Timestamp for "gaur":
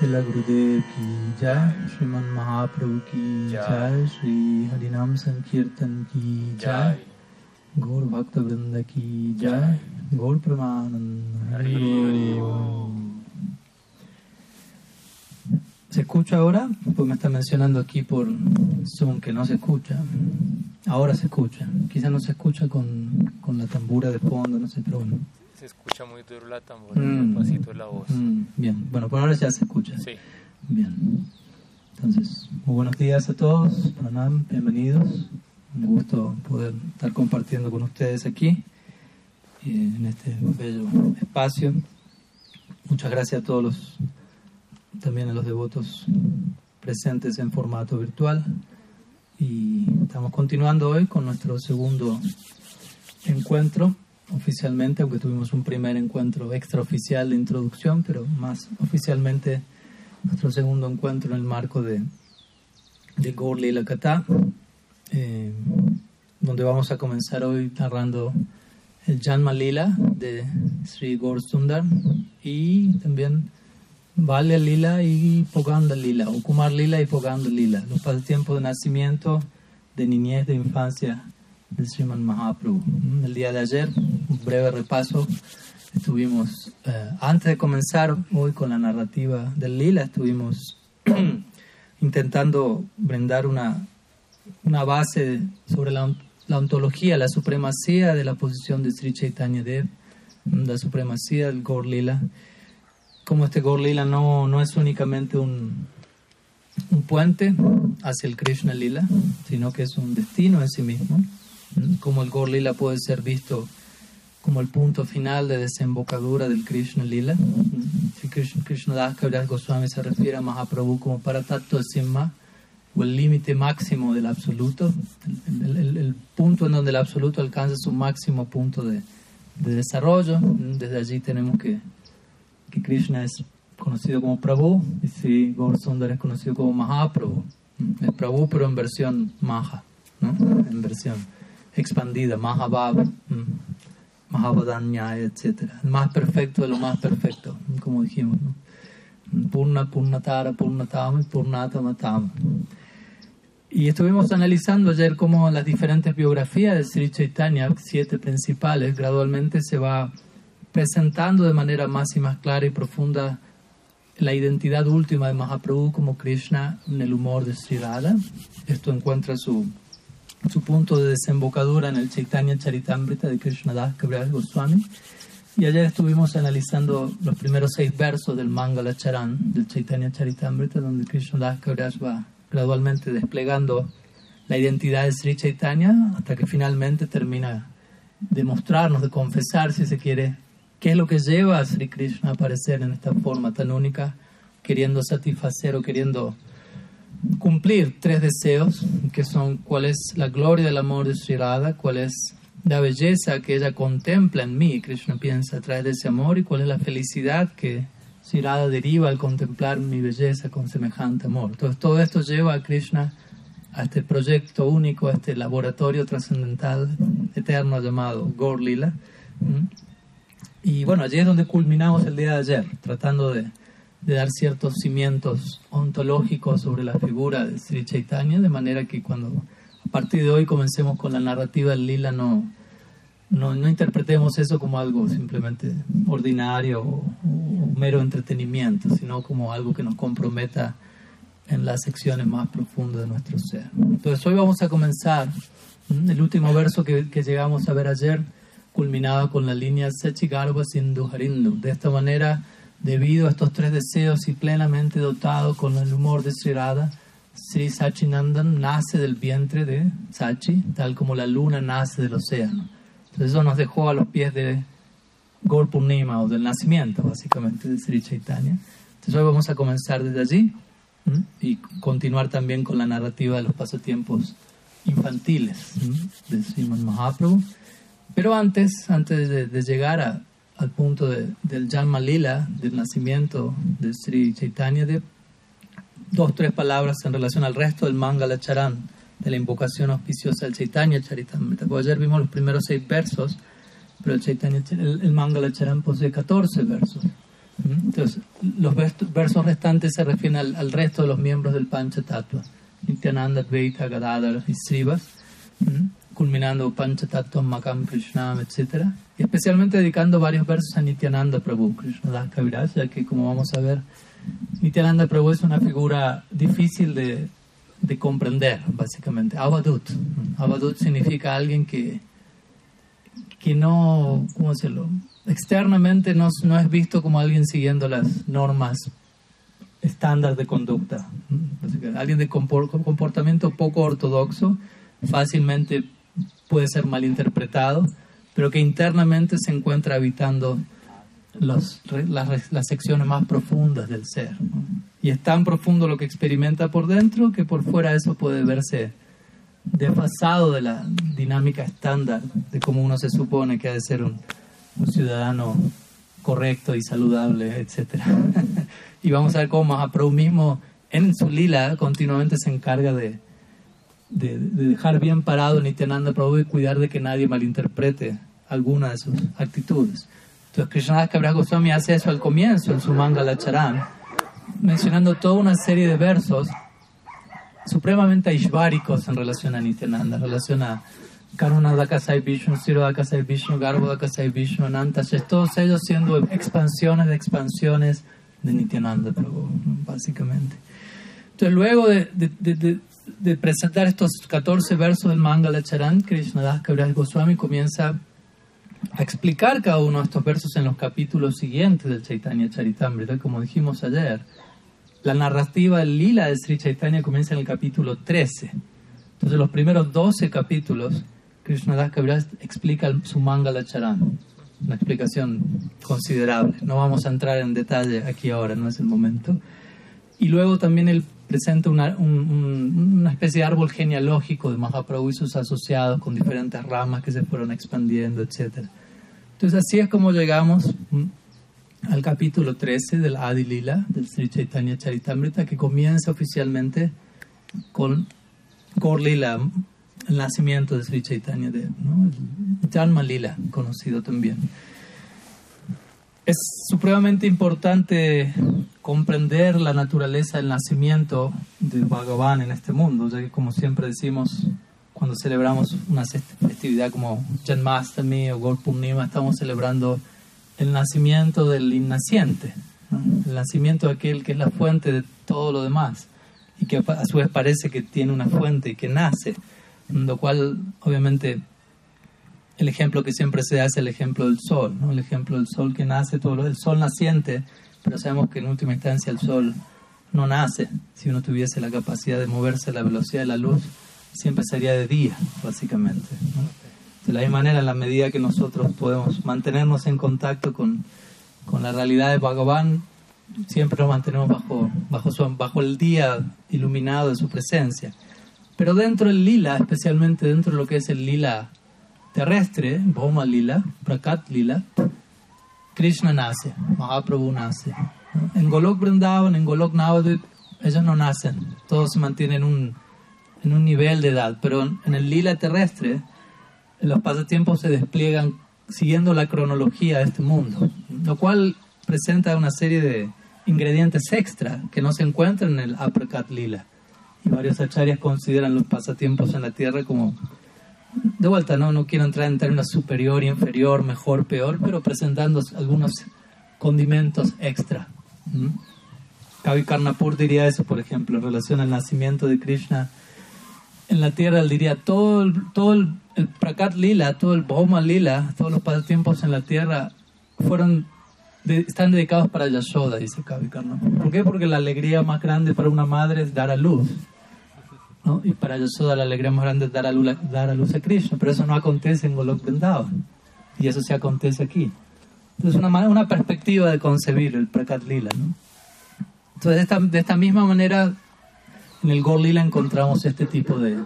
7.78-8.02, 10.12-10.36, 63.32-63.60, 71.16-71.42, 101.62-101.86, 103.60-103.80, 112.30-112.48, 135.56-135.78, 218.38-218.60, 265.42-265.70, 438.76-439.00, 458.40-458.58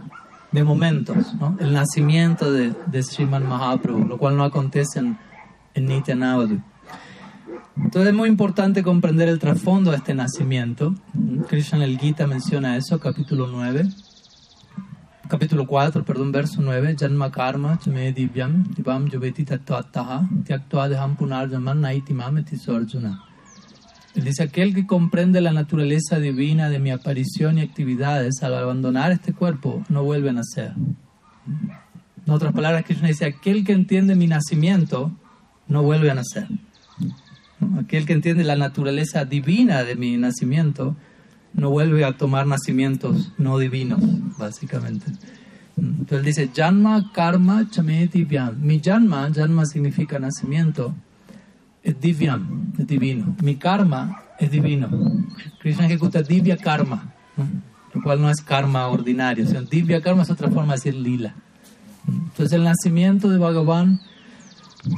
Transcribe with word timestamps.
de 0.50 0.64
momentos. 0.64 1.34
¿no? 1.34 1.56
El 1.60 1.72
nacimiento 1.72 2.52
de, 2.52 2.74
de 2.86 3.02
Sriman 3.02 3.48
Mahaprabhu, 3.48 4.04
lo 4.04 4.18
cual 4.18 4.36
no 4.36 4.42
acontece 4.42 4.98
en, 4.98 5.16
en 5.74 5.86
Nitya 5.86 6.16
entonces 7.76 8.10
es 8.10 8.14
muy 8.14 8.28
importante 8.28 8.82
comprender 8.82 9.28
el 9.28 9.38
trasfondo 9.38 9.92
de 9.92 9.98
este 9.98 10.12
nacimiento. 10.12 10.96
Krishna 11.46 11.78
en 11.78 11.84
el 11.84 11.98
Gita 11.98 12.26
menciona 12.26 12.76
eso, 12.76 12.98
capítulo 12.98 13.46
9 13.46 13.88
capítulo 15.28 15.66
4, 15.66 16.04
perdón, 16.04 16.32
verso 16.32 16.62
9, 16.62 16.96
Janma 16.98 17.30
karma 17.30 17.78
chame 17.78 18.12
divyam 18.12 18.64
divam 18.74 19.08
yuveti. 19.08 19.44
Él 24.14 24.24
dice, 24.24 24.42
aquel 24.42 24.74
que 24.74 24.86
comprende 24.86 25.40
la 25.40 25.52
naturaleza 25.52 26.18
divina 26.18 26.70
de 26.70 26.78
mi 26.78 26.90
aparición 26.90 27.58
y 27.58 27.60
actividades, 27.60 28.42
al 28.42 28.54
abandonar 28.56 29.12
este 29.12 29.32
cuerpo, 29.32 29.84
no 29.88 30.02
vuelve 30.02 30.30
a 30.30 30.32
nacer. 30.32 30.72
En 32.26 32.32
otras 32.32 32.52
palabras, 32.52 32.84
Krishna 32.84 33.08
dice, 33.08 33.26
aquel 33.26 33.64
que 33.64 33.72
entiende 33.72 34.16
mi 34.16 34.26
nacimiento, 34.26 35.12
no 35.68 35.82
vuelve 35.82 36.10
a 36.10 36.14
nacer. 36.14 36.48
Aquel 37.78 38.06
que 38.06 38.14
entiende 38.14 38.44
la 38.44 38.56
naturaleza 38.56 39.24
divina 39.24 39.84
de 39.84 39.94
mi 39.94 40.16
nacimiento, 40.16 40.96
no 41.52 41.70
vuelve 41.70 42.04
a 42.04 42.16
tomar 42.16 42.46
nacimientos 42.46 43.32
no 43.38 43.58
divinos, 43.58 44.00
básicamente. 44.38 45.06
Entonces 45.76 46.18
él 46.18 46.24
dice, 46.24 46.50
Janma 46.54 47.12
Karma 47.12 47.64
Divyam. 47.64 48.60
Mi 48.60 48.80
Janma, 48.80 49.30
Janma 49.32 49.64
significa 49.66 50.18
nacimiento, 50.18 50.94
es 51.82 52.00
Divyam, 52.00 52.72
es 52.78 52.86
divino. 52.86 53.36
Mi 53.42 53.56
karma 53.56 54.22
es 54.38 54.50
divino. 54.50 54.88
Krishna 55.60 55.86
ejecuta 55.86 56.22
Divya 56.22 56.56
Karma, 56.56 57.12
lo 57.94 58.02
cual 58.02 58.20
no 58.20 58.30
es 58.30 58.40
karma 58.40 58.86
ordinario, 58.88 59.46
sino 59.46 59.62
Divya 59.62 60.00
Karma 60.00 60.22
es 60.22 60.30
otra 60.30 60.48
forma 60.48 60.74
de 60.74 60.78
decir 60.78 60.94
lila. 60.94 61.34
Entonces 62.06 62.52
el 62.52 62.64
nacimiento 62.64 63.28
de 63.28 63.38
Bhagavan 63.38 64.00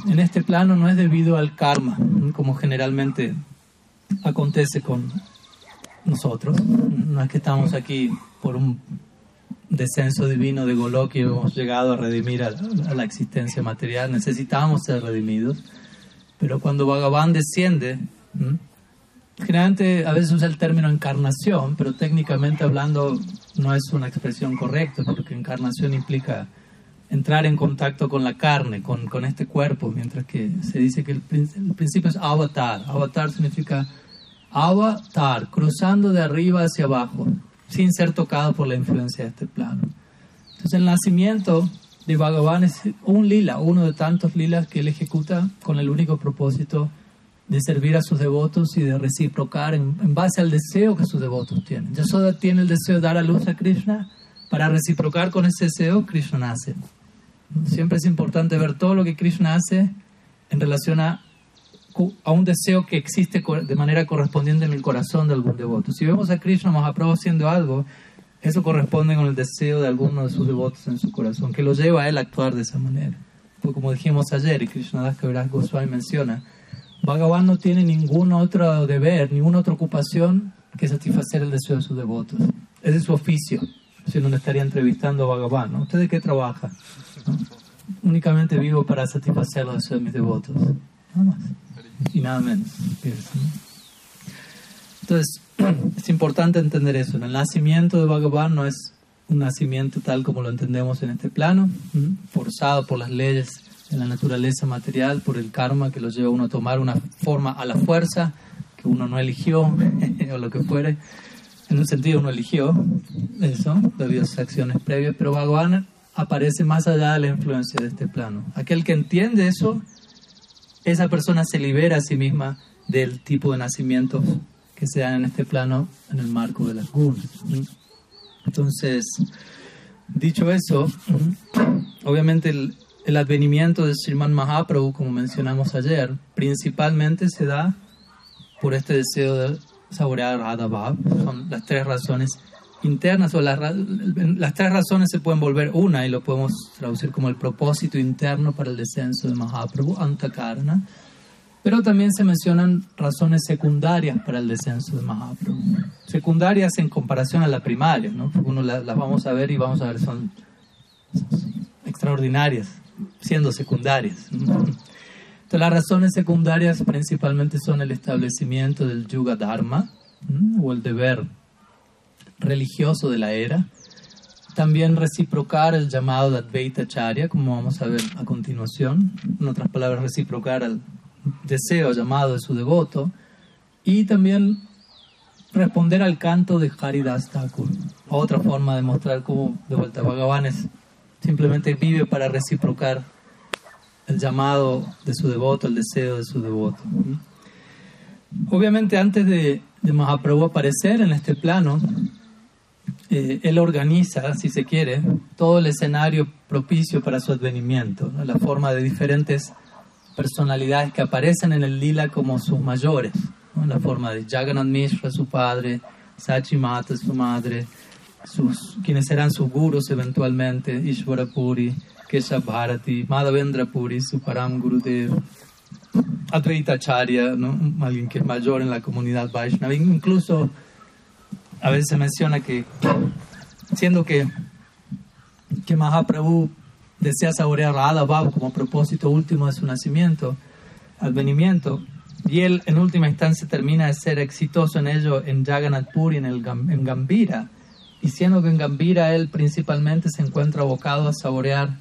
en 0.07 0.19
este 0.19 0.43
plano 0.43 0.75
no 0.75 0.87
es 0.87 0.95
debido 0.95 1.37
al 1.37 1.55
karma, 1.55 1.97
como 2.33 2.55
generalmente 2.55 3.35
acontece 4.23 4.81
con 4.81 5.11
nosotros. 6.05 6.61
No 6.63 7.21
es 7.21 7.29
que 7.29 7.37
estamos 7.37 7.73
aquí 7.73 8.11
por 8.41 8.55
un 8.55 8.79
descenso 9.69 10.27
divino 10.27 10.65
de 10.65 10.75
Goloki 10.75 11.19
y 11.19 11.21
hemos 11.23 11.55
llegado 11.55 11.93
a 11.93 11.97
redimir 11.97 12.43
a, 12.43 12.51
la 12.93 13.03
existencia 13.03 13.63
material. 13.63 14.11
Necesitamos 14.11 14.83
ser 14.83 15.01
redimidos. 15.01 15.63
Pero 16.39 16.59
cuando 16.59 16.85
Bhagavan 16.85 17.33
desciende, 17.33 17.99
generalmente 19.37 20.05
a 20.05 20.13
veces 20.13 20.31
usa 20.31 20.47
el 20.47 20.57
término 20.57 20.89
encarnación, 20.89 21.75
pero 21.75 21.93
técnicamente 21.93 22.63
hablando 22.63 23.19
no 23.57 23.75
es 23.75 23.83
una 23.93 24.07
expresión 24.07 24.57
correcta, 24.57 25.03
porque 25.05 25.35
encarnación 25.35 25.93
implica 25.93 26.47
entrar 27.11 27.45
en 27.45 27.57
contacto 27.57 28.09
con 28.09 28.23
la 28.23 28.37
carne, 28.37 28.81
con, 28.81 29.07
con 29.07 29.25
este 29.25 29.45
cuerpo, 29.45 29.91
mientras 29.91 30.25
que 30.25 30.49
se 30.63 30.79
dice 30.79 31.03
que 31.03 31.11
el, 31.11 31.21
el 31.29 31.73
principio 31.75 32.09
es 32.09 32.17
avatar. 32.17 32.83
Avatar 32.87 33.31
significa 33.31 33.87
avatar, 34.51 35.49
cruzando 35.49 36.11
de 36.11 36.21
arriba 36.21 36.63
hacia 36.63 36.85
abajo, 36.85 37.27
sin 37.69 37.91
ser 37.93 38.13
tocado 38.13 38.53
por 38.53 38.67
la 38.67 38.75
influencia 38.75 39.23
de 39.23 39.29
este 39.29 39.47
plano. 39.47 39.81
Entonces 40.51 40.73
el 40.73 40.85
nacimiento 40.85 41.69
de 42.05 42.17
Bhagavan 42.17 42.63
es 42.63 42.81
un 43.05 43.27
lila, 43.27 43.57
uno 43.57 43.85
de 43.85 43.93
tantos 43.93 44.35
lilas 44.35 44.67
que 44.67 44.81
él 44.81 44.87
ejecuta 44.87 45.49
con 45.63 45.79
el 45.79 45.89
único 45.89 46.17
propósito 46.17 46.89
de 47.47 47.59
servir 47.61 47.97
a 47.97 48.01
sus 48.01 48.19
devotos 48.19 48.77
y 48.77 48.81
de 48.81 48.97
reciprocar 48.97 49.73
en, 49.73 50.13
base 50.13 50.39
al 50.39 50.51
deseo 50.51 50.95
que 50.95 51.05
sus 51.05 51.19
devotos 51.19 51.63
tienen. 51.65 51.93
Yasoda 51.93 52.37
tiene 52.37 52.61
el 52.61 52.67
deseo 52.67 52.95
de 52.95 53.01
dar 53.01 53.17
a 53.17 53.23
luz 53.23 53.47
a 53.47 53.55
Krishna, 53.55 54.09
para 54.49 54.67
reciprocar 54.67 55.31
con 55.31 55.45
ese 55.45 55.65
deseo, 55.65 56.05
Krishna 56.05 56.37
nace. 56.37 56.75
Siempre 57.65 57.97
es 57.97 58.05
importante 58.05 58.57
ver 58.57 58.77
todo 58.77 58.95
lo 58.95 59.05
que 59.05 59.15
Krishna 59.15 59.55
hace 59.55 59.89
en 60.49 60.59
relación 60.59 60.99
a, 60.99 61.23
a 62.23 62.31
un 62.31 62.45
deseo 62.45 62.85
que 62.85 62.97
existe 62.97 63.43
de 63.67 63.75
manera 63.75 64.05
correspondiente 64.05 64.65
en 64.65 64.73
el 64.73 64.81
corazón 64.81 65.27
de 65.27 65.33
algún 65.33 65.57
devoto. 65.57 65.91
Si 65.91 66.05
vemos 66.05 66.29
a 66.29 66.39
Krishna 66.39 66.71
Mahaprabhu 66.71 67.13
haciendo 67.13 67.49
algo, 67.49 67.85
eso 68.41 68.63
corresponde 68.63 69.15
con 69.15 69.27
el 69.27 69.35
deseo 69.35 69.81
de 69.81 69.87
alguno 69.87 70.23
de 70.23 70.29
sus 70.29 70.47
devotos 70.47 70.87
en 70.87 70.97
su 70.97 71.11
corazón, 71.11 71.53
que 71.53 71.61
lo 71.61 71.73
lleva 71.73 72.03
a 72.03 72.09
él 72.09 72.17
a 72.17 72.21
actuar 72.21 72.55
de 72.55 72.63
esa 72.63 72.79
manera. 72.79 73.17
Pues 73.61 73.73
como 73.73 73.91
dijimos 73.91 74.33
ayer, 74.33 74.63
y 74.63 74.67
Krishna 74.67 75.03
Das 75.03 75.17
Kaviraj 75.17 75.49
Goswami 75.49 75.87
menciona, 75.87 76.43
Bhagavan 77.03 77.45
no 77.45 77.57
tiene 77.57 77.83
ningún 77.83 78.31
otro 78.31 78.87
deber, 78.87 79.31
ninguna 79.31 79.59
otra 79.59 79.73
ocupación 79.73 80.53
que 80.77 80.87
satisfacer 80.87 81.43
el 81.43 81.51
deseo 81.51 81.75
de 81.75 81.81
sus 81.81 81.97
devotos. 81.97 82.39
Ese 82.81 82.97
es 82.97 83.03
su 83.03 83.13
oficio 83.13 83.61
si 84.07 84.19
no 84.19 84.29
le 84.29 84.37
estaría 84.37 84.61
entrevistando 84.63 85.23
a 85.23 85.35
Bhagavan. 85.35 85.73
¿no? 85.73 85.81
¿Usted 85.83 85.99
de 85.99 86.07
qué 86.07 86.19
trabaja? 86.19 86.71
Únicamente 88.01 88.57
vivo 88.57 88.83
para 88.83 89.05
satisfacer 89.05 89.65
los 89.65 89.75
deseos 89.75 89.99
de 89.99 90.03
mis 90.05 90.13
devotos. 90.13 90.55
Nada 90.55 91.23
más. 91.23 91.37
Y 92.13 92.21
nada 92.21 92.39
menos. 92.39 92.67
Entonces, 95.01 95.41
es 95.97 96.09
importante 96.09 96.59
entender 96.59 96.95
eso. 96.95 97.17
El 97.17 97.31
nacimiento 97.31 97.97
de 97.97 98.05
Bhagavan 98.05 98.55
no 98.55 98.65
es 98.65 98.93
un 99.27 99.39
nacimiento 99.39 100.01
tal 100.01 100.23
como 100.23 100.41
lo 100.41 100.49
entendemos 100.49 101.01
en 101.03 101.11
este 101.11 101.29
plano, 101.29 101.69
forzado 102.31 102.85
por 102.85 102.99
las 102.99 103.09
leyes 103.09 103.49
de 103.89 103.97
la 103.97 104.05
naturaleza 104.05 104.65
material, 104.65 105.21
por 105.21 105.37
el 105.37 105.51
karma 105.51 105.91
que 105.91 106.01
lo 106.01 106.09
lleva 106.09 106.27
a 106.27 106.31
uno 106.31 106.45
a 106.45 106.49
tomar 106.49 106.79
una 106.79 106.95
forma 107.23 107.51
a 107.51 107.65
la 107.65 107.75
fuerza 107.75 108.33
que 108.75 108.87
uno 108.87 109.07
no 109.07 109.19
eligió 109.19 109.61
o 110.33 110.37
lo 110.37 110.49
que 110.49 110.61
fuere 110.63 110.97
en 111.71 111.79
un 111.79 111.87
sentido 111.87 112.19
uno 112.19 112.29
eligió 112.29 112.73
eso 113.39 113.81
debido 113.97 114.23
a 114.23 114.25
sus 114.25 114.39
acciones 114.39 114.77
previas, 114.83 115.15
pero 115.17 115.31
Bhagavan 115.31 115.87
aparece 116.13 116.65
más 116.65 116.85
allá 116.87 117.13
de 117.13 117.19
la 117.19 117.27
influencia 117.27 117.79
de 117.79 117.87
este 117.87 118.07
plano. 118.07 118.43
Aquel 118.55 118.83
que 118.83 118.91
entiende 118.91 119.47
eso, 119.47 119.81
esa 120.83 121.07
persona 121.07 121.43
se 121.45 121.59
libera 121.59 121.97
a 121.97 122.01
sí 122.01 122.15
misma 122.15 122.57
del 122.87 123.21
tipo 123.21 123.51
de 123.51 123.57
nacimientos 123.59 124.23
que 124.75 124.87
se 124.87 125.01
dan 125.01 125.15
en 125.15 125.25
este 125.25 125.45
plano 125.45 125.87
en 126.11 126.19
el 126.19 126.27
marco 126.27 126.65
de 126.65 126.73
las 126.73 126.91
gunas. 126.91 127.25
Entonces, 128.45 129.05
dicho 130.07 130.51
eso, 130.51 130.91
obviamente 132.03 132.49
el, 132.49 132.75
el 133.05 133.17
advenimiento 133.17 133.85
de 133.85 133.93
Sriman 133.95 134.33
Mahaprabhu, 134.33 134.93
como 134.93 135.11
mencionamos 135.11 135.75
ayer, 135.75 136.15
principalmente 136.35 137.29
se 137.29 137.45
da 137.45 137.75
por 138.61 138.73
este 138.73 138.93
deseo 138.93 139.35
de 139.35 139.59
saborear 139.91 140.39
Radha 140.39 140.95
Son 141.23 141.49
las 141.49 141.65
tres 141.65 141.85
razones 141.85 142.39
internas 142.83 143.33
o 143.33 143.41
las, 143.41 143.59
las 143.59 144.53
tres 144.53 144.71
razones 144.71 145.09
se 145.11 145.19
pueden 145.19 145.39
volver 145.39 145.71
una 145.73 146.05
y 146.05 146.09
lo 146.09 146.21
podemos 146.21 146.51
traducir 146.77 147.11
como 147.11 147.29
el 147.29 147.35
propósito 147.35 147.97
interno 147.97 148.53
para 148.53 148.71
el 148.71 148.77
descenso 148.77 149.27
de 149.27 149.35
Mahaprabhu, 149.35 149.97
Antakarna. 149.97 150.85
Pero 151.63 151.83
también 151.83 152.11
se 152.11 152.23
mencionan 152.23 152.83
razones 152.97 153.43
secundarias 153.45 154.17
para 154.25 154.39
el 154.39 154.47
descenso 154.47 154.95
de 154.95 155.03
Mahaprabhu. 155.03 155.61
Secundarias 156.07 156.77
en 156.77 156.89
comparación 156.89 157.43
a 157.43 157.47
la 157.47 157.59
primaria, 157.59 158.09
¿no? 158.09 158.31
Porque 158.31 158.49
uno 158.49 158.63
las, 158.63 158.83
las 158.83 158.97
vamos 158.97 159.27
a 159.27 159.33
ver 159.33 159.51
y 159.51 159.57
vamos 159.57 159.81
a 159.81 159.87
ver 159.87 159.99
son 159.99 160.31
extraordinarias, 161.85 162.67
siendo 163.19 163.51
secundarias. 163.51 164.29
Entonces, 164.31 164.75
las 165.51 165.71
razones 165.71 166.13
secundarias 166.13 166.81
principalmente 166.83 167.59
son 167.59 167.81
el 167.81 167.91
establecimiento 167.91 168.87
del 168.87 169.05
Yuga 169.05 169.35
Dharma 169.35 169.91
o 170.61 170.71
el 170.71 170.81
deber 170.81 171.27
religioso 172.51 173.09
de 173.09 173.17
la 173.17 173.31
era. 173.31 173.65
También 174.55 174.97
reciprocar 174.97 175.73
el 175.73 175.89
llamado 175.89 176.29
de 176.29 176.39
Advaita 176.39 176.85
Charya, 176.85 177.29
como 177.29 177.55
vamos 177.55 177.81
a 177.81 177.85
ver 177.87 178.01
a 178.17 178.25
continuación. 178.25 179.13
En 179.39 179.47
otras 179.47 179.69
palabras, 179.69 180.03
reciprocar 180.03 180.63
el 180.63 180.81
deseo 181.43 181.93
llamado 181.93 182.33
de 182.33 182.39
su 182.41 182.53
devoto. 182.53 183.09
Y 183.85 184.03
también 184.03 184.57
responder 185.53 186.03
al 186.03 186.17
canto 186.17 186.59
de 186.59 186.71
Haridas 186.79 187.29
Thakur. 187.29 187.69
Otra 188.09 188.39
forma 188.39 188.75
de 188.75 188.81
mostrar 188.81 189.23
cómo 189.23 189.57
de 189.69 189.75
vuelta 189.75 190.01
Bhagavan 190.01 190.45
simplemente 191.21 191.73
vive 191.75 192.05
para 192.05 192.27
reciprocar 192.27 193.03
el 194.07 194.19
llamado 194.19 194.85
de 195.05 195.13
su 195.13 195.29
devoto, 195.29 195.67
el 195.67 195.75
deseo 195.75 196.17
de 196.17 196.25
su 196.25 196.41
devoto. 196.41 196.81
Obviamente 198.49 198.97
antes 198.97 199.25
de, 199.25 199.61
de 199.81 199.93
Mahaprabhu 199.93 200.45
aparecer 200.45 201.01
en 201.01 201.11
este 201.11 201.35
plano, 201.35 201.79
eh, 203.11 203.41
él 203.43 203.59
organiza, 203.59 204.33
si 204.35 204.47
se 204.47 204.63
quiere, 204.63 205.01
todo 205.35 205.59
el 205.59 205.67
escenario 205.67 206.31
propicio 206.47 207.01
para 207.01 207.19
su 207.19 207.33
advenimiento, 207.33 208.09
la 208.23 208.35
forma 208.35 208.73
de 208.73 208.81
diferentes 208.81 209.51
personalidades 210.15 210.93
que 210.93 211.01
aparecen 211.01 211.51
en 211.51 211.63
el 211.63 211.77
lila 211.77 212.07
como 212.07 212.39
sus 212.39 212.61
mayores, 212.61 213.11
la 213.67 213.79
forma 213.81 214.11
de 214.11 214.25
Jagannath 214.25 214.65
Mishra, 214.65 215.11
su 215.11 215.25
padre, 215.25 215.81
Sachi 216.15 216.55
Mata, 216.55 216.95
su 216.95 217.13
madre, 217.13 217.67
quienes 218.83 219.07
serán 219.07 219.29
sus 219.29 219.49
gurus 219.49 219.89
eventualmente, 219.89 220.73
Ishvara 220.73 221.25
Puri, 221.25 221.75
Kesha 222.07 222.39
Bharati, 222.39 223.05
Madhavendra 223.09 223.65
Puri, 223.65 223.99
Suparam 223.99 224.61
Gurudev, 224.61 225.21
Advaita 226.31 226.73
Acharya, 226.73 227.35
¿no? 227.35 227.59
alguien 227.85 228.07
que 228.07 228.19
es 228.19 228.25
mayor 228.25 228.61
en 228.61 228.69
la 228.69 228.81
comunidad 228.81 229.29
Vaishnava. 229.31 229.73
Incluso 229.73 230.49
a 231.61 231.69
veces 231.69 231.87
se 231.89 231.97
menciona 231.97 232.39
que, 232.39 232.65
siendo 233.75 234.03
que, 234.03 234.27
que 235.65 235.75
Mahaprabhu 235.75 236.49
desea 236.99 237.33
saborear 237.33 237.75
a 237.75 237.93
Radha 237.93 238.31
como 238.31 238.51
propósito 238.51 239.09
último 239.09 239.47
de 239.47 239.53
su 239.53 239.65
nacimiento, 239.65 240.35
advenimiento, 240.99 241.81
y 242.25 242.41
él 242.41 242.61
en 242.65 242.77
última 242.77 243.09
instancia 243.09 243.47
termina 243.47 243.87
de 243.87 243.93
ser 243.93 244.19
exitoso 244.19 244.79
en 244.79 244.87
ello 244.87 245.23
en 245.25 245.43
Jagannath 245.43 245.91
Puri, 245.91 246.17
en, 246.17 246.25
el, 246.25 246.45
en 246.45 246.83
Gambira, 246.83 247.49
y 248.01 248.09
siendo 248.09 248.41
que 248.41 248.49
en 248.49 248.57
Gambira 248.57 249.15
él 249.15 249.29
principalmente 249.29 250.09
se 250.09 250.21
encuentra 250.21 250.61
abocado 250.61 251.07
a 251.07 251.13
saborear 251.13 251.77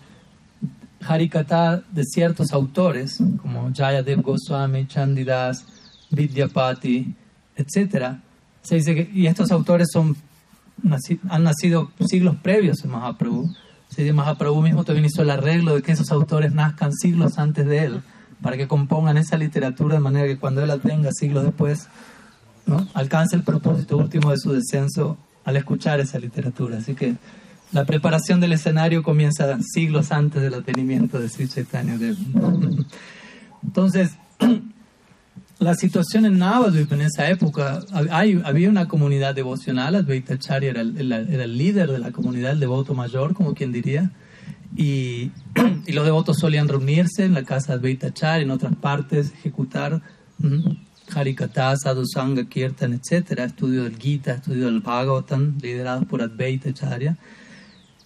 Harikata 1.07 1.83
de 1.91 2.05
ciertos 2.05 2.53
autores, 2.53 3.19
como 3.41 3.71
Jayadev 3.75 4.21
Goswami, 4.21 4.87
Chandidas, 4.87 5.65
Vidyapati, 6.11 7.15
etc. 7.57 8.19
Se 8.63 8.77
dice 8.77 8.95
que, 8.95 9.11
y 9.13 9.27
estos 9.27 9.51
autores 9.51 9.89
son, 9.93 10.17
han 11.29 11.45
nacido 11.45 11.91
siglos 12.07 12.37
previos 12.43 12.85
a 12.85 12.89
Mahaprabhu. 12.89 13.51
Se 13.89 14.03
dice 14.03 14.13
Mahaprabhu 14.13 14.63
mismo 14.63 14.85
también 14.85 15.07
hizo 15.07 15.23
el 15.23 15.31
arreglo 15.31 15.75
de 15.75 15.83
que 15.83 15.93
esos 15.93 16.11
autores 16.11 16.53
nazcan 16.53 16.93
siglos 16.93 17.39
antes 17.39 17.67
de 17.67 17.85
él, 17.85 18.03
para 18.43 18.57
que 18.57 18.69
compongan 18.69 19.17
esa 19.17 19.37
literatura 19.37 19.97
de 19.97 20.01
manera 20.01 20.27
que 20.27 20.39
cuando 20.39 20.63
él 20.63 20.69
la 20.69 20.79
tenga 20.79 21.11
siglos 21.13 21.45
después, 21.45 21.89
¿no? 22.67 22.87
alcance 22.95 23.37
el 23.37 23.43
propósito 23.43 23.97
último 23.97 24.31
de 24.31 24.39
su 24.39 24.53
descenso 24.53 25.19
al 25.45 25.57
escuchar 25.57 26.01
esa 26.01 26.19
literatura. 26.19 26.79
Así 26.79 26.95
que 26.95 27.17
la 27.73 27.85
preparación 27.85 28.41
del 28.41 28.53
escenario 28.53 29.03
comienza 29.03 29.59
siglos 29.63 30.11
antes 30.13 30.43
del 30.43 30.55
atenimiento 30.55 31.19
de 31.19 31.29
Sri 31.29 31.49
Chaitanya 31.49 31.99
Entonces, 33.63 34.17
la 35.61 35.75
situación 35.75 36.25
en 36.25 36.39
Navadvip 36.39 36.91
en 36.93 37.03
esa 37.03 37.29
época, 37.29 37.81
hay, 38.11 38.41
había 38.45 38.71
una 38.71 38.89
comunidad 38.89 39.35
devocional, 39.35 39.95
Advaitacharya 39.95 40.71
era 40.71 40.81
el, 40.81 41.13
era 41.13 41.45
el 41.45 41.59
líder 41.59 41.93
de 41.93 41.99
la 41.99 42.13
comunidad, 42.13 42.53
el 42.53 42.61
devoto 42.61 42.95
mayor, 42.95 43.35
como 43.35 43.55
quien 43.55 43.71
diría, 43.71 44.11
y, 44.75 45.31
y 45.87 45.93
los 45.93 46.07
devotos 46.07 46.39
solían 46.39 46.67
reunirse 46.67 47.27
en 47.27 47.35
la 47.35 47.45
casa 47.45 47.73
de 47.73 47.79
Advaitacharya, 47.79 48.43
en 48.43 48.51
otras 48.51 48.75
partes, 48.75 49.33
ejecutar 49.35 50.01
Harikata, 51.15 51.77
Sadhusanga, 51.77 52.49
Kirtan, 52.49 52.95
etc., 52.95 53.41
estudio 53.41 53.85
del 53.85 53.99
Gita, 53.99 54.35
estudio 54.35 54.65
del 54.65 54.81
Bhagavatam, 54.81 55.59
liderados 55.61 56.07
por 56.07 56.23
Advaitacharya, 56.23 57.19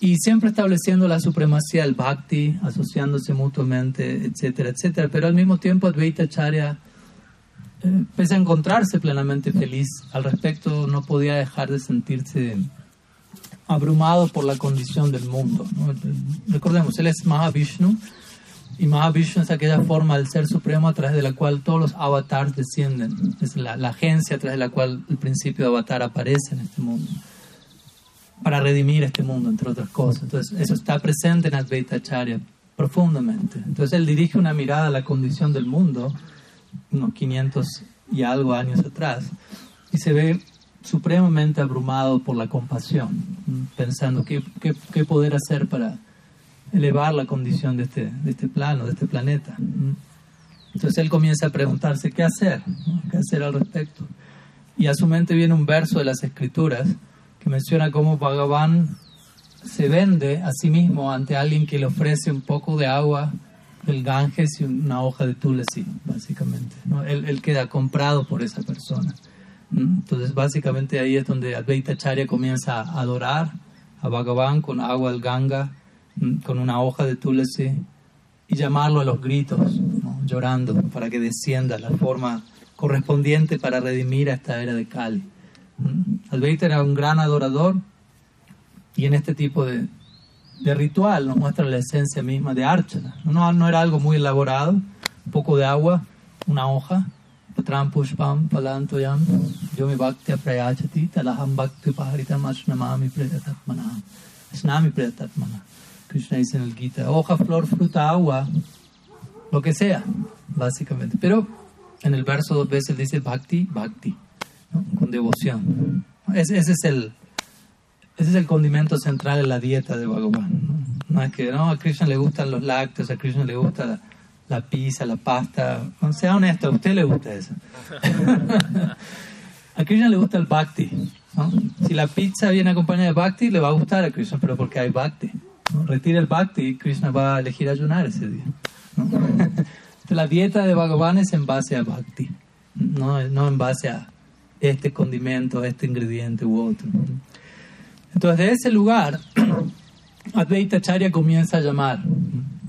y 0.01 0.17
siempre 0.17 0.49
estableciendo 0.49 1.07
la 1.07 1.21
supremacía 1.21 1.85
del 1.85 1.95
Bhakti, 1.95 2.59
asociándose 2.63 3.33
mutuamente, 3.33 4.25
etcétera, 4.25 4.71
etcétera, 4.71 5.09
pero 5.09 5.29
al 5.29 5.35
mismo 5.35 5.59
tiempo 5.59 5.87
Advaitacharya 5.87 6.73
eh, 6.73 6.93
pese 8.17 8.35
a 8.35 8.39
encontrarse 8.39 9.01
plenamente 9.01 9.53
feliz 9.53 9.89
al 10.13 10.25
respecto, 10.25 10.87
no 10.87 11.03
podía 11.03 11.35
dejar 11.35 11.71
de 11.71 11.79
sentirse 11.79 12.57
abrumado 13.67 14.29
por 14.29 14.45
la 14.45 14.57
condición 14.57 15.11
del 15.11 15.25
mundo. 15.29 15.67
Recordemos, 16.49 16.99
él 16.99 17.07
es 17.07 17.25
Mahavishnu 17.25 17.97
y 18.79 18.87
Mahavishnu 18.87 19.43
es 19.43 19.51
aquella 19.51 19.81
forma 19.81 20.17
del 20.17 20.29
Ser 20.29 20.47
Supremo 20.47 20.89
a 20.89 20.95
través 20.95 21.17
de 21.17 21.23
la 21.23 21.33
cual 21.33 21.63
todos 21.63 21.81
los 21.81 21.95
avatars 21.95 22.57
descienden. 22.57 23.37
Es 23.41 23.57
la, 23.57 23.75
agencia 23.89 24.37
a 24.37 24.39
través 24.39 24.59
de 24.59 24.65
la 24.65 24.71
cual 24.71 25.05
el 25.09 25.17
principio 25.17 25.65
de 25.65 25.71
avatar 25.71 26.03
aparece 26.03 26.55
en 26.55 26.61
este 26.61 26.83
mundo 26.83 27.11
para 28.43 28.61
redimir 28.61 29.05
este 29.05 29.23
mundo, 29.23 29.49
entre 29.49 29.71
otras 29.71 29.89
cosas. 29.89 30.25
Entonces, 30.25 30.61
eso 30.61 30.75
está 30.75 30.99
presente 30.99 31.49
en 31.49 31.55
Advaita 31.55 31.97
Acharya 31.97 32.41
profundamente. 32.77 33.59
Entonces, 33.65 33.99
él 33.99 34.05
dirige 34.05 34.39
una 34.39 34.53
mirada 34.53 34.89
a 34.89 34.91
la 34.91 35.05
condición 35.05 35.53
del 35.53 35.67
mundo 35.67 36.13
unos 36.91 37.15
500 37.15 37.67
y 38.13 38.23
algo 38.23 38.55
años 38.55 38.81
atrás, 38.81 39.31
y 39.93 39.99
se 39.99 40.13
ve 40.13 40.41
supremamente 40.83 41.61
abrumado 41.61 42.19
por 42.19 42.37
la 42.37 42.49
compasión, 42.49 43.23
pensando 43.77 44.25
qué, 44.25 44.43
qué, 44.61 44.75
qué 44.93 45.05
poder 45.05 45.35
hacer 45.35 45.67
para 45.67 45.99
elevar 46.73 47.15
la 47.15 47.25
condición 47.25 47.77
de 47.77 47.85
este, 47.85 48.11
de 48.11 48.31
este 48.31 48.49
plano, 48.49 48.85
de 48.85 48.93
este 48.93 49.07
planeta. 49.07 49.57
Entonces 50.75 50.99
él 50.99 51.09
comienza 51.09 51.47
a 51.47 51.51
preguntarse 51.51 52.11
qué 52.11 52.25
hacer, 52.25 52.63
qué 53.11 53.17
hacer 53.17 53.43
al 53.43 53.55
respecto. 53.55 54.07
Y 54.77 54.89
a 54.89 54.95
su 54.95 55.07
mente 55.07 55.35
viene 55.35 55.55
un 55.55 55.67
verso 55.67 55.99
de 55.99 56.05
las 56.05 56.23
escrituras 56.25 56.89
que 57.39 57.49
menciona 57.49 57.91
cómo 57.91 58.19
Bhagavan 58.19 58.97
se 59.65 59.89
vende 59.89 60.43
a 60.43 60.51
sí 60.53 60.71
mismo 60.71 61.13
ante 61.13 61.37
alguien 61.37 61.67
que 61.67 61.79
le 61.79 61.87
ofrece 61.87 62.31
un 62.31 62.41
poco 62.41 62.77
de 62.77 62.87
agua 62.87 63.33
el 63.87 64.03
Ganges 64.03 64.61
y 64.61 64.65
una 64.65 65.03
hoja 65.03 65.27
de 65.27 65.35
tulsi, 65.35 65.85
básicamente. 66.05 66.77
¿no? 66.85 67.03
Él, 67.03 67.41
queda 67.43 67.69
comprado 67.69 68.27
por 68.27 68.43
esa 68.43 68.63
persona. 68.63 69.15
Entonces, 69.75 70.35
básicamente 70.35 71.01
ahí 71.01 71.17
es 71.17 71.27
donde 71.27 71.57
Advaita 71.57 71.97
Charya 71.97 72.27
comienza 72.27 72.81
a 72.81 73.01
adorar 73.01 73.53
a 74.01 74.09
Bhagavan 74.09 74.63
con 74.63 74.81
agua 74.81 75.13
del 75.13 75.21
Ganga, 75.21 75.73
con 76.45 76.59
una 76.59 76.81
hoja 76.81 77.05
de 77.05 77.17
tulsi 77.17 77.73
y 78.47 78.57
llamarlo 78.57 79.01
a 79.01 79.05
los 79.05 79.21
gritos, 79.21 79.81
llorando, 80.27 80.75
para 80.83 81.11
que 81.11 81.19
descienda 81.19 81.79
la 81.79 81.91
forma 81.91 82.43
correspondiente 82.77 83.59
para 83.59 83.81
redimir 83.81 84.31
a 84.31 84.35
esta 84.35 84.63
era 84.63 84.75
de 84.75 84.87
Kali. 84.87 85.25
Advaita 86.31 86.67
era 86.67 86.83
un 86.83 86.95
gran 86.95 87.19
adorador 87.19 87.77
y 88.97 89.07
en 89.07 89.15
este 89.15 89.35
tipo 89.35 89.65
de, 89.65 89.87
de 90.61 90.75
ritual, 90.75 91.27
nos 91.27 91.37
muestra 91.37 91.65
la 91.65 91.79
esencia 91.79 92.23
misma 92.23 92.55
de 92.55 92.65
Archana. 92.65 93.17
No, 93.25 93.53
no 93.53 93.69
era 93.69 93.81
algo 93.81 94.01
muy 94.01 94.17
elaborado, 94.17 94.73
un 94.73 95.33
poco 95.33 95.57
de 95.57 95.65
agua, 95.65 96.03
una 96.47 96.69
hoja, 96.69 97.07
patram 97.55 97.91
pushpam 97.91 98.49
palantoyam, 98.49 99.21
yomi 99.77 99.95
bhakti 99.97 100.33
prayachati, 100.33 101.09
talaham 101.09 101.57
bhakti 101.57 101.93
paharitam 101.93 102.45
ashnamami 102.47 103.09
preyatatmana. 103.09 104.03
Asnami 104.53 104.91
preyatatmana. 104.91 105.63
Krishna 106.09 106.39
dice 106.39 106.57
en 106.57 106.63
el 106.63 106.75
Gita, 106.75 107.11
hoja, 107.11 107.37
flor, 107.37 107.67
fruta, 107.67 108.09
agua, 108.09 108.49
lo 109.51 109.61
que 109.61 109.75
sea, 109.75 110.05
básicamente. 110.49 111.19
Pero 111.21 111.47
en 112.03 112.15
el 112.15 112.25
verso 112.25 112.55
dos 112.55 112.69
veces 112.69 112.97
dice 112.97 113.21
bhakti, 113.21 113.65
bhakti, 113.71 114.17
con 114.99 115.11
devoción. 115.11 116.05
Ese, 116.33 116.59
ese 116.59 116.73
es 116.73 116.85
el 116.85 117.13
ese 118.17 118.31
es 118.31 118.37
el 118.37 118.47
condimento 118.47 118.97
central 118.99 119.41
en 119.41 119.49
la 119.49 119.59
dieta 119.59 119.97
de 119.97 120.07
Bhagavan. 120.07 120.97
¿no? 121.09 121.23
es 121.23 121.33
que 121.33 121.51
no, 121.51 121.71
a 121.71 121.79
Krishna 121.79 122.07
le 122.07 122.17
gustan 122.17 122.51
los 122.51 122.63
lácteos, 122.63 123.11
a 123.11 123.17
Krishna 123.17 123.45
le 123.45 123.57
gusta 123.57 124.01
la, 124.49 124.61
pizza, 124.61 125.05
la 125.05 125.17
pasta. 125.17 125.83
No, 126.01 126.13
sea 126.13 126.37
honesto, 126.37 126.69
a 126.69 126.71
usted 126.71 126.95
le 126.95 127.05
gusta 127.05 127.35
eso. 127.35 127.55
a 129.77 129.85
Krishna 129.85 130.09
le 130.09 130.17
gusta 130.17 130.39
el 130.39 130.47
bhakti. 130.47 131.13
Si 131.87 131.95
la 131.95 132.07
pizza 132.07 132.51
viene 132.51 132.71
acompañada 132.71 133.09
de 133.09 133.13
bhakti, 133.13 133.51
le 133.51 133.59
va 133.59 133.69
a 133.69 133.73
gustar 133.73 134.05
a 134.05 134.11
Krishna, 134.11 134.39
pero 134.41 134.57
porque 134.57 134.79
hay 134.79 134.91
bhakti. 134.91 135.33
Retira 135.87 136.21
el 136.21 136.27
bhakti 136.27 136.63
y 136.63 136.77
Krishna 136.77 137.11
va 137.11 137.37
a 137.37 137.41
elegir 137.41 137.69
ayunar 137.69 138.07
ese 138.07 138.29
día. 138.29 138.45
la 140.09 140.29
dieta 140.29 140.65
de 140.67 140.75
Bhagavan 140.75 141.19
es 141.19 141.33
en 141.33 141.47
base 141.47 141.77
a 141.77 141.83
bhakti, 141.83 142.31
no, 142.75 143.27
no 143.29 143.49
en 143.49 143.59
base 143.59 143.89
a 143.89 144.09
este 144.61 144.93
condimento, 144.93 145.65
este 145.65 145.87
ingrediente 145.87 146.45
u 146.45 146.69
otro. 146.69 146.89
Entonces, 148.15 148.39
de 148.39 148.53
ese 148.53 148.71
lugar, 148.71 149.21
Advaita 150.35 150.81
Charya 150.81 151.11
comienza 151.11 151.59
a 151.59 151.61
llamar 151.61 152.03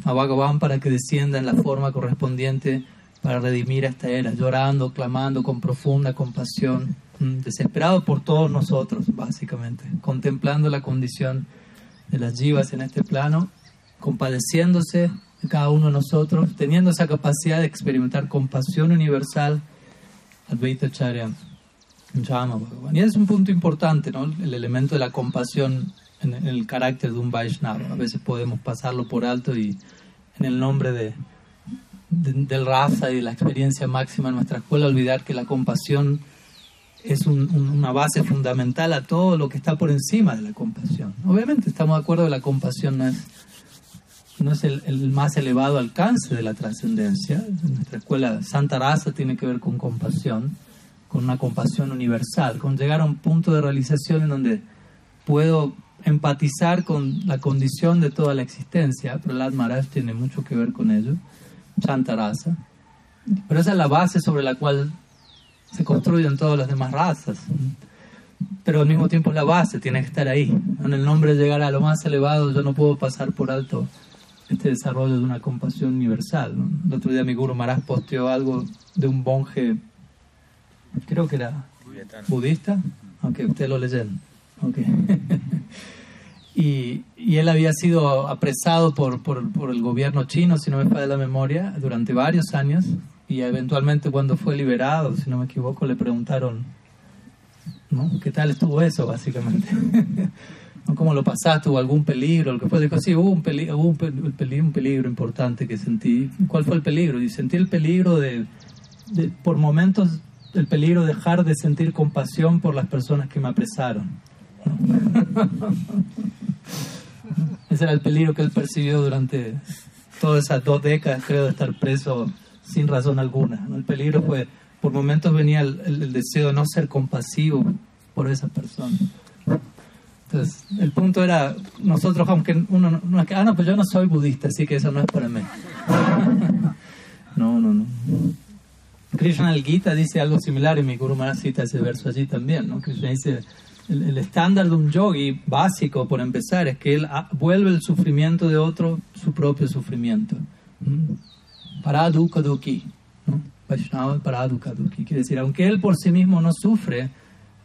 a 0.04 0.14
Bhagavan 0.14 0.60
para 0.60 0.80
que 0.80 0.90
descienda 0.90 1.38
en 1.38 1.46
la 1.46 1.54
forma 1.54 1.92
correspondiente 1.92 2.84
para 3.22 3.40
redimir 3.40 3.86
esta 3.86 4.08
era, 4.10 4.34
llorando, 4.34 4.94
clamando 4.94 5.42
con 5.42 5.62
profunda 5.62 6.14
compasión, 6.14 6.96
mm, 7.20 7.40
desesperado 7.40 8.06
por 8.06 8.24
todos 8.24 8.52
nosotros, 8.52 9.06
básicamente, 9.16 9.84
contemplando 10.02 10.70
la 10.70 10.82
condición 10.82 11.48
de 12.10 12.20
las 12.20 12.40
jivas 12.40 12.74
en 12.74 12.82
este 12.82 13.04
plano, 13.04 13.50
compadeciéndose 14.00 15.10
de 15.42 15.50
cada 15.50 15.70
uno 15.70 15.88
de 15.88 15.94
nosotros, 15.94 16.56
teniendo 16.56 16.92
esa 16.92 17.08
capacidad 17.08 17.60
de 17.60 17.66
experimentar 17.66 18.28
compasión 18.28 18.92
universal, 18.92 19.62
Advaita 20.48 20.92
Charya 22.22 22.56
y 22.94 23.00
es 23.00 23.16
un 23.16 23.26
punto 23.26 23.52
importante, 23.52 24.12
¿no? 24.12 24.26
el 24.26 24.54
elemento 24.54 24.96
de 24.96 25.00
la 25.00 25.12
compasión 25.12 25.94
en, 26.22 26.34
el 26.34 26.66
carácter 26.66 27.12
de 27.12 27.20
un 27.20 27.32
Vaishnava. 27.32 27.92
A 27.92 27.96
veces 27.96 28.22
podemos 28.22 28.60
pasarlo 28.60 29.08
por 29.08 29.26
alto 29.26 29.56
y 29.56 29.78
en 30.40 30.46
el 30.46 30.60
nombre 30.60 30.92
de, 30.92 31.14
del 32.10 32.66
raza 32.66 33.12
y 33.12 33.16
de 33.16 33.22
la 33.22 33.32
experiencia 33.32 33.88
máxima 33.88 34.30
en 34.30 34.36
nuestra 34.36 34.60
escuela 34.60 34.88
olvidar 34.88 35.24
que 35.24 35.34
la 35.34 35.46
compasión 35.46 36.22
es 37.04 37.28
una 37.28 37.92
base 37.92 38.24
fundamental 38.24 38.92
a 38.94 39.04
todo 39.04 39.38
lo 39.38 39.48
que 39.48 39.58
está 39.58 39.78
por 39.78 39.92
encima 39.92 40.36
de 40.36 40.42
la 40.42 40.54
compasión. 40.54 41.14
Obviamente 41.26 41.70
estamos 41.70 41.98
de 41.98 42.02
acuerdo 42.02 42.24
que 42.24 42.32
la 42.32 42.42
compasión 42.42 42.98
no 42.98 43.08
es, 43.08 43.16
no 44.40 44.52
es 44.52 44.64
el, 44.64 44.82
el 44.88 45.12
más 45.12 45.38
elevado 45.38 45.78
alcance 45.78 46.34
de 46.34 46.42
la 46.42 46.56
trascendencia. 46.56 47.46
Nuestra 47.62 48.00
escuela 48.00 48.42
Santa 48.42 48.80
Raza 48.80 49.12
tiene 49.12 49.38
que 49.38 49.46
ver 49.46 49.60
con 49.60 49.78
compasión 49.78 50.58
con 51.08 51.24
una 51.24 51.38
compasión 51.38 51.92
universal, 51.92 52.58
con 52.58 52.78
llegar 52.78 53.02
a 53.02 53.06
un 53.06 53.16
punto 53.16 53.54
de 53.54 53.62
realización 53.62 54.24
en 54.24 54.30
donde 54.30 54.62
puedo 55.26 55.74
empatizar 56.04 56.84
con 56.84 57.26
la 57.26 57.40
condición 57.40 58.00
de 58.00 58.12
toda 58.12 58.34
la 58.34 58.42
existencia. 58.42 59.18
Prahlad 59.18 59.54
Maharaj 59.54 59.88
tiene 59.88 60.14
mucho 60.14 60.44
que 60.44 60.56
ver 60.56 60.72
con 60.72 60.92
ello, 60.92 61.16
Chantarasa. 61.80 62.56
Pero 63.48 63.60
esa 63.60 63.72
es 63.72 63.78
la 63.78 63.88
base 63.88 64.20
sobre 64.22 64.44
la 64.44 64.56
cual 64.56 64.92
se 65.72 65.84
construyen 65.84 66.38
todas 66.38 66.58
las 66.58 66.68
demás 66.68 66.92
razas. 66.92 67.40
Pero 68.64 68.82
al 68.82 68.88
mismo 68.88 69.08
tiempo 69.08 69.32
la 69.32 69.44
base 69.44 69.80
tiene 69.80 70.02
que 70.02 70.08
estar 70.08 70.28
ahí. 70.28 70.56
En 70.84 70.94
el 70.94 71.04
nombre 71.04 71.36
de 71.36 71.44
llegar 71.44 71.62
a 71.62 71.72
lo 71.72 71.82
más 71.82 72.06
elevado, 72.06 72.52
yo 72.52 72.62
no 72.62 72.74
puedo 72.74 72.98
pasar 72.98 73.32
por 73.32 73.50
alto 73.50 73.88
este 74.50 74.70
desarrollo 74.70 75.18
de 75.18 75.24
una 75.24 75.40
compasión 75.40 75.96
universal. 75.96 76.56
El 76.86 76.94
otro 76.94 77.12
día 77.12 77.24
mi 77.24 77.34
Guru 77.34 77.56
Maharaj 77.56 77.82
posteó 77.82 78.28
algo 78.28 78.64
de 78.96 79.08
un 79.08 79.24
monje 79.24 79.78
creo 81.06 81.28
que 81.28 81.36
era 81.36 81.66
budista, 82.28 82.82
aunque 83.22 83.46
usted 83.46 83.68
lo 83.68 83.78
leyeron. 83.78 84.20
Okay. 84.62 84.86
y, 86.56 87.04
y, 87.18 87.38
él 87.38 87.50
había 87.50 87.74
sido 87.74 88.28
apresado 88.28 88.94
por, 88.94 89.22
por, 89.22 89.52
por, 89.52 89.70
el 89.70 89.82
gobierno 89.82 90.24
chino, 90.24 90.58
si 90.58 90.72
no 90.72 90.78
me 90.78 90.90
falla 90.90 91.08
la 91.08 91.18
memoria, 91.18 91.74
durante 91.80 92.14
varios 92.14 92.54
años 92.54 92.86
y, 93.28 93.36
y 93.36 93.42
eventualmente 93.42 94.12
cuando 94.12 94.38
fue 94.38 94.56
liberado, 94.56 95.16
si 95.18 95.30
no 95.30 95.38
me 95.38 95.46
equivoco, 95.46 95.86
le 95.86 95.96
preguntaron, 95.96 96.64
¿no? 97.90 98.20
¿Qué 98.22 98.32
tal 98.32 98.52
estuvo 98.52 98.82
eso, 98.82 99.08
básicamente? 99.08 99.68
¿Cómo 100.94 101.14
lo 101.16 101.24
pasaste? 101.24 101.70
¿Hubo 101.70 101.80
algún 101.80 102.04
peligro? 102.04 102.54
Lo 102.54 102.60
que 102.60 102.70
fue, 102.70 102.80
dijo, 102.80 103.00
sí, 103.00 103.16
hubo, 103.16 103.32
un, 103.32 103.42
peligro, 103.42 103.78
hubo 103.78 103.90
un, 103.90 103.98
peligro, 103.98 104.66
un 104.66 104.72
peligro 104.72 105.10
importante 105.10 105.68
que 105.68 105.78
sentí. 105.78 106.30
¿Cuál 106.48 106.64
fue 106.64 106.76
el 106.76 106.84
peligro? 106.84 107.20
Y 107.22 107.30
sentí 107.30 107.58
el 107.58 107.68
peligro 107.68 108.20
de, 108.20 108.46
de, 109.12 109.30
por 109.44 109.58
momentos, 109.58 110.20
el 110.56 110.68
peligro 110.68 111.02
de 111.02 111.14
dejar 111.14 111.44
de 111.44 111.56
sentir 111.56 111.94
compasión 111.94 112.60
por 112.60 112.76
las 112.76 112.88
personas 112.88 113.30
que 113.30 113.40
me 113.40 113.50
apresaron. 113.50 114.10
Ese 117.70 117.84
era 117.84 117.94
el 117.94 118.02
peligro 118.02 118.34
que 118.34 118.42
él 118.42 118.52
percibió 118.52 119.02
durante 119.02 119.56
todas 120.22 120.46
esas 120.46 120.64
dos 120.64 120.82
décadas, 120.82 121.24
creo, 121.26 121.44
de 121.44 121.52
estar 121.52 121.78
preso 121.78 122.32
sin 122.64 122.88
razón 122.88 123.20
alguna. 123.20 123.68
El 123.76 123.84
peligro 123.84 124.22
fue, 124.22 124.48
por 124.82 124.92
momentos 124.92 125.34
venía 125.34 125.62
el, 125.62 126.14
deseo 126.14 126.48
de 126.48 126.54
no 126.54 126.66
ser 126.66 126.88
compasivo 126.88 127.66
por 128.14 128.30
esa 128.30 128.48
persona. 128.48 128.98
Entonces, 130.32 130.66
el 130.80 130.92
punto 130.92 131.24
era, 131.24 131.56
nosotros, 131.80 132.28
aunque 132.30 132.66
uno 132.70 133.02
no 133.04 133.26
que, 133.26 133.36
ah, 133.36 133.44
no, 133.44 133.56
pues 133.56 133.68
yo 133.68 133.76
no 133.76 133.84
soy 133.84 134.08
budista, 134.08 134.48
así 134.48 134.66
que 134.66 134.78
eso 134.78 134.92
no 134.92 135.02
es 135.02 135.06
para 135.06 135.30
mí. 135.30 135.42
no, 137.36 137.60
no, 137.60 137.74
no. 137.74 137.86
Krishna 139.18 139.54
el 139.54 139.64
Gita 139.64 139.94
dice 139.94 140.20
algo 140.20 140.40
similar 140.40 140.78
y 140.78 140.84
mi 140.84 140.98
Guru 140.98 141.16
Maharaj 141.16 141.38
cita 141.38 141.64
ese 141.64 141.80
verso 141.80 142.10
allí 142.10 142.26
también, 142.26 142.68
¿no? 142.68 142.82
Krishna 142.82 143.10
dice, 143.10 143.42
el, 143.90 144.18
estándar 144.18 144.68
de 144.68 144.76
un 144.76 144.92
yogi 144.92 145.42
básico, 145.46 146.08
por 146.08 146.22
empezar, 146.22 146.68
es 146.68 146.78
que 146.78 146.96
él 146.96 147.08
vuelve 147.34 147.70
el 147.70 147.82
sufrimiento 147.82 148.50
de 148.50 148.58
otro 148.58 149.00
su 149.14 149.34
propio 149.34 149.68
sufrimiento. 149.68 150.36
¿Mm? 150.80 151.14
Paraduka 151.84 152.42
duki. 152.42 152.84
Vaishnava 153.68 154.20
paraduka 154.20 154.74
duki. 154.74 155.06
Quiere 155.06 155.22
decir, 155.22 155.40
aunque 155.40 155.68
él 155.68 155.80
por 155.80 155.96
sí 155.96 156.12
mismo 156.12 156.42
no 156.42 156.52
sufre, 156.54 157.10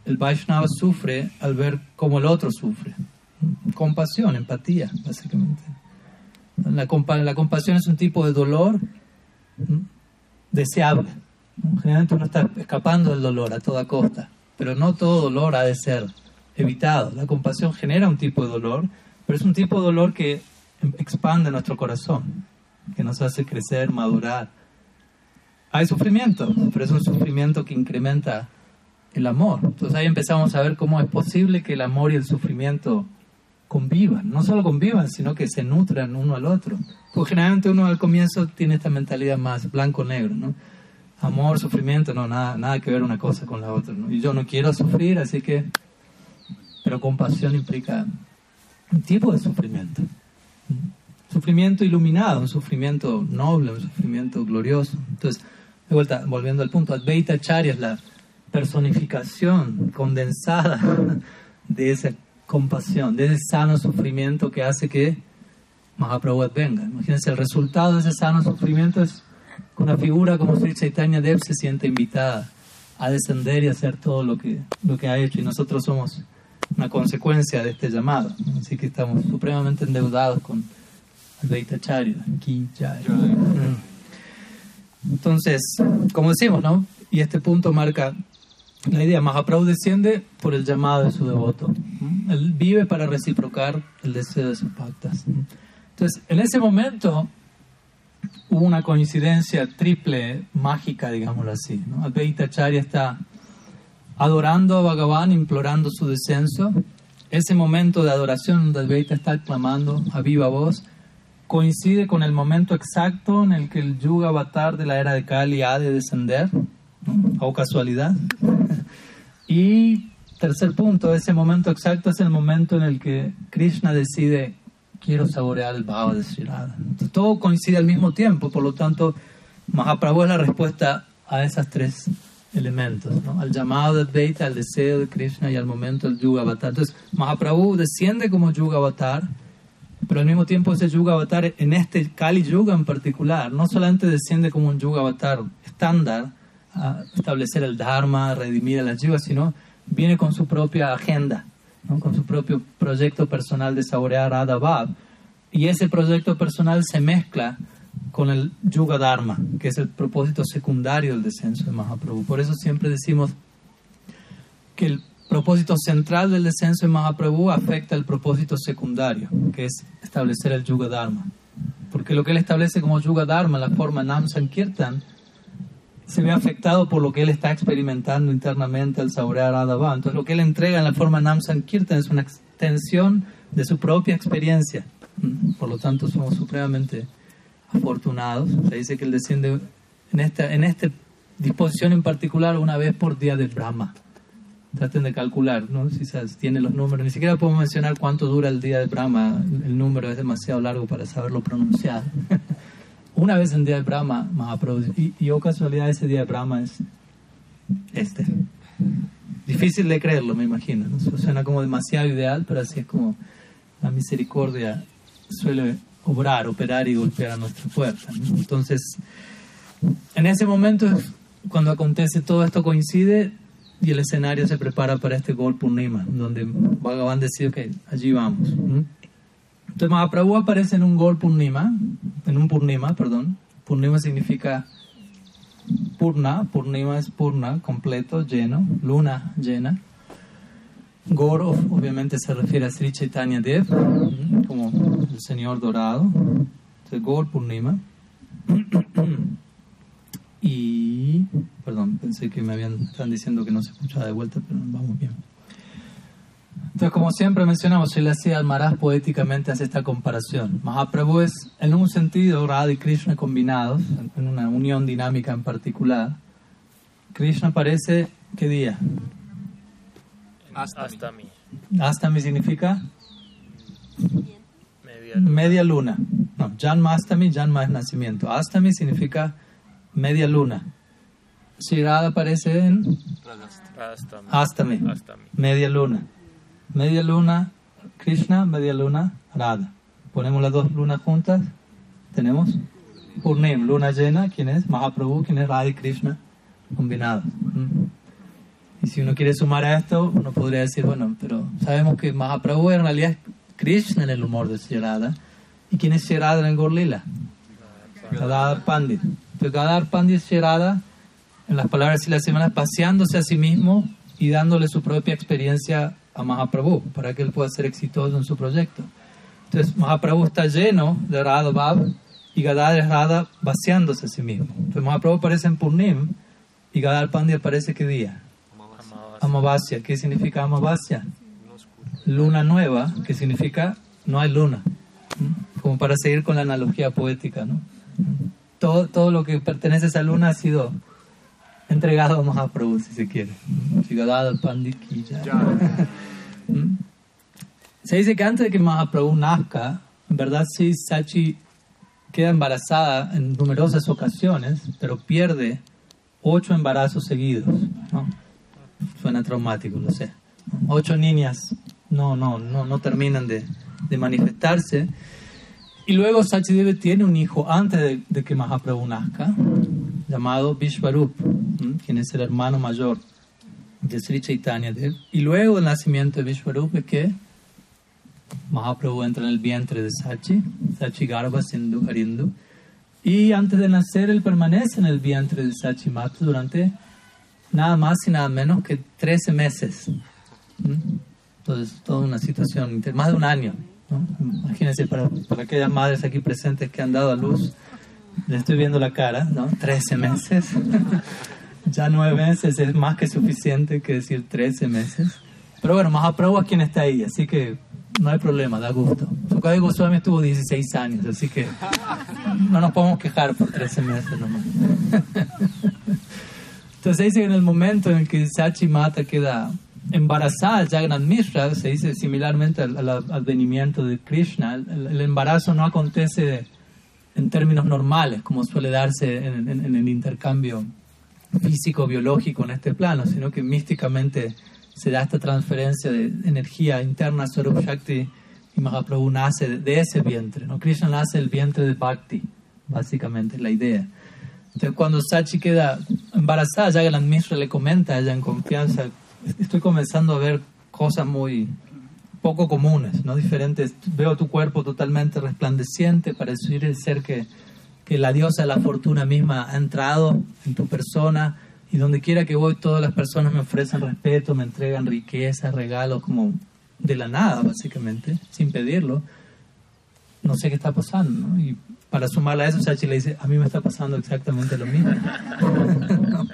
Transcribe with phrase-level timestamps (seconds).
[0.05, 2.95] el Vaishnava sufre al ver cómo el otro sufre.
[3.73, 5.63] Compasión, empatía, básicamente.
[6.57, 6.85] La,
[7.23, 8.79] la compasión es un tipo de dolor
[10.51, 11.09] deseable.
[11.81, 14.29] Generalmente uno está escapando del dolor a toda costa
[14.61, 16.05] pero no todo dolor ha de ser
[16.55, 17.11] evitado.
[17.15, 18.87] La compasión genera un tipo de dolor,
[19.25, 20.43] pero es un tipo de dolor que
[20.99, 22.45] expande nuestro corazón,
[22.95, 24.51] que nos hace crecer, madurar.
[25.71, 28.49] Hay sufrimiento, pero es un sufrimiento que incrementa
[29.15, 29.61] el amor.
[29.63, 33.07] Entonces ahí empezamos a ver cómo es posible que el amor y el sufrimiento
[33.67, 34.29] convivan.
[34.29, 36.77] No solo convivan, sino que se nutran uno al otro.
[37.15, 40.53] Porque generalmente uno al comienzo tiene esta mentalidad más blanco-negro, ¿no?
[41.21, 43.93] Amor, sufrimiento, no, nada, nada que ver una cosa con la otra.
[44.09, 45.65] Y yo no quiero sufrir, así que,
[46.83, 48.05] pero compasión implica
[48.91, 50.01] un tipo de sufrimiento.
[51.31, 54.97] Sufrimiento iluminado, un sufrimiento noble, un sufrimiento glorioso.
[55.09, 55.41] Entonces,
[55.87, 57.99] de vuelta, volviendo al punto, Advaita Acharya es la
[58.51, 60.79] personificación condensada
[61.67, 62.11] de esa
[62.47, 65.17] compasión, de ese sano sufrimiento que hace que
[65.97, 66.83] Mahaprabhu venga.
[66.83, 69.23] Imagínense, el resultado de ese sano sufrimiento es
[69.81, 72.49] una figura como Sri Chaitanya Dev se siente invitada
[72.97, 76.21] a descender y hacer todo lo que, lo que ha hecho y nosotros somos
[76.77, 78.33] una consecuencia de este llamado.
[78.59, 80.63] Así que estamos supremamente endeudados con
[81.43, 82.17] Advaita Charya.
[82.17, 83.75] Mm.
[85.11, 85.61] Entonces,
[86.13, 86.85] como decimos, ¿no?
[87.09, 88.15] Y este punto marca
[88.89, 91.73] la idea, Mahaprabhu desciende por el llamado de su devoto.
[92.29, 95.25] Él vive para reciprocar el deseo de sus pactas.
[95.91, 97.27] Entonces, en ese momento,
[98.49, 101.83] hubo una coincidencia triple, mágica, digámoslo así.
[101.87, 102.03] ¿no?
[102.03, 103.19] Advaita Acharya está
[104.17, 106.73] adorando a Bhagavan, implorando su descenso.
[107.29, 110.83] Ese momento de adoración donde Advaita está clamando a viva voz
[111.51, 115.25] coincide con el momento exacto en el que el Yuga Avatar de la era de
[115.25, 116.49] Kali ha de descender,
[117.39, 118.15] o casualidad.
[119.49, 124.55] y tercer punto, ese momento exacto es el momento en el que Krishna decide
[125.03, 126.47] quiero saborear el bhava de Sri
[127.11, 129.15] Todo coincide al mismo tiempo, por lo tanto,
[129.67, 132.09] Mahaprabhu es la respuesta a esos tres
[132.53, 136.69] elementos, al llamado de Advaita, al deseo de Krishna y al momento del Yuga Avatar.
[136.69, 139.23] Entonces, Mahaprabhu desciende como Yuga Avatar,
[140.07, 144.07] pero al mismo tiempo ese Yuga Avatar, en este Kali Yuga en particular, no solamente
[144.07, 146.31] desciende como un Yuga Avatar estándar,
[146.73, 149.53] a establecer el Dharma, a redimir a las yugas, sino
[149.87, 151.45] viene con su propia agenda
[151.99, 154.89] con su propio proyecto personal de saborear Adabab.
[155.51, 157.57] Y ese proyecto personal se mezcla
[158.11, 162.23] con el Yuga Dharma, que es el propósito secundario del descenso de Mahaprabhu.
[162.23, 163.31] Por eso siempre decimos
[164.75, 170.51] que el propósito central del descenso de Mahaprabhu afecta el propósito secundario, que es establecer
[170.51, 171.25] el Yuga Dharma.
[171.91, 175.03] Porque lo que él establece como Yuga Dharma, la forma Nam Sankirtan,
[176.11, 179.93] se ve afectado por lo que él está experimentando internamente al saborear Adava.
[179.93, 183.77] Entonces, lo que él entrega en la forma Nam Sankirtan es una extensión de su
[183.77, 184.85] propia experiencia.
[185.17, 187.07] Mm, por lo tanto, somos supremamente
[187.73, 188.49] afortunados.
[188.67, 189.61] Se dice que él desciende
[190.11, 190.89] en esta, en esta
[191.37, 193.93] disposición en particular una vez por día de Brahma.
[194.75, 195.89] Traten de calcular, ¿no?
[195.89, 197.05] Si se tiene los números.
[197.05, 199.41] Ni siquiera podemos mencionar cuánto dura el día de Brahma.
[199.63, 202.03] El número es demasiado largo para saberlo pronunciar.
[203.15, 206.61] una vez en día de Brahma, Mahaprabhu, y, y oh casualidad ese día de Brahma
[206.61, 206.77] es
[207.93, 208.25] este.
[209.45, 210.85] Difícil de creerlo, me imagino.
[211.17, 213.15] Suena como demasiado ideal, pero así es como
[213.81, 214.83] la misericordia
[215.29, 218.11] suele obrar, operar y golpear a nuestra puerta.
[218.35, 218.97] Entonces,
[220.15, 220.87] en ese momento,
[221.49, 223.31] cuando acontece todo esto coincide
[223.81, 228.53] y el escenario se prepara para este Gol Purnima, donde Bhagavan decide que allí vamos.
[229.71, 231.73] Entonces Mahaprabhu aparece en un Gol Purnima,
[232.25, 233.37] en un Purnima, perdón.
[233.63, 234.65] Purnima significa
[235.97, 239.79] Purna, Purnima es Purna, completo, lleno, luna llena.
[241.07, 243.67] Gor obviamente se refiere a Sri Chaitanya Dev,
[244.47, 244.69] como
[245.09, 246.03] el Señor dorado.
[246.03, 247.79] Entonces, Gor Purnima.
[250.41, 251.25] y,
[251.65, 254.99] perdón, pensé que me habían, están diciendo que no se escuchaba de vuelta, pero vamos
[254.99, 255.11] bien.
[256.73, 260.61] Entonces, como siempre mencionamos, Sri Almaraz poéticamente hace esta comparación.
[260.63, 263.81] Mahaprabhu es, en un sentido, Radha y Krishna combinados,
[264.15, 266.15] en una unión dinámica en particular.
[267.13, 268.07] Krishna aparece,
[268.37, 268.79] ¿qué día?
[270.53, 271.25] Astami.
[271.79, 272.81] Astami significa
[274.83, 275.29] Media luna.
[275.29, 275.97] media luna.
[276.37, 278.31] No, Janma Astami, Janma es nacimiento.
[278.31, 279.35] Astami significa
[279.93, 280.73] media luna.
[281.59, 282.97] Sri Radha aparece en.
[284.29, 285.25] Astami, Astami.
[285.33, 286.07] media luna.
[286.73, 287.51] Media luna
[287.97, 289.71] Krishna, media luna Radha.
[290.13, 291.41] Ponemos las dos lunas juntas,
[292.15, 292.57] tenemos
[293.21, 294.69] Purnim, luna llena, ¿quién es?
[294.69, 296.17] Mahaprabhu, ¿quién es Radha y Krishna?
[296.75, 297.25] Combinados.
[297.25, 297.85] ¿Mm?
[298.83, 302.71] Y si uno quiere sumar a esto, uno podría decir, bueno, pero sabemos que Mahaprabhu
[302.71, 303.17] en realidad es
[303.57, 305.13] Krishna en el humor de Sri Radha.
[305.69, 307.03] ¿Y quién es Sri Radha en Gorlila?
[308.11, 309.01] Gadadhar Pandit.
[309.03, 310.81] Entonces Gadadhar Pandit es Sri Radha,
[311.47, 315.97] en las palabras de la semana, paseándose a sí mismo y dándole su propia experiencia
[316.13, 318.83] a Mahaprabhu para que él pueda ser exitoso en su proyecto.
[319.45, 321.87] Entonces Mahaprabhu está lleno de Radha Bhav
[322.35, 324.47] y Gadadhar es Radha vaciándose a sí mismo.
[324.57, 326.09] Entonces Mahaprabhu aparece en Purnim
[326.73, 328.21] y Gadadhar Pandit aparece qué día?
[329.19, 329.83] Amavasya.
[329.83, 331.05] ¿Qué significa Amavasya?
[332.05, 334.63] Luna nueva, que significa no hay luna.
[335.61, 337.61] Como para seguir con la analogía poética, ¿no?
[338.57, 340.71] Todo, todo lo que pertenece a esa luna ha sido
[341.71, 343.31] entregado a Mahaprabhu, si se quiere.
[346.47, 346.77] ¿Mm?
[347.83, 351.37] Se dice que antes de que Mahaprabhu nazca, en verdad sí, Sachi
[352.11, 355.61] queda embarazada en numerosas ocasiones, pero pierde
[356.21, 357.47] ocho embarazos seguidos.
[357.91, 358.07] ¿no?
[359.01, 360.11] Suena traumático, lo sé.
[360.67, 361.55] Ocho niñas
[361.89, 363.45] no, no, no, no terminan de,
[363.89, 364.89] de manifestarse.
[365.87, 369.33] Y luego Sachideva tiene un hijo antes de, de que Mahaprabhu nazca,
[370.07, 371.13] llamado Vishwarup,
[371.61, 371.77] ¿m?
[371.85, 372.97] quien es el hermano mayor
[373.81, 374.73] de Sri Chaitanya.
[375.11, 377.11] Y luego el nacimiento de Vishwarup es que
[378.51, 380.41] Mahaprabhu entra en el vientre de Sachi,
[380.79, 382.31] Sachi Garbha Sindhu Harindu.
[383.03, 386.71] Y antes de nacer, él permanece en el vientre de Sachi Matu durante
[387.51, 389.89] nada más y nada menos que 13 meses.
[391.39, 393.53] Entonces, toda una situación, más de un año.
[393.89, 394.05] ¿no?
[394.45, 397.53] Imagínense, para, para aquellas madres aquí presentes que han dado a luz,
[398.27, 399.47] le estoy viendo la cara, ¿no?
[399.59, 400.45] 13 meses.
[401.65, 405.19] Ya 9 meses es más que suficiente que decir 13 meses.
[405.61, 407.57] Pero bueno, Mahaprabhu es quien está ahí, así que
[408.01, 409.07] no hay problema, da gusto.
[409.29, 411.45] Sukade Goswami estuvo 16 años, así que
[412.49, 414.41] no nos podemos quejar por 13 meses nomás.
[416.77, 419.51] Entonces dice que en el momento en el que Sachi Mata queda
[419.91, 425.63] embarazada, Jagannath Mishra, se dice similarmente al, al advenimiento de Krishna, el, el embarazo no
[425.65, 426.45] acontece
[427.15, 430.63] en términos normales, como suele darse en, en- en el intercambio
[431.39, 434.35] físico-biológico en este plano, sino que místicamente
[434.75, 438.09] se da esta transferencia de energía interna, Swarup Shakti,
[438.55, 440.45] y Mahaprabhu nace de, ese vientre.
[440.45, 440.59] ¿no?
[440.59, 442.21] Krishna nace del vientre de Bhakti,
[442.67, 443.87] básicamente, es la idea.
[444.53, 445.79] Entonces, cuando Sachi queda
[446.13, 448.85] embarazada, Jagannath Mishra le comenta a ella en confianza,
[449.39, 450.41] estoy comenzando a ver
[450.71, 451.47] cosas muy
[452.21, 453.15] poco comunes, ¿no?
[453.15, 453.73] Diferentes.
[453.95, 457.25] Veo tu cuerpo totalmente resplandeciente, parece el ser que,
[457.91, 461.35] que la diosa de la fortuna misma ha entrado en tu persona
[461.73, 466.01] y donde quiera que voy todas las personas me ofrecen respeto, me entregan riqueza, regalos,
[466.01, 466.31] como
[466.79, 469.03] de la nada, básicamente, sin pedirlo.
[470.23, 471.37] No sé qué está pasando, ¿no?
[471.37, 471.57] Y
[471.89, 474.91] para sumarle a eso, Sachi le dice, a mí me está pasando exactamente lo mismo.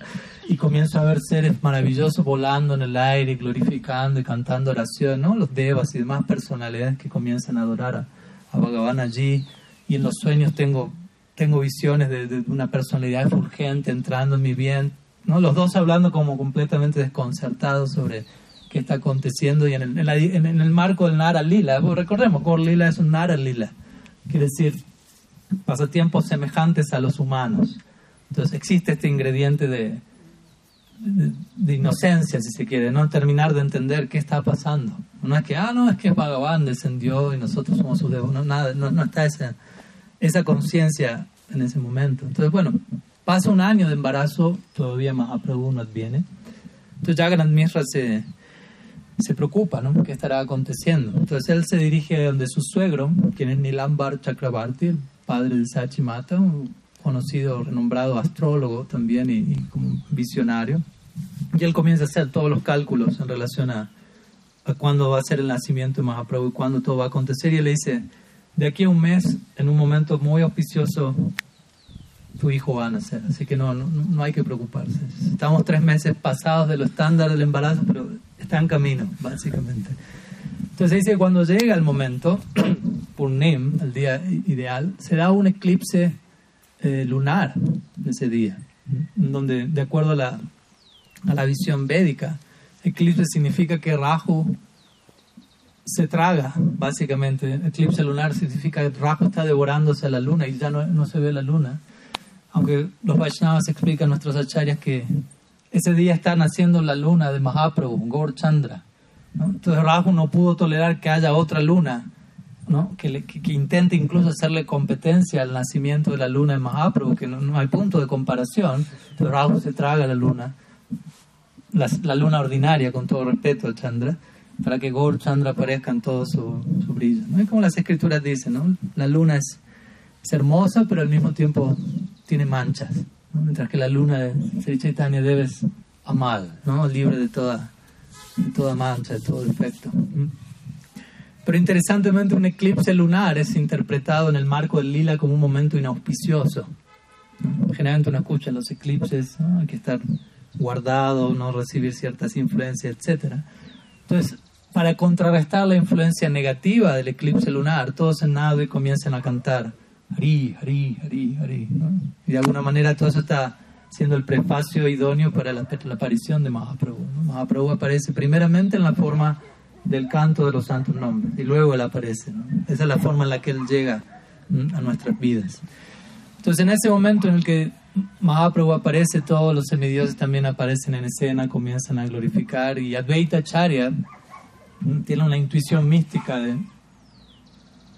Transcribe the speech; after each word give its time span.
y 0.48 0.58
comienzo 0.58 1.00
a 1.00 1.06
ver 1.06 1.18
seres 1.28 1.56
maravillosos 1.64 2.24
volando 2.24 2.76
en 2.76 2.84
el 2.84 2.96
aire, 2.96 3.34
glorificando 3.34 4.20
y 4.20 4.24
cantando 4.24 4.70
oración, 4.70 5.22
¿no? 5.22 5.36
Los 5.36 5.56
devas 5.56 5.96
y 5.96 5.98
demás 5.98 6.24
personalidades 6.28 7.00
que 7.00 7.10
comienzan 7.10 7.58
a 7.58 7.64
adorar 7.64 7.96
a, 7.96 8.08
a 8.56 8.60
Bhagavan 8.60 9.00
allí. 9.00 9.44
Y 9.88 9.96
en 9.96 10.04
los 10.04 10.14
sueños 10.22 10.54
tengo, 10.54 10.94
tengo 11.38 11.60
visiones 11.62 12.10
de, 12.10 12.28
de 12.28 12.44
una 12.52 12.68
personalidad 12.68 13.30
fulgente 13.30 13.92
entrando 13.92 14.36
en 14.36 14.42
mi 14.42 14.54
bien, 14.56 14.92
¿no? 15.24 15.40
Los 15.40 15.56
dos 15.56 15.76
hablando 15.78 16.12
como 16.12 16.36
completamente 16.38 17.00
desconcertados 17.00 17.92
sobre 17.94 18.26
qué 18.70 18.80
está 18.80 18.96
aconteciendo 18.96 19.68
y 19.68 19.74
en 19.76 19.82
el, 19.84 19.98
en 19.98 20.06
la- 20.06 20.16
en- 20.18 20.46
en 20.46 20.60
el 20.62 20.72
marco 20.72 21.08
del 21.08 21.18
Nara 21.18 21.44
Lila. 21.44 21.80
Pues 21.80 21.96
recordemos, 21.96 22.44
Gaur 22.44 22.60
Lila 22.60 22.90
es 22.90 22.98
un 22.98 23.12
Nara 23.12 23.38
Lila, 23.38 23.72
quiere 24.30 24.48
decir 24.48 24.84
pasatiempos 25.66 26.26
semejantes 26.26 26.92
a 26.92 27.00
los 27.00 27.20
humanos. 27.20 27.78
Entonces 28.30 28.54
existe 28.54 28.92
este 28.94 29.08
ingrediente 29.08 29.68
de, 29.68 30.00
de, 31.00 31.32
de 31.56 31.74
inocencia, 31.76 32.42
si 32.42 32.52
se 32.52 32.66
quiere, 32.66 32.92
no 32.92 33.08
terminar 33.10 33.54
de 33.54 33.62
entender 33.62 34.10
qué 34.10 34.18
está 34.18 34.42
pasando. 34.42 34.92
No 35.22 35.38
es 35.38 35.44
que, 35.44 35.56
ah, 35.56 35.72
no, 35.74 35.90
es 35.90 35.98
que 35.98 36.12
Bhagavan 36.12 36.66
descendió 36.66 37.34
y 37.34 37.38
nosotros 37.38 37.78
somos 37.78 38.00
sus 38.00 38.12
devotos. 38.12 38.34
No, 38.34 38.44
nada, 38.44 38.74
no, 38.74 38.92
no 38.92 39.04
está 39.04 39.24
esa, 39.26 39.56
esa 40.20 40.44
conciencia 40.44 41.28
en 41.50 41.62
ese 41.62 41.80
momento. 41.80 42.26
Entonces, 42.26 42.52
bueno, 42.52 42.74
pasa 43.26 43.50
un 43.50 43.62
año 43.62 43.88
de 43.88 43.94
embarazo, 43.94 44.58
todavía 44.76 45.14
Mahaprabhu 45.14 45.72
no 45.72 45.82
adviene. 45.82 46.24
Entonces 47.00 47.18
Jagannath 47.18 47.50
Mishra 47.50 47.84
se, 47.86 48.24
se 49.20 49.36
preocupa, 49.36 49.82
¿no? 49.82 50.04
¿Qué 50.04 50.12
estará 50.12 50.40
aconteciendo? 50.40 51.18
Entonces 51.18 51.50
él 51.50 51.66
se 51.66 51.78
dirige 51.78 52.16
a 52.18 52.28
donde 52.28 52.48
su 52.48 52.62
suegro, 52.62 53.12
quien 53.36 53.50
es 53.50 53.58
Nilambar 53.58 54.22
Chakrabarti, 54.22 54.88
el 54.88 54.98
padre 55.26 55.58
de 55.58 55.66
Sachi 55.66 56.02
Mata, 56.02 56.40
conocido, 57.04 57.64
renombrado 57.64 58.18
astrólogo 58.18 58.86
también 58.86 59.30
y, 59.30 59.38
y 59.38 59.56
como 59.70 60.04
visionario. 60.10 60.82
Y 61.58 61.64
él 61.64 61.74
comienza 61.74 62.04
a 62.04 62.08
hacer 62.08 62.32
todos 62.32 62.50
los 62.50 62.64
cálculos 62.64 63.20
en 63.20 63.28
relación 63.28 63.70
a, 63.70 63.90
a 64.66 64.74
cuándo 64.74 65.10
va 65.10 65.20
a 65.20 65.24
ser 65.24 65.40
el 65.40 65.48
nacimiento 65.48 66.02
de 66.02 66.08
Mahaprabhu 66.08 66.50
y 66.50 66.52
cuándo 66.52 66.82
todo 66.82 66.98
va 66.98 67.06
a 67.06 67.08
acontecer. 67.08 67.54
Y 67.54 67.58
él 67.58 67.64
le 67.64 67.70
dice, 67.72 68.04
de 68.58 68.68
aquí 68.68 68.84
a 68.84 68.90
un 68.90 69.00
mes, 69.00 69.38
en 69.56 69.70
un 69.70 69.78
momento 69.78 70.18
muy 70.18 70.42
auspicioso, 70.42 71.16
tu 72.40 72.52
hijo 72.52 72.76
va 72.76 72.88
a 72.88 72.92
nacer. 72.92 73.22
Así 73.30 73.46
que 73.46 73.56
no, 73.56 73.74
no, 73.74 73.86
no 73.88 74.24
hay 74.24 74.34
que 74.34 74.44
preocuparse. 74.44 75.00
Estamos 75.32 75.64
tres 75.64 75.82
meses 75.82 76.16
pasados 76.20 76.68
de 76.68 76.78
lo 76.78 76.86
estándar 76.86 77.30
del 77.32 77.42
embarazo, 77.42 77.84
pero 77.88 78.10
está 78.40 78.58
en 78.58 78.68
camino, 78.68 79.10
básicamente. 79.20 79.90
Entonces 80.72 81.06
dice, 81.06 81.18
cuando 81.18 81.44
llega 81.44 81.76
el 81.76 81.84
momento, 81.84 82.40
Purnim, 83.16 83.80
el 83.82 83.94
día 83.94 84.22
ideal, 84.48 84.94
se 84.98 85.16
da 85.16 85.32
un 85.32 85.48
eclipse 85.48 86.14
eh, 86.82 87.06
lunar 87.08 87.54
ese 88.08 88.28
día, 88.30 88.58
donde 89.16 89.68
de 89.68 89.82
acuerdo 89.82 90.12
a 90.12 90.16
la, 90.16 90.40
a 91.28 91.34
la 91.34 91.46
visión 91.46 91.88
védica, 91.88 92.38
eclipse 92.84 93.26
significa 93.26 93.80
que 93.80 93.96
Rahu 93.96 94.56
se 95.88 96.08
traga, 96.08 96.54
básicamente. 96.58 97.62
Eclipse 97.66 98.04
lunar 98.04 98.34
significa 98.34 98.82
que 98.82 99.00
Rahu 99.00 99.26
está 99.26 99.46
devorándose 99.46 100.06
a 100.06 100.10
la 100.10 100.20
luna 100.20 100.46
y 100.46 100.58
ya 100.58 100.70
no, 100.70 100.86
no 100.86 101.06
se 101.06 101.20
ve 101.20 101.32
la 101.32 101.42
luna. 101.42 101.80
Aunque 102.52 102.90
los 103.04 103.18
Vaishnavas 103.18 103.70
explican, 103.70 104.10
nuestros 104.10 104.36
acharyas, 104.36 104.80
que 104.80 105.06
ese 105.72 105.94
día 105.94 106.14
está 106.14 106.36
naciendo 106.36 106.82
la 106.82 106.96
luna 106.96 107.32
de 107.32 107.40
Mahaprabhu, 107.40 108.10
Gaur 108.10 108.36
Chandra. 108.36 108.84
¿no? 109.34 109.46
Entonces 109.46 109.82
Rahu 109.82 110.12
no 110.12 110.30
pudo 110.30 110.58
tolerar 110.58 111.00
que 111.00 111.10
haya 111.10 111.34
otra 111.34 111.62
luna 111.62 112.06
¿no? 112.68 112.96
que, 112.98 113.24
que, 113.24 113.54
intente 113.54 113.96
incluso 113.96 114.30
hacerle 114.30 114.66
competencia 114.66 115.42
al 115.42 115.54
nacimiento 115.54 116.12
de 116.12 116.18
la 116.18 116.28
luna 116.28 116.54
de 116.54 116.60
Mahaprabhu, 116.60 117.16
que 117.16 117.28
no, 117.28 117.40
no 117.40 117.58
hay 117.58 117.68
punto 117.68 118.02
de 118.02 118.08
comparación. 118.08 118.86
Entonces 119.12 119.34
Rahu 119.34 119.62
se 119.62 119.72
traga 119.72 120.06
la 120.06 120.16
luna, 120.16 120.54
la, 121.72 121.88
la, 122.04 122.16
luna 122.16 122.42
ordinaria, 122.42 122.92
con 122.92 123.08
todo 123.08 123.24
respeto 123.24 123.68
al 123.68 123.76
Chandra, 123.76 124.18
para 124.64 124.80
que 124.80 124.92
Gaur 124.92 125.20
Chandra 125.20 125.52
aparezca 125.52 125.92
en 125.92 126.02
todo 126.02 126.26
su, 126.26 126.64
su 126.86 126.94
brillo. 126.94 127.24
¿no? 127.28 127.40
Es 127.40 127.50
como 127.50 127.62
las 127.62 127.78
escrituras 127.78 128.24
dicen, 128.24 128.54
¿no? 128.54 128.76
la 128.96 129.08
luna 129.08 129.36
es, 129.36 129.60
es 130.24 130.34
hermosa, 130.34 130.86
pero 130.88 131.02
al 131.02 131.10
mismo 131.10 131.32
tiempo 131.34 131.78
tiene 132.26 132.46
manchas, 132.46 132.92
¿no? 133.34 133.42
mientras 133.42 133.70
que 133.70 133.78
la 133.78 133.88
luna 133.88 134.20
de 134.20 134.62
Sri 134.62 134.78
Chaitanya 134.78 135.22
debe 135.22 135.44
es 135.44 135.66
amal, 136.06 136.60
¿no? 136.66 136.88
libre 136.88 137.18
de 137.18 137.28
toda, 137.28 137.72
de 138.36 138.52
toda 138.52 138.76
mancha, 138.76 139.14
de 139.14 139.22
todo 139.22 139.44
defecto. 139.44 139.92
Pero 141.46 141.58
interesantemente 141.58 142.36
un 142.36 142.46
eclipse 142.46 142.94
lunar 142.94 143.38
es 143.38 143.56
interpretado 143.56 144.30
en 144.30 144.36
el 144.36 144.46
marco 144.46 144.80
del 144.80 144.92
lila 144.92 145.18
como 145.18 145.34
un 145.34 145.40
momento 145.40 145.78
inauspicioso. 145.78 146.68
Generalmente 147.74 148.10
uno 148.10 148.20
escucha 148.20 148.52
los 148.52 148.70
eclipses, 148.72 149.38
hay 149.40 149.68
que 149.68 149.76
estar 149.76 150.02
guardado, 150.56 151.34
no 151.34 151.52
recibir 151.52 151.94
ciertas 151.94 152.36
influencias, 152.36 152.98
etc. 152.98 153.36
Entonces, 154.02 154.40
para 154.78 154.94
contrarrestar 154.94 155.68
la 155.68 155.76
influencia 155.76 156.30
negativa 156.30 156.96
del 156.96 157.08
eclipse 157.08 157.50
lunar, 157.50 157.94
todos 157.94 158.22
en 158.22 158.34
Nadu 158.34 158.68
comienzan 158.68 159.16
a 159.16 159.24
cantar 159.24 159.74
Hari, 160.16 160.56
Hari, 160.62 160.98
Hari, 161.04 161.38
Hari. 161.42 161.68
¿no? 161.72 162.00
Y 162.28 162.34
de 162.34 162.38
alguna 162.38 162.62
manera 162.62 162.96
todo 162.96 163.10
eso 163.10 163.22
está 163.22 163.58
siendo 163.90 164.16
el 164.16 164.24
prefacio 164.24 164.88
idóneo 164.88 165.32
para 165.32 165.52
la, 165.52 165.68
la 165.84 165.94
aparición 165.96 166.44
de 166.44 166.52
Mahaprabhu. 166.52 167.00
¿no? 167.16 167.24
Mahaprabhu 167.24 167.72
aparece 167.72 168.14
primeramente 168.14 168.78
en 168.78 168.84
la 168.84 168.94
forma 168.94 169.42
del 169.84 170.08
canto 170.10 170.46
de 170.46 170.52
los 170.52 170.68
santos 170.68 170.94
nombres 170.94 171.34
y 171.40 171.44
luego 171.44 171.74
él 171.74 171.82
aparece. 171.82 172.32
¿no? 172.32 172.46
Esa 172.68 172.84
es 172.84 172.88
la 172.88 173.00
forma 173.00 173.24
en 173.24 173.32
la 173.32 173.42
que 173.42 173.50
él 173.50 173.62
llega 173.68 174.04
a 174.76 174.82
nuestras 174.82 175.20
vidas. 175.20 175.60
Entonces, 176.38 176.62
en 176.62 176.70
ese 176.70 176.88
momento 176.92 177.28
en 177.28 177.34
el 177.34 177.44
que 177.44 177.72
Mahaprabhu 178.22 178.74
aparece, 178.74 179.22
todos 179.22 179.56
los 179.56 179.66
semidioses 179.66 180.16
también 180.16 180.46
aparecen 180.46 180.94
en 180.94 181.06
escena, 181.06 181.50
comienzan 181.50 181.98
a 181.98 182.06
glorificar 182.06 182.78
y 182.78 182.96
Advaita 182.96 183.42
Charya 183.42 183.92
tiene 185.06 185.24
una 185.24 185.38
intuición 185.38 185.88
mística 185.88 186.38
de 186.38 186.58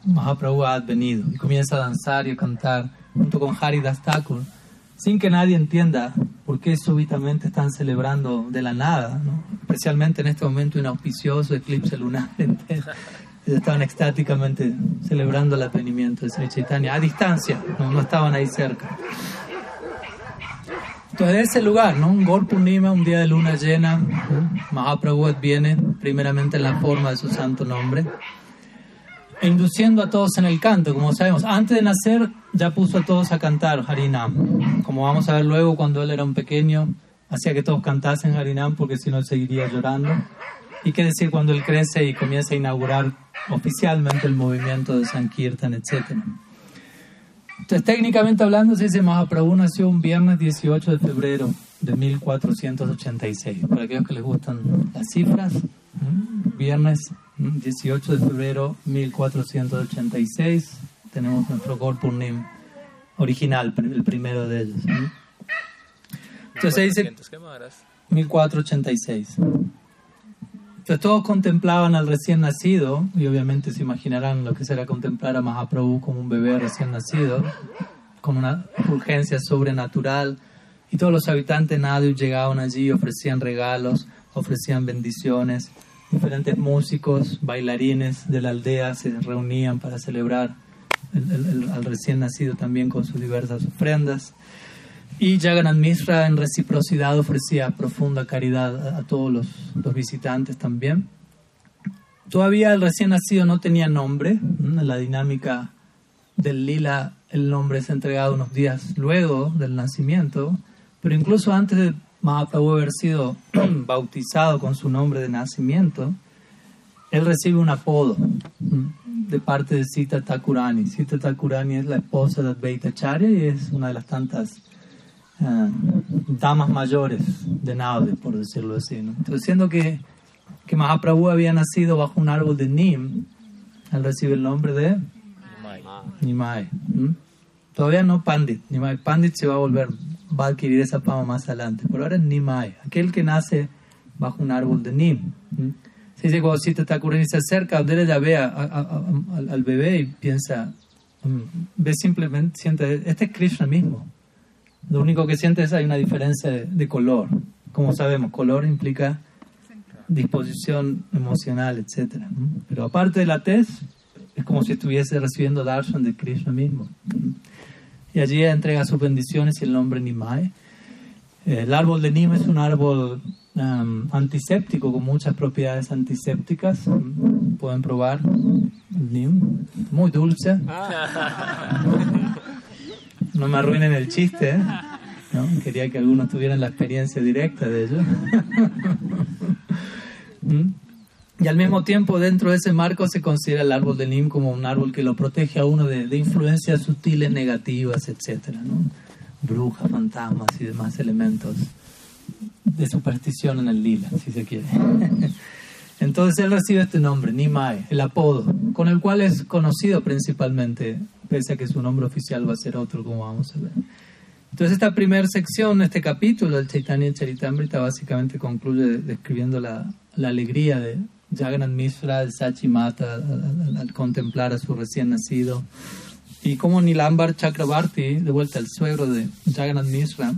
Mahaprabhu 0.06 0.64
ha 0.64 0.80
venido 0.80 1.24
y 1.32 1.38
comienza 1.38 1.76
a 1.76 1.80
danzar 1.80 2.28
y 2.28 2.32
a 2.32 2.36
cantar 2.36 2.90
junto 3.14 3.40
con 3.40 3.56
Haridas 3.60 4.02
Thakur 4.02 4.42
sin 4.98 5.20
que 5.20 5.30
nadie 5.30 5.56
entienda 5.56 6.14
por 6.46 6.60
qué 6.60 6.76
súbitamente 6.76 7.48
están 7.48 7.72
celebrando 7.72 8.48
de 8.50 8.62
la 8.62 8.74
nada, 8.74 9.22
¿no? 9.24 9.44
especialmente 9.62 10.22
en 10.22 10.28
este 10.28 10.44
momento 10.44 10.78
inauspicioso 10.78 11.56
eclipse 11.56 11.98
lunar. 11.98 12.30
estaban 13.46 13.82
extáticamente 13.82 14.74
celebrando 15.08 15.56
el 15.56 15.64
advenimiento 15.64 16.26
de 16.26 16.30
Sri 16.30 16.50
Chaitanya 16.50 16.94
a 16.94 17.00
distancia, 17.00 17.64
no, 17.80 17.92
no 17.92 18.02
estaban 18.02 18.34
ahí 18.34 18.46
cerca. 18.46 18.98
Entonces, 21.12 21.36
de 21.36 21.42
ese 21.42 21.62
lugar, 21.62 21.98
¿no? 21.98 22.10
un 22.10 22.24
Gol 22.24 22.46
Purnima, 22.46 22.92
un 22.92 23.04
día 23.04 23.20
de 23.20 23.28
luna 23.28 23.56
llena, 23.56 23.98
¿no? 23.98 24.50
Mahaprabhu 24.72 25.34
viene 25.42 25.76
primeramente 26.00 26.58
en 26.58 26.64
la 26.64 26.80
forma 26.80 27.10
de 27.10 27.18
su 27.18 27.30
santo 27.30 27.66
nombre, 27.66 28.06
e 29.42 29.48
induciendo 29.48 30.04
a 30.04 30.10
todos 30.10 30.38
en 30.38 30.46
el 30.46 30.60
canto, 30.60 30.94
como 30.94 31.14
sabemos. 31.14 31.44
Antes 31.44 31.78
de 31.78 31.82
nacer 31.82 32.30
ya 32.54 32.72
puso 32.72 33.00
a 33.00 33.06
todos 33.06 33.32
a 33.32 33.40
cantar 33.40 33.84
Harinam. 33.88 34.84
Como 34.84 35.04
vamos 35.04 35.30
a 35.30 35.36
ver 35.36 35.46
luego, 35.46 35.76
cuando 35.76 36.04
él 36.04 36.12
era 36.12 36.24
un 36.24 36.34
pequeño, 36.34 36.90
hacía 37.30 37.54
que 37.54 37.64
todos 37.64 37.82
cantasen 37.82 38.36
Harinam 38.36 38.76
porque 38.76 38.98
si 38.98 39.10
no 39.10 39.24
seguiría 39.24 39.68
llorando. 39.68 40.10
Y 40.84 40.92
qué 40.92 41.04
decir 41.04 41.30
cuando 41.30 41.54
él 41.54 41.64
crece 41.64 42.04
y 42.06 42.14
comienza 42.14 42.54
a 42.54 42.58
inaugurar 42.58 43.14
oficialmente 43.50 44.28
el 44.28 44.36
movimiento 44.36 44.98
de 44.98 45.06
Sankirtan, 45.06 45.74
etc. 45.74 46.16
Entonces, 47.70 47.86
técnicamente 47.86 48.44
hablando, 48.44 48.76
se 48.76 48.86
dice 48.86 49.04
Mahaprabhu 49.04 49.56
nació 49.56 49.90
un 49.90 50.02
viernes 50.02 50.40
18 50.40 50.90
de 50.90 50.98
febrero 50.98 51.54
de 51.82 51.96
1486. 51.96 53.68
Para 53.70 53.84
aquellos 53.84 54.08
que 54.08 54.16
les 54.16 54.24
gustan 54.24 54.90
las 54.92 55.06
cifras, 55.14 55.54
viernes 56.58 57.12
18 57.38 58.18
de 58.18 58.28
febrero 58.28 58.76
1486 58.86 60.80
tenemos 61.14 61.48
nuestro 61.48 61.78
Gorpurnim 61.78 62.44
original, 63.18 63.72
el 63.78 64.04
primero 64.04 64.50
de 64.50 64.62
ellos. 64.64 64.82
Entonces 66.56 66.74
se 66.74 66.82
dice 66.82 67.14
1486. 68.10 69.38
Entonces 70.90 71.04
todos 71.04 71.24
contemplaban 71.24 71.94
al 71.94 72.08
recién 72.08 72.42
nacido 72.42 73.08
y 73.16 73.28
obviamente 73.28 73.72
se 73.72 73.84
imaginarán 73.84 74.44
lo 74.44 74.56
que 74.56 74.66
será 74.66 74.88
contemplar 74.88 75.38
a 75.38 75.42
Mahaprabhu 75.44 76.02
como 76.02 76.20
un 76.20 76.30
bebé 76.30 76.58
recién 76.58 76.90
nacido, 76.90 77.44
con 78.22 78.38
una 78.38 78.66
urgencia 78.92 79.40
sobrenatural. 79.40 80.40
Y 80.90 80.98
todos 80.98 81.14
los 81.14 81.28
habitantes 81.28 81.80
Nadu 81.80 82.16
llegaban 82.16 82.58
allí, 82.58 82.90
ofrecían 82.90 83.40
regalos, 83.40 84.08
ofrecían 84.34 84.88
bendiciones. 84.88 85.70
Diferentes 86.10 86.58
músicos, 86.58 87.38
bailarines 87.44 88.28
de 88.28 88.42
la 88.42 88.50
aldea 88.50 88.96
se 88.96 89.12
reunían 89.12 89.78
para 89.78 90.00
celebrar 90.00 90.56
el, 91.14 91.32
el, 91.32 91.46
el, 91.46 91.70
al 91.70 91.86
recién 91.86 92.20
nacido 92.20 92.56
también 92.56 92.90
con 92.90 93.06
sus 93.06 93.22
diversas 93.22 93.64
ofrendas. 93.64 94.34
Y 95.22 95.38
Jagannath 95.38 95.76
Mishra 95.76 96.28
en 96.28 96.38
reciprocidad 96.38 97.20
ofrecía 97.20 97.72
profunda 97.72 98.26
caridad 98.26 98.96
a, 98.98 99.04
todos 99.04 99.32
los, 99.32 99.48
los, 99.76 99.94
visitantes 99.94 100.58
también. 100.58 101.10
Todavía 102.30 102.74
el 102.74 102.80
recién 102.80 103.10
nacido 103.10 103.46
no 103.46 103.60
tenía 103.60 103.90
nombre. 103.90 104.32
En 104.32 104.88
la 104.88 104.96
dinámica 104.96 105.72
del 106.38 106.66
lila 106.66 107.16
el 107.32 107.50
nombre 107.50 107.80
es 107.80 107.90
entregado 107.90 108.34
unos 108.34 108.54
días 108.54 108.98
luego 108.98 109.54
del 109.58 109.76
nacimiento, 109.76 110.58
pero 111.02 111.14
incluso 111.14 111.52
antes 111.54 111.78
de 111.78 111.94
Mahaprabhu 112.22 112.72
haber 112.72 112.92
sido 112.92 113.36
bautizado 113.86 114.58
con 114.60 114.74
su 114.74 114.90
nombre 114.90 115.20
de 115.20 115.30
nacimiento, 115.30 116.14
él 117.12 117.26
recibe 117.26 117.60
un 117.60 117.70
apodo 117.70 118.16
de 118.60 119.40
parte 119.40 119.76
de 119.76 119.84
Sita 119.84 120.22
Thakurani. 120.22 120.88
Sita 120.88 121.20
Thakurani 121.20 121.76
es 121.76 121.86
la 121.86 121.98
esposa 121.98 122.42
de 122.42 122.50
Advaita 122.50 122.94
Charya 122.94 123.30
y 123.30 123.46
es 123.48 123.72
una 123.72 123.90
de 123.90 123.96
las 123.96 124.06
tantas 124.06 124.62
uh, 125.42 125.72
damas 126.28 126.70
mayores 126.70 127.22
de 127.46 127.76
Naude, 127.76 128.16
por 128.16 128.38
decirlo 128.38 128.76
así. 128.76 129.02
¿no? 129.02 129.12
Entonces, 129.12 129.42
siendo 129.44 129.70
que, 129.70 130.00
que 130.66 130.76
Mahaprabhu 130.76 131.30
había 131.30 131.54
nacido 131.54 131.98
bajo 131.98 132.20
un 132.20 132.30
árbol 132.30 132.58
de 132.58 132.68
Nim, 132.68 133.26
él 133.92 134.04
recibe 134.04 134.34
el 134.34 134.44
nombre 134.44 134.74
de 134.74 134.98
Nimai. 135.58 135.84
Nimai. 136.22 136.70
¿Mm? 136.88 137.16
Todavía 137.74 138.04
no 138.04 138.24
Pandit. 138.24 138.62
Nimai 138.70 138.98
Pandit 138.98 139.36
se 139.36 139.48
va 139.48 139.56
a 139.56 139.58
volver, 139.58 139.90
va 140.38 140.46
a 140.46 140.50
adquirir 140.50 140.82
esa 140.82 141.02
fama 141.02 141.24
más 141.24 141.48
adelante. 141.48 141.86
Pero 141.90 142.04
ahora 142.04 142.18
es 142.18 142.22
Nimai, 142.22 142.78
aquel 142.86 143.12
que 143.12 143.24
nace 143.24 143.70
bajo 144.18 144.44
un 144.44 144.52
árbol 144.52 144.84
de 144.84 144.92
Nim. 144.92 145.32
¿Mm? 145.52 145.70
Se 146.16 146.28
dice 146.28 146.42
cuando 146.42 146.60
Sita 146.60 146.86
Thakurani 146.86 147.26
se 147.26 147.38
acerca, 147.38 147.78
donde 147.78 148.04
ella 148.04 148.20
ve 148.20 148.36
a, 148.36 148.46
a, 148.46 148.64
a, 148.64 149.38
al, 149.38 149.50
al, 149.50 149.64
bebé 149.64 150.00
y 150.00 150.06
piensa, 150.06 150.74
um, 151.24 151.44
ve 151.78 151.94
simplemente, 151.94 152.60
siente, 152.60 153.10
este 153.10 153.26
es 153.26 153.32
Krishna 153.32 153.66
mismo. 153.66 154.06
Lo 154.90 155.02
único 155.02 155.28
que 155.28 155.38
siente 155.38 155.64
es 155.64 155.74
hay 155.74 155.86
una 155.86 155.96
diferencia 155.96 156.50
de, 156.50 156.66
de 156.66 156.88
color. 156.88 157.30
Como 157.72 157.94
sabemos, 157.94 158.32
color 158.32 158.66
implica 158.66 159.20
disposición 160.10 161.06
emocional, 161.14 161.78
etc. 161.78 162.16
Pero 162.68 162.86
aparte 162.86 163.22
de 163.22 163.26
la 163.26 163.44
tez, 163.44 163.68
es 164.36 164.44
como 164.44 164.64
si 164.64 164.74
estuviese 164.74 165.20
recibiendo 165.20 165.64
darshan 165.64 166.04
de 166.04 166.16
Krishna 166.16 166.52
mismo. 166.52 166.90
y 168.14 168.20
allí 168.20 168.44
entrega 168.44 168.84
sus 168.86 169.00
bendiciones 169.00 169.62
y 169.62 169.66
el 169.66 169.74
nombre 169.74 170.02
Nimai. 170.02 170.52
El 171.46 171.74
árbol 171.74 172.02
de 172.02 172.12
Nim 172.12 172.34
es 172.34 172.48
un 172.48 172.58
árbol 172.58 173.22
um, 173.56 174.08
antiséptico 174.12 174.92
con 174.92 175.04
muchas 175.04 175.36
propiedades 175.36 175.92
antisépticas. 175.92 176.82
Pueden 177.60 177.82
probar 177.82 178.20
el 178.24 179.14
Nim, 179.14 179.66
muy 179.92 180.12
dulce. 180.12 180.60
No 183.34 183.48
me 183.48 183.58
arruinen 183.58 183.94
el 183.94 184.08
chiste, 184.08 184.52
¿eh? 184.52 184.64
Quería 185.64 185.90
que 185.90 186.00
algunos 186.00 186.30
tuvieran 186.30 186.60
la 186.60 186.68
experiencia 186.68 187.22
directa 187.22 187.68
de 187.68 187.84
ello. 187.84 188.02
¿Mm? 190.42 190.74
Y 191.42 191.48
al 191.48 191.56
mismo 191.56 191.84
tiempo, 191.84 192.20
dentro 192.20 192.50
de 192.50 192.58
ese 192.58 192.74
marco, 192.74 193.08
se 193.08 193.22
considera 193.22 193.62
el 193.62 193.72
árbol 193.72 193.98
de 193.98 194.08
Nim 194.08 194.28
como 194.28 194.52
un 194.52 194.66
árbol 194.66 194.92
que 194.92 195.04
lo 195.04 195.16
protege 195.16 195.60
a 195.60 195.66
uno 195.66 195.86
de, 195.86 196.18
influencias 196.18 196.82
sutiles 196.82 197.32
negativas, 197.32 198.10
etc. 198.10 198.56
Brujas, 199.42 199.90
fantasmas 199.90 200.50
y 200.60 200.66
demás 200.66 201.00
elementos 201.00 201.56
de 202.66 202.90
superstición 202.90 203.60
en 203.60 203.70
el 203.70 203.82
lila, 203.84 204.10
si 204.24 204.32
se 204.32 204.44
quiere. 204.44 204.66
Entonces 206.02 206.44
él 206.44 206.52
recibe 206.52 206.82
este 206.82 207.00
nombre, 207.00 207.32
Nimai, 207.32 207.86
el 207.90 208.02
apodo, 208.02 208.54
con 208.74 208.88
el 208.90 209.00
cual 209.00 209.22
es 209.22 209.44
conocido 209.44 210.02
principalmente, 210.02 211.00
pese 211.30 211.54
a 211.54 211.58
que 211.58 211.68
su 211.68 211.82
nombre 211.82 212.06
oficial 212.06 212.48
va 212.48 212.54
a 212.54 212.58
ser 212.58 212.76
otro, 212.76 213.04
como 213.04 213.20
vamos 213.20 213.56
a 213.56 213.60
ver. 213.60 213.72
Entonces 214.52 214.74
esta 214.74 214.96
primera 214.96 215.28
sección, 215.28 215.82
este 215.82 216.02
capítulo 216.02 216.58
del 216.58 216.68
Chaitanya 216.68 217.14
Charitamrita, 217.14 217.80
básicamente 217.80 218.40
concluye 218.40 218.98
describiendo 218.98 219.60
la, 219.60 219.94
la 220.16 220.30
alegría 220.30 220.80
de 220.80 220.98
Jagannath 221.38 221.70
Mishra, 221.70 222.24
el 222.24 222.34
Sachimata, 222.34 223.14
al, 223.14 223.24
al, 223.24 223.78
al, 223.78 223.94
contemplar 223.94 224.52
a 224.52 224.58
su 224.58 224.74
recién 224.74 225.12
nacido. 225.12 225.64
Y 226.42 226.56
como 226.56 226.82
Nilambar 226.82 227.36
Chakrabarti, 227.36 228.16
de 228.16 228.32
vuelta 228.32 228.60
el 228.60 228.66
suegro 228.68 229.06
de 229.06 229.28
Jagannath 229.54 229.86
Mishra, 229.86 230.34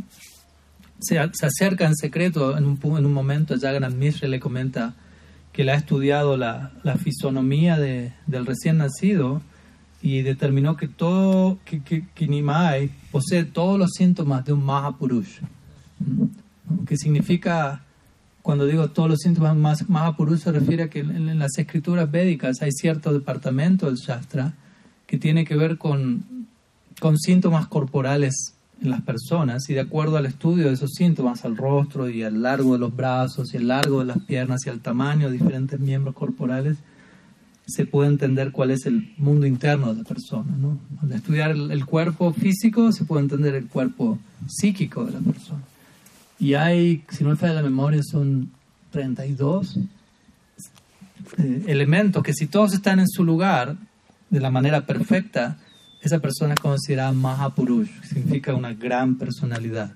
se, 1.00 1.18
se 1.34 1.46
acerca 1.46 1.88
en 1.88 1.96
secreto 1.96 2.58
en 2.58 2.66
un, 2.66 2.80
en 2.84 3.06
un 3.06 3.14
momento 3.14 3.54
a 3.54 3.60
Jagannath 3.60 3.94
Mishra 3.94 4.28
y 4.28 4.32
le 4.32 4.40
comenta 4.40 4.94
que 5.54 5.64
le 5.64 5.72
ha 5.72 5.76
estudiado 5.76 6.38
la, 6.38 6.72
la 6.84 6.98
fisonomía 6.98 7.78
de, 7.78 8.14
del 8.28 8.46
recién 8.46 8.78
nacido 8.78 9.42
y 10.02 10.22
determinó 10.22 10.78
que 10.78 10.88
todo, 10.88 11.60
que, 11.66 11.82
que, 11.84 12.08
que 12.14 12.28
Nimai 12.28 12.90
posee 13.12 13.44
todos 13.44 13.78
los 13.78 13.92
síntomas 13.92 14.44
de 14.46 14.54
un 14.54 14.66
Mahapurush. 14.66 15.40
Que 16.88 16.98
significa, 16.98 17.84
cuando 18.42 18.66
digo 18.66 18.90
todos 18.90 19.10
los 19.10 19.20
síntomas 19.20 19.56
más 19.56 19.90
Mahapurush, 19.90 20.40
se 20.40 20.52
refiere 20.52 20.84
a 20.84 20.90
que 20.90 21.00
en, 21.00 21.30
en 21.30 21.40
las 21.40 21.58
escrituras 21.58 22.10
védicas 22.10 22.62
hay 22.62 22.72
cierto 22.72 23.14
departamento 23.14 23.86
del 23.86 23.98
Shastra 23.98 24.54
que 25.06 25.18
tiene 25.18 25.46
que 25.46 25.56
ver 25.56 25.78
con, 25.78 26.48
con 27.00 27.18
síntomas 27.18 27.68
corporales 27.68 28.56
en 28.82 28.90
las 28.90 29.02
personas 29.02 29.70
y 29.70 29.74
de 29.74 29.82
acuerdo 29.82 30.18
al 30.18 30.26
estudio 30.26 30.68
de 30.68 30.74
esos 30.74 30.92
síntomas, 30.94 31.46
al 31.46 31.56
rostro 31.56 32.10
y 32.10 32.24
al 32.24 32.42
largo 32.42 32.74
de 32.74 32.80
los 32.80 32.96
brazos 32.96 33.54
y 33.54 33.58
al 33.58 33.68
largo 33.68 34.00
de 34.00 34.06
las 34.06 34.20
piernas 34.20 34.62
y 34.66 34.70
al 34.70 34.80
tamaño 34.80 35.28
de 35.28 35.34
diferentes 35.34 35.80
miembros 35.80 36.16
corporales, 36.16 36.78
se 37.72 37.86
puede 37.86 38.10
entender 38.10 38.52
cuál 38.52 38.72
es 38.72 38.86
el 38.86 39.14
mundo 39.18 39.46
interno 39.46 39.94
de 39.94 40.04
la 40.04 40.08
persona. 40.08 40.56
¿no? 40.58 40.80
Al 41.02 41.12
estudiar 41.14 41.52
el, 41.52 41.86
cuerpo 41.86 42.34
físico 42.34 42.92
se 42.92 43.06
puede 43.06 43.24
entender 43.24 43.56
el 43.56 43.68
cuerpo 43.68 44.20
psíquico 44.48 45.06
de 45.06 45.14
la 45.14 45.20
persona. 45.20 45.62
Y 46.40 46.56
hay, 46.56 47.04
si 47.10 47.24
no 47.24 47.32
me 47.32 47.36
falla 47.36 47.54
la 47.54 47.62
memoria, 47.64 48.02
son 48.04 48.52
32 48.92 49.78
eh, 51.38 51.64
elementos 51.68 52.24
que 52.24 52.34
si 52.34 52.48
todos 52.48 52.74
están 52.74 53.00
en 53.00 53.08
su 53.08 53.24
lugar 53.24 53.78
de 54.30 54.40
la 54.40 54.50
manera 54.50 54.86
perfecta, 54.86 55.58
esa 56.02 56.20
persona 56.20 56.56
es 56.56 56.60
considerada 56.60 57.12
Mahapurush, 57.12 58.02
que 58.02 58.08
significa 58.08 58.56
una 58.56 58.74
gran 58.74 59.18
personalidad. 59.18 59.94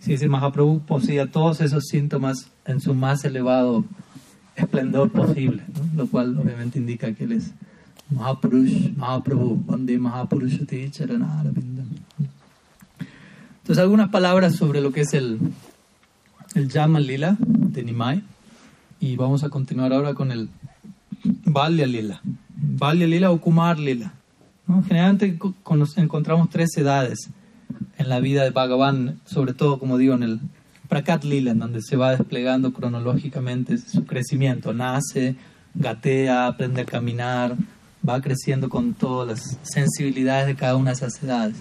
Si 0.00 0.12
decir 0.12 0.28
Mahaprabhu 0.28 0.80
poseía 0.80 1.30
todos 1.30 1.60
esos 1.60 1.84
síntomas 1.86 2.50
en 2.66 2.80
su 2.80 2.94
más 2.94 3.24
elevado 3.24 3.84
esplendor 4.56 5.10
posible, 5.10 5.62
¿no? 5.74 6.02
lo 6.02 6.06
cual 6.08 6.38
obviamente 6.38 6.78
indica 6.78 7.12
que 7.12 7.24
él 7.24 7.32
es 7.32 7.52
Mahapurush, 8.10 8.92
Mahaprabhu, 8.96 9.62
Bande 9.66 9.98
Mahapurushati 9.98 10.90
Charanarabindam. 10.90 11.88
Entonces, 13.58 13.82
algunas 13.82 14.10
palabras 14.10 14.56
sobre 14.56 14.80
lo 14.80 14.92
que 14.92 15.00
es 15.02 15.14
el, 15.14 15.38
el 16.54 16.68
Yama 16.68 17.00
Lila 17.00 17.36
de 17.40 17.82
Nimai, 17.82 18.22
y 19.00 19.16
vamos 19.16 19.44
a 19.44 19.50
continuar 19.50 19.92
ahora 19.92 20.14
con 20.14 20.30
el 20.30 20.48
Balya 21.24 21.86
Lila. 21.86 22.20
Balya 22.56 23.06
Lila 23.06 23.30
o 23.30 23.40
Kumar 23.40 23.78
Lila. 23.78 24.14
¿no? 24.66 24.82
Generalmente 24.82 25.38
encontramos 25.96 26.48
tres 26.50 26.76
edades 26.76 27.30
en 27.98 28.08
la 28.08 28.20
vida 28.20 28.44
de 28.44 28.50
Bhagavan, 28.50 29.20
sobre 29.24 29.54
todo, 29.54 29.78
como 29.78 29.98
digo, 29.98 30.14
en 30.14 30.22
el 30.22 30.40
Prakat 30.94 31.24
Lila, 31.24 31.50
en 31.50 31.58
donde 31.58 31.82
se 31.82 31.96
va 31.96 32.12
desplegando 32.12 32.72
cronológicamente 32.72 33.78
su 33.78 34.06
crecimiento. 34.06 34.72
Nace, 34.72 35.34
gatea, 35.74 36.46
aprende 36.46 36.82
a 36.82 36.84
caminar, 36.84 37.56
va 38.08 38.20
creciendo 38.20 38.68
con 38.68 38.94
todas 38.94 39.26
las 39.26 39.58
sensibilidades 39.64 40.46
de 40.46 40.54
cada 40.54 40.76
una 40.76 40.90
de 40.90 40.94
esas 40.94 41.20
edades. 41.20 41.56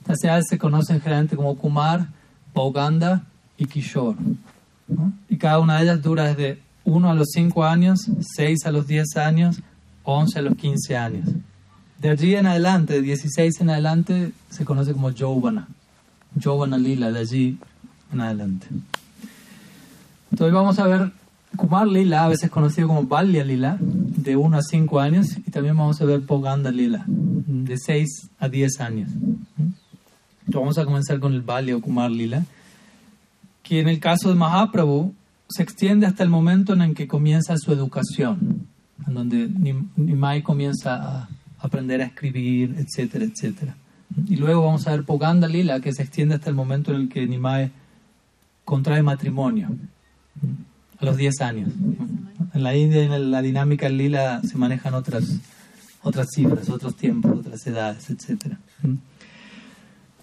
Estas 0.00 0.22
edades 0.22 0.44
se 0.50 0.58
conocen 0.58 1.00
generalmente 1.00 1.34
como 1.34 1.56
Kumar, 1.56 2.08
Pauganda 2.52 3.24
y 3.56 3.64
Kishore. 3.64 4.18
Y 5.30 5.38
cada 5.38 5.60
una 5.60 5.78
de 5.78 5.84
ellas 5.84 6.02
dura 6.02 6.24
desde 6.24 6.58
1 6.84 7.10
a 7.10 7.14
los 7.14 7.28
5 7.32 7.64
años, 7.64 8.00
6 8.36 8.66
a 8.66 8.70
los 8.70 8.86
10 8.86 9.16
años, 9.16 9.62
11 10.02 10.40
a 10.40 10.42
los 10.42 10.54
15 10.56 10.94
años. 10.94 11.26
De 12.02 12.10
allí 12.10 12.34
en 12.34 12.44
adelante, 12.44 12.92
de 12.92 13.00
16 13.00 13.62
en 13.62 13.70
adelante, 13.70 14.32
se 14.50 14.66
conoce 14.66 14.92
como 14.92 15.10
Jovana. 15.10 15.68
Jovana 16.38 16.76
Lila, 16.76 17.10
de 17.10 17.20
allí 17.20 17.58
en 18.12 18.20
adelante. 18.20 18.66
Entonces 20.30 20.54
vamos 20.54 20.78
a 20.78 20.86
ver 20.86 21.12
Kumar 21.56 21.86
Lila, 21.86 22.24
a 22.24 22.28
veces 22.28 22.50
conocido 22.50 22.88
como 22.88 23.04
Balya 23.04 23.44
Lila, 23.44 23.78
de 23.80 24.36
1 24.36 24.56
a 24.56 24.62
5 24.62 25.00
años, 25.00 25.36
y 25.38 25.50
también 25.50 25.76
vamos 25.76 26.00
a 26.00 26.04
ver 26.04 26.22
Poganda 26.22 26.70
Lila, 26.70 27.04
de 27.06 27.76
6 27.78 28.30
a 28.38 28.48
10 28.48 28.80
años. 28.80 29.10
Entonces 29.10 30.54
vamos 30.54 30.78
a 30.78 30.84
comenzar 30.84 31.18
con 31.20 31.32
el 31.32 31.42
Balya 31.42 31.76
o 31.76 31.80
Kumar 31.80 32.10
Lila, 32.10 32.44
que 33.62 33.80
en 33.80 33.88
el 33.88 34.00
caso 34.00 34.28
de 34.28 34.34
Mahaprabhu 34.34 35.14
se 35.48 35.62
extiende 35.62 36.06
hasta 36.06 36.22
el 36.22 36.28
momento 36.30 36.74
en 36.74 36.82
el 36.82 36.94
que 36.94 37.08
comienza 37.08 37.56
su 37.56 37.72
educación, 37.72 38.66
en 39.06 39.14
donde 39.14 39.48
Nimai 39.96 40.42
comienza 40.42 41.22
a 41.22 41.28
aprender 41.58 42.02
a 42.02 42.04
escribir, 42.04 42.76
etcétera, 42.78 43.24
etcétera. 43.24 43.76
Y 44.26 44.36
luego 44.36 44.64
vamos 44.64 44.86
a 44.86 44.92
ver 44.92 45.04
Poganda 45.04 45.48
Lila, 45.48 45.80
que 45.80 45.92
se 45.92 46.02
extiende 46.02 46.34
hasta 46.34 46.50
el 46.50 46.56
momento 46.56 46.94
en 46.94 47.02
el 47.02 47.08
que 47.08 47.26
Nimai 47.26 47.70
contrae 48.68 49.02
matrimonio, 49.02 49.70
a 51.00 51.04
los 51.06 51.16
10 51.16 51.40
años. 51.40 51.70
En 52.52 52.62
la 52.62 52.76
India, 52.76 53.02
en 53.02 53.30
la 53.30 53.40
dinámica 53.40 53.88
lila, 53.88 54.42
se 54.42 54.58
manejan 54.58 54.92
otras, 54.92 55.24
otras 56.02 56.26
cifras, 56.34 56.68
otros 56.68 56.94
tiempos, 56.94 57.38
otras 57.38 57.66
edades, 57.66 58.10
etcétera. 58.10 58.58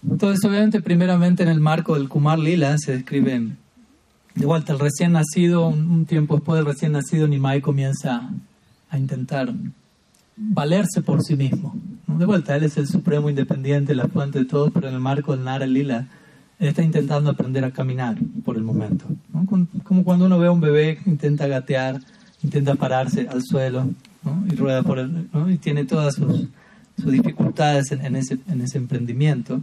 Entonces, 0.08 0.44
obviamente, 0.44 0.80
primeramente 0.80 1.42
en 1.42 1.48
el 1.48 1.58
marco 1.58 1.94
del 1.94 2.08
Kumar 2.08 2.38
Lila 2.38 2.78
se 2.78 2.92
describe 2.92 3.50
de 4.36 4.46
vuelta 4.46 4.72
el 4.72 4.78
recién 4.78 5.10
nacido, 5.10 5.66
un 5.66 6.06
tiempo 6.06 6.36
después 6.36 6.56
del 6.56 6.66
recién 6.66 6.92
nacido, 6.92 7.26
Nimai 7.26 7.60
comienza 7.60 8.30
a 8.90 8.96
intentar 8.96 9.52
valerse 10.36 11.02
por 11.02 11.24
sí 11.24 11.34
mismo. 11.34 11.74
De 12.06 12.26
vuelta, 12.26 12.54
él 12.54 12.62
es 12.62 12.76
el 12.76 12.86
supremo 12.86 13.28
independiente, 13.28 13.96
la 13.96 14.06
fuente 14.06 14.38
de 14.38 14.44
todo, 14.44 14.70
pero 14.70 14.86
en 14.86 14.94
el 14.94 15.00
marco 15.00 15.34
del 15.34 15.44
Nara 15.44 15.66
Lila, 15.66 16.06
está 16.58 16.82
intentando 16.82 17.30
aprender 17.30 17.64
a 17.64 17.70
caminar 17.70 18.16
por 18.44 18.56
el 18.56 18.62
momento. 18.62 19.04
Como 19.84 20.04
cuando 20.04 20.26
uno 20.26 20.38
ve 20.38 20.46
a 20.46 20.52
un 20.52 20.60
bebé 20.60 20.98
que 21.02 21.10
intenta 21.10 21.46
gatear, 21.46 22.00
intenta 22.42 22.74
pararse 22.74 23.28
al 23.28 23.42
suelo 23.42 23.88
y 24.50 24.56
rueda 24.56 24.82
por 24.82 24.98
el, 24.98 25.28
¿no? 25.32 25.50
y 25.50 25.58
tiene 25.58 25.84
todas 25.84 26.14
sus, 26.14 26.48
dificultades 26.96 27.92
en, 27.92 28.16
ese, 28.16 28.38
en 28.48 28.62
ese 28.62 28.78
emprendimiento. 28.78 29.60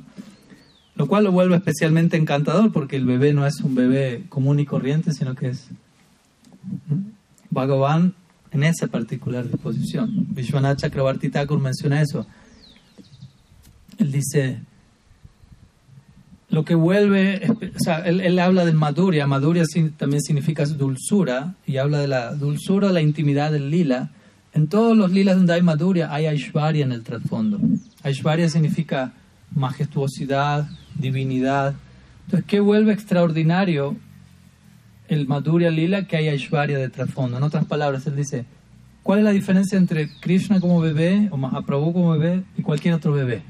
Lo 0.95 1.07
cual 1.07 1.23
lo 1.23 1.31
vuelve 1.31 1.55
especialmente 1.55 2.15
encantador 2.15 2.71
porque 2.71 2.95
el 2.95 3.05
bebé 3.05 3.33
no 3.33 3.47
es 3.47 3.59
un 3.61 3.73
bebé 3.73 4.25
común 4.29 4.59
y 4.59 4.65
corriente, 4.65 5.11
sino 5.13 5.33
que 5.33 5.49
es 5.49 5.69
Bhagavan 7.49 8.13
en 8.51 8.63
esa 8.63 8.87
particular 8.87 9.49
disposición. 9.49 10.27
Vishwanath 10.29 10.79
Chakrabarti 10.79 11.31
menciona 11.59 12.01
eso. 12.01 12.27
Él 13.97 14.11
dice, 14.11 14.59
lo 16.53 16.63
que 16.65 16.75
vuelve, 16.75 17.41
o 17.49 17.79
sea, 17.83 18.05
él, 18.05 18.37
habla 18.37 18.63
de 18.63 18.73
Madhurya, 18.73 19.25
Madhurya 19.25 19.63
también 19.97 20.21
significa 20.21 20.63
dulzura, 20.65 21.55
y 21.65 21.77
habla 21.77 21.97
de 21.97 22.07
la 22.07 22.35
dulzura, 22.35 22.91
la 22.91 23.01
intimidad 23.01 23.51
del 23.51 23.71
lila. 23.71 24.11
En 24.53 24.67
todos 24.67 24.95
los 24.95 25.11
lilas 25.11 25.35
donde 25.35 25.53
hay 25.53 25.63
Madhurya 25.63 26.13
hay 26.13 26.27
Aishwarya 26.27 26.85
en 26.85 26.91
el 26.91 27.01
trasfondo. 27.01 27.59
Aishwarya 28.03 28.49
significa 28.49 29.13
majestuosidad, 29.55 30.69
divinidad. 30.93 31.73
Entonces, 32.25 32.45
¿qué 32.47 32.59
vuelve 32.59 32.93
extraordinario 32.93 33.95
el 35.07 35.27
Madhurya 35.27 35.71
Lila 35.71 36.05
que 36.05 36.17
hay 36.17 36.27
Aishwarya 36.27 36.77
de 36.77 36.89
trasfondo? 36.89 37.37
En 37.37 37.41
otras 37.41 37.65
palabras, 37.65 38.05
él 38.05 38.15
dice, 38.15 38.45
¿cuál 39.01 39.17
es 39.17 39.25
la 39.25 39.31
diferencia 39.31 39.75
entre 39.75 40.07
Krishna 40.19 40.59
como 40.59 40.79
bebé 40.79 41.29
o 41.31 41.37
Mahaprabhu 41.37 41.93
como 41.93 42.11
bebé 42.11 42.43
y 42.55 42.61
cualquier 42.61 42.93
otro 42.93 43.11
bebé? 43.11 43.41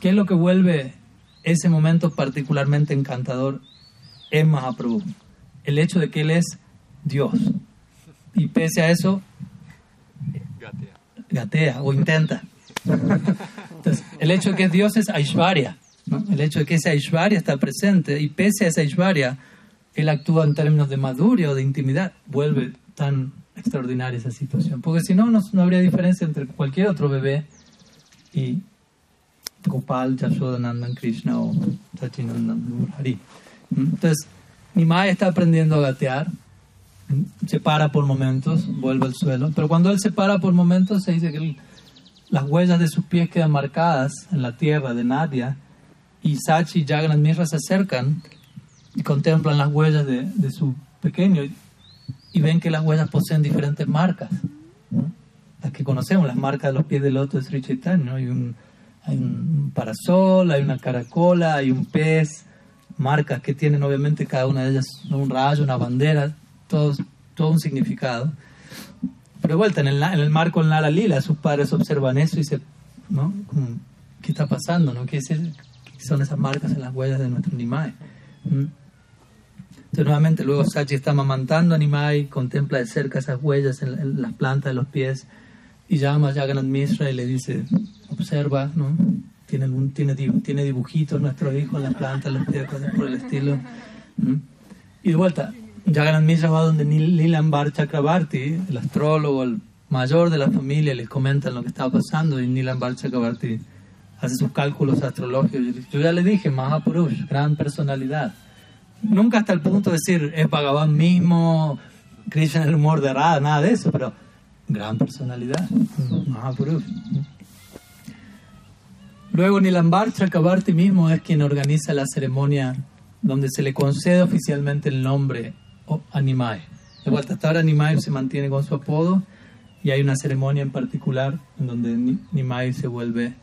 ¿Qué 0.00 0.08
es 0.08 0.14
lo 0.16 0.26
que 0.26 0.34
vuelve 0.34 0.95
ese 1.46 1.68
momento 1.68 2.10
particularmente 2.10 2.92
encantador 2.92 3.62
en 4.30 4.50
Mahaprabhu? 4.50 5.02
El 5.64 5.78
hecho 5.78 5.98
de 5.98 6.10
que 6.10 6.20
Él 6.20 6.30
es 6.30 6.58
Dios. 7.04 7.32
Y 8.34 8.48
pese 8.48 8.82
a 8.82 8.90
eso, 8.90 9.22
Gatea. 10.60 10.98
gatea 11.30 11.82
o 11.82 11.94
intenta. 11.94 12.42
Entonces, 12.84 14.04
el 14.18 14.30
hecho 14.30 14.50
de 14.50 14.56
que 14.56 14.64
es 14.64 14.72
Dios 14.72 14.96
es 14.96 15.08
Aishvarya. 15.08 15.78
¿no? 16.06 16.22
El 16.30 16.40
hecho 16.40 16.58
de 16.58 16.66
que 16.66 16.74
ese 16.74 16.90
Aishvarya 16.90 17.38
está 17.38 17.56
presente 17.56 18.20
y 18.20 18.28
pese 18.28 18.66
a 18.66 18.68
ese 18.68 18.82
Aishvarya, 18.82 19.38
Él 19.94 20.08
actúa 20.08 20.44
en 20.44 20.54
términos 20.54 20.88
de 20.88 20.96
maduria 20.96 21.50
o 21.50 21.54
de 21.54 21.62
intimidad, 21.62 22.12
vuelve 22.26 22.72
tan 22.94 23.32
extraordinaria 23.56 24.18
esa 24.18 24.30
situación. 24.30 24.82
Porque 24.82 25.00
si 25.00 25.14
no, 25.14 25.26
no, 25.30 25.40
no 25.52 25.62
habría 25.62 25.80
diferencia 25.80 26.26
entre 26.26 26.46
cualquier 26.46 26.88
otro 26.88 27.08
bebé 27.08 27.46
y 28.34 28.62
Gopal, 29.66 30.16
Yashodanandan, 30.16 30.94
Krishna 30.94 31.40
o 31.40 31.54
Sachinandan, 31.98 32.92
Hari. 32.96 33.18
Entonces, 33.76 34.26
Nimai 34.74 35.08
está 35.08 35.28
aprendiendo 35.28 35.76
a 35.76 35.80
gatear, 35.80 36.28
se 37.46 37.60
para 37.60 37.90
por 37.92 38.04
momentos, 38.04 38.66
vuelve 38.80 39.06
al 39.06 39.14
suelo, 39.14 39.50
pero 39.54 39.68
cuando 39.68 39.90
él 39.90 39.98
se 40.00 40.10
para 40.10 40.38
por 40.38 40.52
momentos 40.52 41.04
se 41.04 41.12
dice 41.12 41.32
que 41.32 41.56
las 42.28 42.44
huellas 42.44 42.78
de 42.78 42.88
sus 42.88 43.04
pies 43.04 43.30
quedan 43.30 43.52
marcadas 43.52 44.12
en 44.32 44.42
la 44.42 44.56
tierra 44.56 44.94
de 44.94 45.04
Nadia 45.04 45.56
y 46.22 46.36
Sachi 46.36 46.80
y 46.80 46.86
Jagannath 46.86 47.18
Mishra 47.18 47.46
se 47.46 47.56
acercan 47.56 48.22
y 48.94 49.02
contemplan 49.02 49.58
las 49.58 49.68
huellas 49.72 50.06
de, 50.06 50.50
su 50.50 50.74
pequeño 51.00 51.44
y, 51.44 51.54
y 52.32 52.40
ven 52.40 52.60
que 52.60 52.70
las 52.70 52.84
huellas 52.84 53.08
poseen 53.08 53.42
diferentes 53.42 53.86
marcas, 53.86 54.30
las 55.62 55.72
que 55.72 55.84
conocemos, 55.84 56.26
las 56.26 56.36
marcas 56.36 56.70
de 56.70 56.78
los 56.78 56.86
pies 56.86 57.02
del 57.02 57.14
loto 57.14 57.36
de 57.36 57.44
Sri 57.44 57.62
Chaitanya, 57.62 58.14
hay, 58.14 58.26
un, 58.26 58.56
hay 59.06 59.16
un 59.16 59.70
parasol, 59.74 60.50
hay 60.50 60.62
una 60.62 60.78
caracola, 60.78 61.54
hay 61.56 61.70
un 61.70 61.84
pez, 61.86 62.44
marcas 62.98 63.40
que 63.40 63.54
tienen 63.54 63.82
obviamente 63.82 64.26
cada 64.26 64.46
una 64.46 64.64
de 64.64 64.70
ellas 64.70 64.86
un 65.10 65.30
rayo, 65.30 65.62
una 65.64 65.76
bandera, 65.76 66.34
todos, 66.68 66.98
todo 67.34 67.50
un 67.50 67.60
significado. 67.60 68.32
Pero 69.42 69.52
de 69.54 69.56
vuelta, 69.58 69.80
en 69.80 69.88
el, 69.88 70.02
en 70.02 70.18
el 70.20 70.30
marco 70.30 70.60
del 70.60 70.70
Nara 70.70 70.90
Lila, 70.90 71.20
sus 71.20 71.36
padres 71.36 71.72
observan 71.72 72.18
eso 72.18 72.40
y 72.40 72.44
se, 72.44 72.58
¿no? 73.08 73.32
¿Qué 74.22 74.32
está 74.32 74.46
pasando? 74.46 74.92
¿no? 74.92 75.06
¿Qué, 75.06 75.18
es 75.18 75.30
el- 75.30 75.52
qué 75.52 76.04
son 76.04 76.20
esas 76.22 76.38
marcas 76.38 76.72
en 76.72 76.80
las 76.80 76.92
huellas 76.94 77.20
de 77.20 77.28
nuestro 77.28 77.56
Nimai? 77.56 77.92
¿Mm? 78.44 78.64
Entonces 79.76 80.04
nuevamente 80.04 80.44
luego 80.44 80.64
Sachi 80.64 80.94
está 80.96 81.12
amamantando 81.12 81.74
a 81.74 81.78
Nimai, 81.78 82.26
contempla 82.26 82.78
de 82.78 82.86
cerca 82.86 83.18
esas 83.20 83.38
huellas 83.40 83.82
en, 83.82 83.98
en 83.98 84.20
las 84.22 84.32
plantas 84.32 84.70
de 84.70 84.74
los 84.74 84.86
pies 84.88 85.26
y 85.88 85.98
llama 85.98 86.30
a 86.30 86.34
Jagannath 86.34 86.64
Mishra 86.64 87.08
y 87.10 87.14
le 87.14 87.24
dice, 87.26 87.64
observa, 88.10 88.70
¿no? 88.74 88.96
Tiene, 89.46 89.68
un, 89.68 89.90
tiene, 89.92 90.14
tiene 90.14 90.64
dibujitos 90.64 91.20
nuestro 91.20 91.56
hijo 91.56 91.78
las 91.78 91.94
plantas 91.94 92.32
los 92.32 92.46
pies, 92.46 92.68
cosas 92.68 92.92
por 92.94 93.06
el 93.06 93.14
estilo. 93.14 93.58
¿Mm? 94.16 94.34
Y 95.04 95.10
de 95.10 95.16
vuelta, 95.16 95.52
Jagannath 95.86 96.24
Mishra 96.24 96.50
va 96.50 96.62
donde 96.62 96.84
Nil- 96.84 97.16
Nilambar 97.16 97.72
Chakrabarti, 97.72 98.58
el 98.68 98.76
astrólogo, 98.76 99.44
el 99.44 99.60
mayor 99.88 100.30
de 100.30 100.38
la 100.38 100.50
familia, 100.50 100.94
les 100.96 101.08
comentan 101.08 101.54
lo 101.54 101.62
que 101.62 101.68
estaba 101.68 101.92
pasando 101.92 102.40
y 102.40 102.48
Nilambar 102.48 102.96
Chakrabarti 102.96 103.60
hace 104.20 104.34
sus 104.34 104.50
cálculos 104.50 105.02
astrológicos. 105.02 105.60
Yo, 105.92 106.00
ya 106.00 106.10
le 106.10 106.24
dije, 106.24 106.50
Mahapurush, 106.50 107.26
gran 107.28 107.54
personalidad. 107.54 108.34
Nunca 109.02 109.38
hasta 109.38 109.52
el 109.52 109.60
punto 109.60 109.90
de 109.90 109.98
decir, 109.98 110.32
es 110.34 110.50
Bhagavan 110.50 110.96
mismo, 110.96 111.78
Krishna 112.30 112.62
es 112.62 112.66
el 112.66 112.74
humor 112.74 113.00
de 113.00 113.12
Radha, 113.12 113.38
nada 113.38 113.60
de 113.60 113.72
eso, 113.72 113.92
pero 113.92 114.12
gran 114.68 114.98
personalidad, 114.98 115.68
Mahapurush. 116.26 116.82
Luego 119.36 119.60
Nilambar 119.60 120.14
Chakrabarti 120.14 120.72
mismo 120.72 121.10
es 121.10 121.20
quien 121.20 121.42
organiza 121.42 121.92
la 121.92 122.06
ceremonia 122.06 122.74
donde 123.20 123.48
se 123.50 123.62
le 123.62 123.74
concede 123.74 124.22
oficialmente 124.22 124.88
el 124.88 125.02
nombre 125.02 125.52
o- 125.84 126.00
a 126.10 126.22
Nimai. 126.22 126.60
De 127.04 127.10
vuelta, 127.10 127.34
hasta 127.34 127.48
ahora 127.48 127.62
Nimai 127.62 128.00
se 128.00 128.10
mantiene 128.10 128.48
con 128.48 128.64
su 128.64 128.74
apodo 128.74 129.22
y 129.82 129.90
hay 129.90 130.00
una 130.00 130.16
ceremonia 130.16 130.62
en 130.62 130.70
particular 130.70 131.38
en 131.60 131.66
donde 131.66 131.96
Ni- 131.98 132.18
Nimai 132.32 132.72
se 132.72 132.86
vuelve 132.86 133.34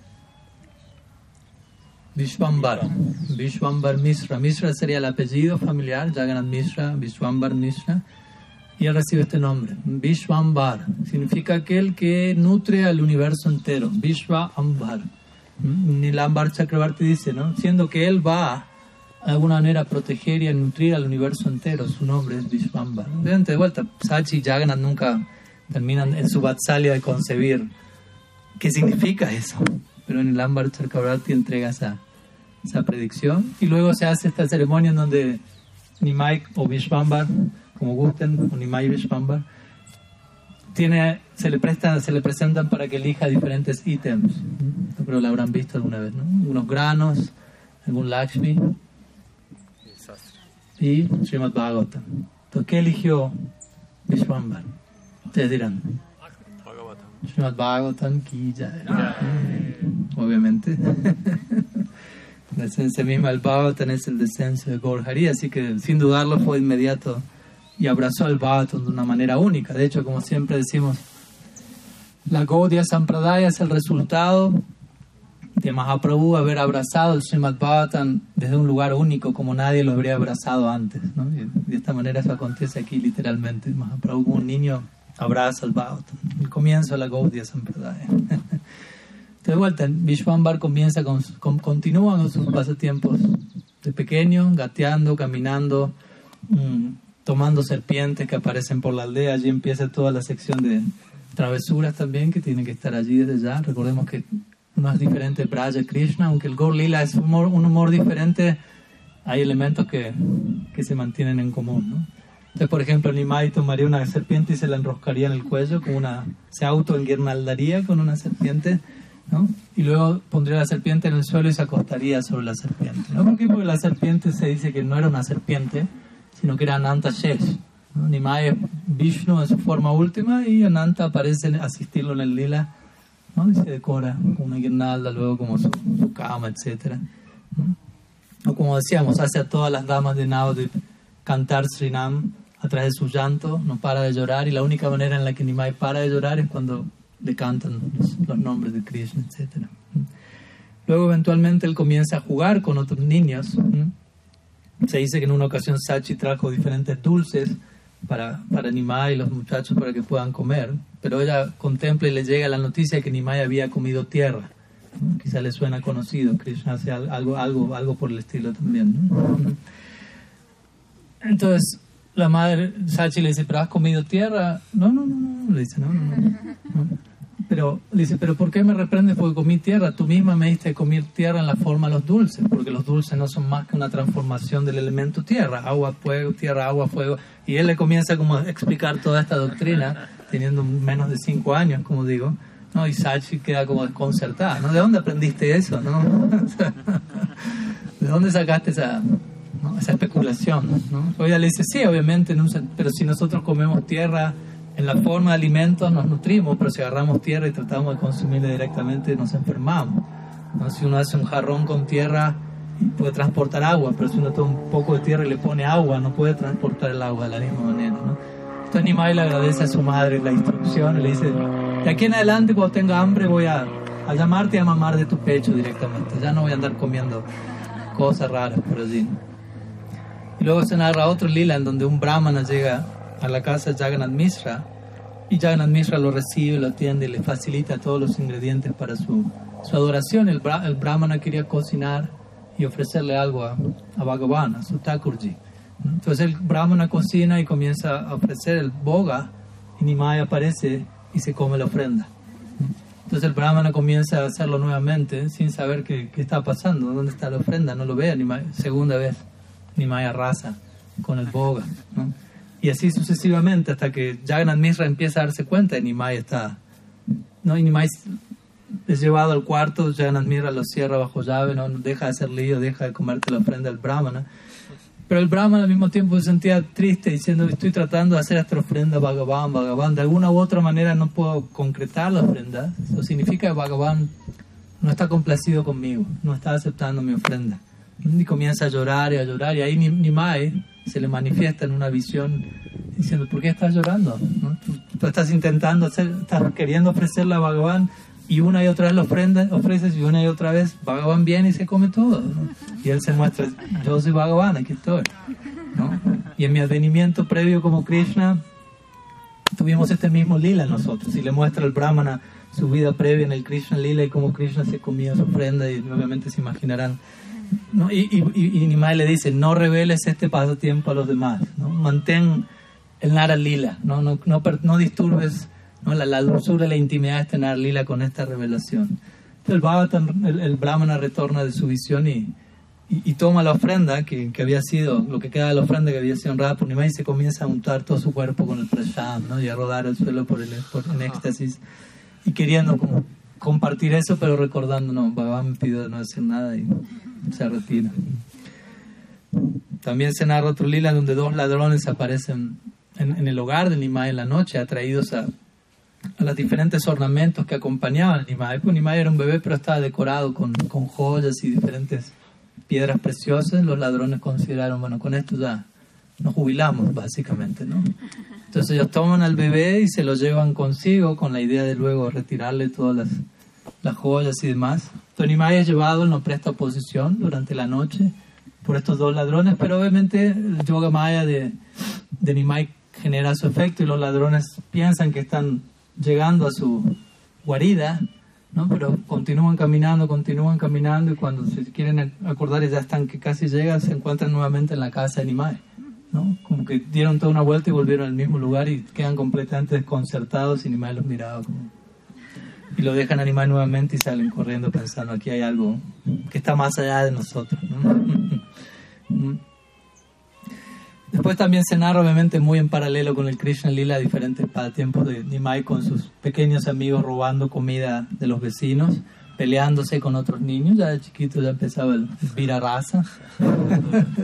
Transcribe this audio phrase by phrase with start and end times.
[2.16, 2.90] Vishwambar.
[3.38, 4.40] Vishwambar Mishra.
[4.40, 8.02] Mishra sería el apellido familiar, Jagannath Mishra, Vishwambar Mishra.
[8.80, 10.88] Y él recibe este nombre, Vishwambar.
[11.06, 15.02] Significa aquel que nutre al universo entero, Vishwambar.
[15.64, 17.56] Nilambar Chakrabarti dice, ¿no?
[17.56, 18.68] Siendo que él va
[19.26, 22.46] de alguna manera a proteger y a nutrir al universo entero, su nombre es.
[22.76, 25.26] Obviamente, de vuelta, Sachi y Jagannath nunca
[25.72, 27.70] terminan en su vatsalya de concebir
[28.60, 29.56] qué significa eso.
[30.06, 32.00] Pero en el Ambar Chakrabarti entrega esa,
[32.66, 33.54] esa predicción.
[33.62, 35.40] Y luego se hace esta ceremonia en donde
[36.02, 37.28] Nimai o Vishwambar,
[37.80, 39.44] como gusten, o Nimai Vishwambar,
[40.74, 44.34] tiene, se, le prestan, se le presentan para que elija diferentes ítems.
[44.98, 46.24] Yo creo que lo habrán visto alguna vez, ¿no?
[46.50, 47.32] Unos granos,
[47.88, 48.60] algún Lakshmi
[50.80, 52.04] Y Srimad Bhagavatam.
[52.46, 53.32] Entonces, ¿qué eligió
[54.06, 54.64] Vishwambar?
[55.26, 55.82] Ustedes dirán.
[57.34, 58.84] Srimad Bhagavatam ki jai.
[60.16, 60.78] Obviamente.
[62.58, 66.40] La esencia misma del Bhagavatam es el descenso de Gaur Hari, así que sin dudarlo
[66.40, 67.20] fue inmediato
[67.80, 69.74] y abrazó el Bhagavatam de una manera única.
[69.74, 70.98] De hecho, como siempre decimos,
[72.34, 74.52] la Gaudiya Sampradaya es el resultado
[75.56, 80.16] de Mahaprabhu haber abrazado el Srimad Bhagavatam desde un lugar único como nadie lo habría
[80.16, 81.02] abrazado antes.
[81.68, 83.70] de esta manera eso acontece aquí literalmente.
[83.70, 84.82] Mahaprabhu como un niño
[85.18, 88.08] abraza el Bhagavatam, el comienzo de la Gaudiya Sampradaya.
[89.46, 93.20] De vuelta, Vishwambar comienza con, con- continúa con sus pasatiempos
[93.84, 95.92] de pequeño, gateando, caminando,
[96.48, 96.88] mm,
[97.26, 99.34] tomando serpientes que aparecen por la aldea.
[99.34, 100.82] Allí empieza toda la sección de
[101.36, 103.62] travesuras también que tienen que estar allí desde ya.
[103.62, 104.24] Recordemos que
[104.76, 108.58] no es diferente Braja Krishna, aunque el Gaur Lila es humor- un humor diferente,
[109.26, 110.14] hay elementos que,
[110.74, 111.90] que se mantienen en común.
[111.90, 112.08] ¿no?
[112.48, 115.96] Entonces, por ejemplo, Nimai tomaría una serpiente y se la enroscaría en el cuello, con
[115.96, 118.80] una, se autoenguirnaldaría con una serpiente,
[119.32, 119.48] ¿no?
[119.76, 123.14] y luego pondría la serpiente en el suelo y se acostaría sobre la serpiente.
[123.14, 123.24] ¿no?
[123.24, 123.48] ¿Por qué?
[123.48, 125.88] Porque la serpiente se dice que no era una serpiente,
[126.40, 127.58] sino que era Ananta Shesh.
[127.96, 128.08] ¿No?
[128.08, 128.56] Nimai es
[128.88, 132.76] Vishnu en su forma última y Ananta aparece asistirlo en el lila
[133.36, 133.50] ¿no?
[133.50, 135.70] y se decora con una guirnalda, luego como su,
[136.00, 136.98] su cama, etc.
[138.46, 140.72] O como decíamos, hace a todas las damas de Navadvip
[141.24, 145.16] cantar Srinam a través de su llanto, no para de llorar y la única manera
[145.16, 146.86] en la que Nimai para de llorar es cuando
[147.22, 149.68] le cantan los, los nombres de Krishna, etc.
[150.88, 153.58] Luego eventualmente él comienza a jugar con otros niños.
[154.88, 157.52] Se dice que en una ocasión Sachi trajo diferentes dulces
[158.08, 162.24] para, para Nimai y los muchachos para que puedan comer, pero ella contempla y le
[162.24, 164.50] llega la noticia de que Nimai había comido tierra.
[165.02, 165.18] ¿no?
[165.18, 166.38] Quizá le suena conocido.
[166.38, 169.10] Krishna hace al- algo, algo, algo por el estilo también.
[171.22, 171.80] Entonces,
[172.16, 174.62] la madre, Sachi le dice, ¿pero has comido tierra?
[174.74, 175.54] No, no, no, no.
[175.54, 176.16] Le dice, no, no, no.
[176.20, 176.98] no.
[177.50, 179.92] Pero dice, ¿pero por qué me reprendes porque comí tierra?
[179.92, 183.18] Tú misma me diste comer tierra en la forma de los dulces, porque los dulces
[183.18, 187.18] no son más que una transformación del elemento tierra, agua, fuego, tierra, agua, fuego.
[187.46, 191.82] Y él le comienza como a explicar toda esta doctrina, teniendo menos de cinco años,
[191.84, 192.36] como digo.
[192.74, 192.88] ¿no?
[192.88, 194.60] Y Sachi queda como desconcertada.
[194.60, 194.72] ¿no?
[194.72, 195.82] ¿De dónde aprendiste eso?
[198.00, 199.02] ¿De dónde sacaste esa,
[199.62, 199.78] ¿no?
[199.78, 200.82] esa especulación?
[200.92, 201.26] ¿no?
[201.26, 202.36] Ella le dice, sí, obviamente,
[202.76, 204.34] pero si nosotros comemos tierra
[204.76, 208.50] en la forma de alimentos nos nutrimos, pero si agarramos tierra y tratamos de consumirla
[208.50, 210.04] directamente nos enfermamos.
[210.60, 210.70] ¿no?
[210.70, 212.36] Si uno hace un jarrón con tierra
[212.98, 216.00] puede transportar agua, pero si uno toma un poco de tierra y le pone agua,
[216.00, 217.92] no puede transportar el agua de la misma manera.
[217.92, 218.18] ¿no?
[218.66, 221.32] Entonces Nimai le agradece a su madre la instrucción y le dice,
[221.84, 223.68] de aquí en adelante cuando tenga hambre voy a,
[224.08, 227.24] a llamarte y a mamar de tu pecho directamente, ya no voy a andar comiendo
[227.96, 229.08] cosas raras por allí.
[230.40, 232.84] Y luego se narra otro lila en donde un brahmana llega
[233.24, 234.66] a la casa de Jagannath Mishra
[235.30, 239.24] y Jagannath Mishra lo recibe, lo atiende le facilita todos los ingredientes para su,
[239.64, 240.28] su adoración.
[240.28, 242.10] El, bra- el brahmana quería cocinar
[242.58, 243.58] y ofrecerle algo a,
[243.98, 245.36] a Bhagavan, a su Thakurji.
[245.86, 249.30] Entonces el brahmana cocina y comienza a ofrecer el boga
[249.80, 252.08] y Nimai aparece y se come la ofrenda.
[253.06, 257.30] Entonces el brahmana comienza a hacerlo nuevamente sin saber qué, qué está pasando, dónde está
[257.30, 259.16] la ofrenda, no lo ve, Nimai, segunda vez
[259.78, 260.56] Nimai arrasa
[261.02, 261.64] con el boga.
[262.64, 266.58] Y así sucesivamente hasta que Jagannath Mishra empieza a darse cuenta y Nimai está...
[267.44, 267.58] ¿no?
[267.58, 267.90] Y Nimai
[268.88, 272.62] es llevado al cuarto, Jagannath Mishra lo cierra bajo llave, no deja de hacer lío,
[272.62, 274.28] deja de comerte la ofrenda del brahmana.
[275.10, 278.58] Pero el brahmana al mismo tiempo se sentía triste diciendo, estoy tratando de hacer esta
[278.58, 282.74] ofrenda Bhagavan, Bhagavan, de alguna u otra manera no puedo concretar la ofrenda.
[282.90, 284.08] Eso significa que Bhagavan
[284.80, 287.60] no está complacido conmigo, no está aceptando mi ofrenda.
[288.06, 291.90] Y comienza a llorar y a llorar y ahí Nimai se le manifiesta en una
[291.90, 292.46] visión
[292.98, 294.20] diciendo, ¿por qué estás llorando?
[295.00, 297.90] Tú, estás intentando hacer, estás queriendo ofrecerle a Bhagavan
[298.28, 301.54] y una y otra vez ofrenda, ofreces y una y otra vez Bhagavan viene y
[301.54, 302.22] se come todo.
[302.22, 302.50] ¿no?
[302.84, 303.48] Y él se muestra,
[303.86, 305.04] yo soy Bhagavan, aquí estoy.
[305.76, 306.00] ¿no?
[306.38, 308.40] Y en mi advenimiento previo como Krishna,
[309.58, 311.16] tuvimos este mismo lila nosotros.
[311.16, 312.22] Y le muestra al Brahmana
[312.56, 315.80] su vida previa en el Krishna lila y cómo Krishna se comía su ofrenda y
[315.80, 317.00] obviamente se imaginarán.
[317.72, 317.92] ¿No?
[317.92, 321.70] Y, y, y, Nimai le dice, no reveles este pasatiempo a los demás, ¿no?
[321.70, 322.46] mantén
[323.02, 325.50] el Nara Lila, no, no, no, no disturbes
[325.86, 325.94] ¿no?
[325.94, 329.00] La, la dulzura la intimidad de este Nara Lila con esta revelación.
[329.48, 332.34] El, Bhagavatam, el, el Brahmana retorna de su visión y,
[332.90, 335.92] y, y toma la ofrenda que, que había sido, lo que queda de la ofrenda
[335.92, 338.60] que había sido honrada por Nimai y se comienza a untar todo su cuerpo con
[338.60, 339.42] el prashad ¿no?
[339.42, 341.60] y a rodar el suelo por el, por, en éxtasis
[342.26, 343.04] y queriendo como
[343.40, 346.66] compartir eso, pero recordando, no, Bhagavan me pidió no decir nada y
[347.32, 347.92] se retira.
[349.82, 352.58] También se narra otro lila donde dos ladrones aparecen
[352.98, 355.28] en, el hogar de Nimai en la noche, atraídos a,
[356.18, 358.60] a los diferentes ornamentos que acompañaban a Nimai.
[358.60, 362.12] Pues Nimai era un bebé, pero estaba decorado con, con joyas y diferentes
[362.68, 363.64] piedras preciosas.
[363.66, 365.66] Los ladrones consideraron, bueno, con esto ya
[366.20, 367.84] nos jubilamos, básicamente, ¿no?
[368.46, 372.12] Entonces ellos toman al bebé y se lo llevan consigo con la idea de luego
[372.12, 373.08] retirarle todas las,
[373.82, 374.92] las joyas y demás.
[375.10, 378.12] Entonces Nimai es llevado no presta oposición durante la noche
[378.66, 381.52] por estos dos ladrones, pero obviamente el yoga maya de,
[382.20, 382.70] de Nimai
[383.02, 385.62] genera su efecto y los ladrones piensan que están
[386.02, 386.96] llegando a su
[387.46, 388.00] guarida,
[388.54, 388.70] ¿no?
[388.70, 393.48] pero continúan caminando, continúan caminando y cuando se quieren acordar y ya están que casi
[393.48, 395.58] llegan, se encuentran nuevamente en la casa de Nimai.
[396.12, 396.38] ¿no?
[396.44, 400.66] Como que dieron toda una vuelta y volvieron al mismo lugar y quedan completamente desconcertados
[400.66, 401.83] y Nimai los miraba como...
[402.78, 405.78] Y lo dejan animar nuevamente y salen corriendo pensando aquí hay algo
[406.30, 407.62] que está más allá de nosotros.
[407.64, 409.40] ¿no?
[411.14, 415.24] Después también se narra obviamente muy en paralelo con el Krishna Lila diferentes pasatiempos de
[415.24, 418.98] Nimai con sus pequeños amigos robando comida de los vecinos,
[419.38, 423.04] peleándose con otros niños, ya de chiquito ya empezaba el vira raza.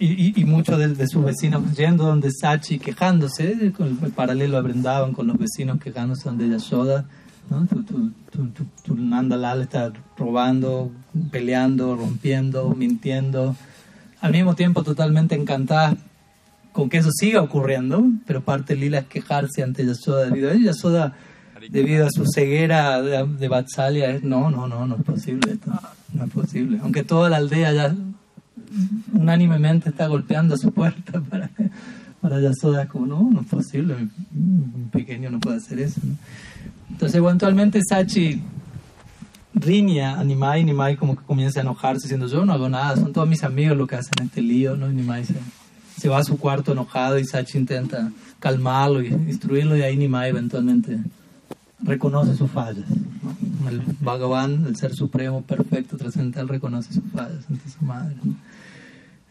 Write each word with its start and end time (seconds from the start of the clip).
y, 0.00 0.40
y, 0.40 0.44
muchos 0.44 0.78
de, 0.78 1.06
sus 1.06 1.24
vecinos 1.24 1.76
yendo 1.76 2.06
donde 2.06 2.32
Sachi 2.32 2.80
quejándose, 2.80 3.70
con 3.70 3.98
el 4.02 4.10
paralelo 4.10 4.58
a 4.58 5.12
con 5.12 5.28
los 5.28 5.38
vecinos 5.38 5.78
quejándose 5.78 6.28
donde 6.28 6.48
Yashoda, 6.48 7.06
¿no? 7.50 7.66
tu, 7.66 7.82
tu, 7.82 8.10
tu, 8.30 8.64
tu, 8.84 8.96
está 9.60 9.92
robando, 10.16 10.90
peleando, 11.30 11.96
rompiendo, 11.96 12.74
mintiendo 12.74 13.56
al 14.20 14.32
mismo 14.32 14.54
tiempo 14.54 14.82
totalmente 14.82 15.34
encantada 15.34 15.96
con 16.72 16.88
que 16.88 16.98
eso 16.98 17.10
siga 17.12 17.40
ocurriendo, 17.42 18.04
pero 18.26 18.42
parte 18.42 18.74
de 18.74 18.80
Lila 18.80 18.98
es 18.98 19.06
quejarse 19.06 19.62
ante 19.62 19.84
Yasoda 19.84 20.26
debido 20.26 20.50
a 20.50 20.52
ello. 20.52 20.66
Yasoda, 20.66 21.16
debido 21.70 22.06
a 22.06 22.10
su 22.10 22.24
ceguera 22.32 23.02
de, 23.02 23.26
de 23.26 23.48
Vatsalya, 23.48 24.10
es 24.10 24.22
no, 24.22 24.50
no, 24.50 24.68
no, 24.68 24.86
no 24.86 24.96
es 24.96 25.02
posible 25.02 25.52
esto, 25.52 25.72
no 26.12 26.24
es 26.24 26.30
posible. 26.30 26.78
Aunque 26.82 27.02
toda 27.02 27.30
la 27.30 27.38
aldea 27.38 27.72
ya 27.72 27.96
unánimemente 29.12 29.88
está 29.88 30.06
golpeando 30.06 30.54
a 30.54 30.58
su 30.58 30.72
puerta 30.72 31.20
para, 31.30 31.50
para 32.20 32.40
Yasoda, 32.40 32.84
es 32.84 32.88
como, 32.88 33.06
no, 33.06 33.28
no 33.30 33.40
es 33.40 33.46
posible, 33.46 33.96
un 34.34 34.90
pequeño 34.92 35.30
no 35.30 35.40
puede 35.40 35.56
hacer 35.56 35.80
eso. 35.80 36.00
¿no? 36.04 36.16
Entonces, 36.98 37.18
eventualmente 37.18 37.80
Sachi 37.88 38.42
riña 39.54 40.18
a 40.18 40.24
Nimai, 40.24 40.64
Nimai 40.64 40.96
como 40.96 41.14
que 41.14 41.22
comienza 41.22 41.60
a 41.60 41.62
enojarse 41.62 42.08
diciendo 42.08 42.26
yo 42.26 42.44
no 42.44 42.52
hago 42.52 42.68
nada, 42.68 42.96
son 42.96 43.12
todos 43.12 43.28
mis 43.28 43.44
amigos 43.44 43.78
los 43.78 43.86
que 43.86 43.94
hacen 43.94 44.14
este 44.24 44.42
lío, 44.42 44.76
¿no? 44.76 44.90
Y 44.90 44.96
Nimai 44.96 45.24
se, 45.24 45.36
se 45.96 46.08
va 46.08 46.18
a 46.18 46.24
su 46.24 46.36
cuarto 46.40 46.72
enojado 46.72 47.16
y 47.16 47.24
Sachi 47.24 47.56
intenta 47.56 48.10
calmarlo 48.40 49.00
y 49.00 49.06
instruirlo 49.06 49.76
y 49.76 49.82
ahí 49.82 49.96
Nimai 49.96 50.30
eventualmente 50.30 50.98
reconoce 51.78 52.34
sus 52.34 52.50
fallas. 52.50 52.90
El 53.68 53.80
Bhagavan, 54.00 54.66
el 54.66 54.74
ser 54.74 54.92
supremo, 54.92 55.42
perfecto, 55.42 55.96
trascendental, 55.96 56.48
reconoce 56.48 56.94
sus 56.94 57.04
fallas 57.12 57.44
ante 57.48 57.70
su 57.70 57.84
madre. 57.84 58.16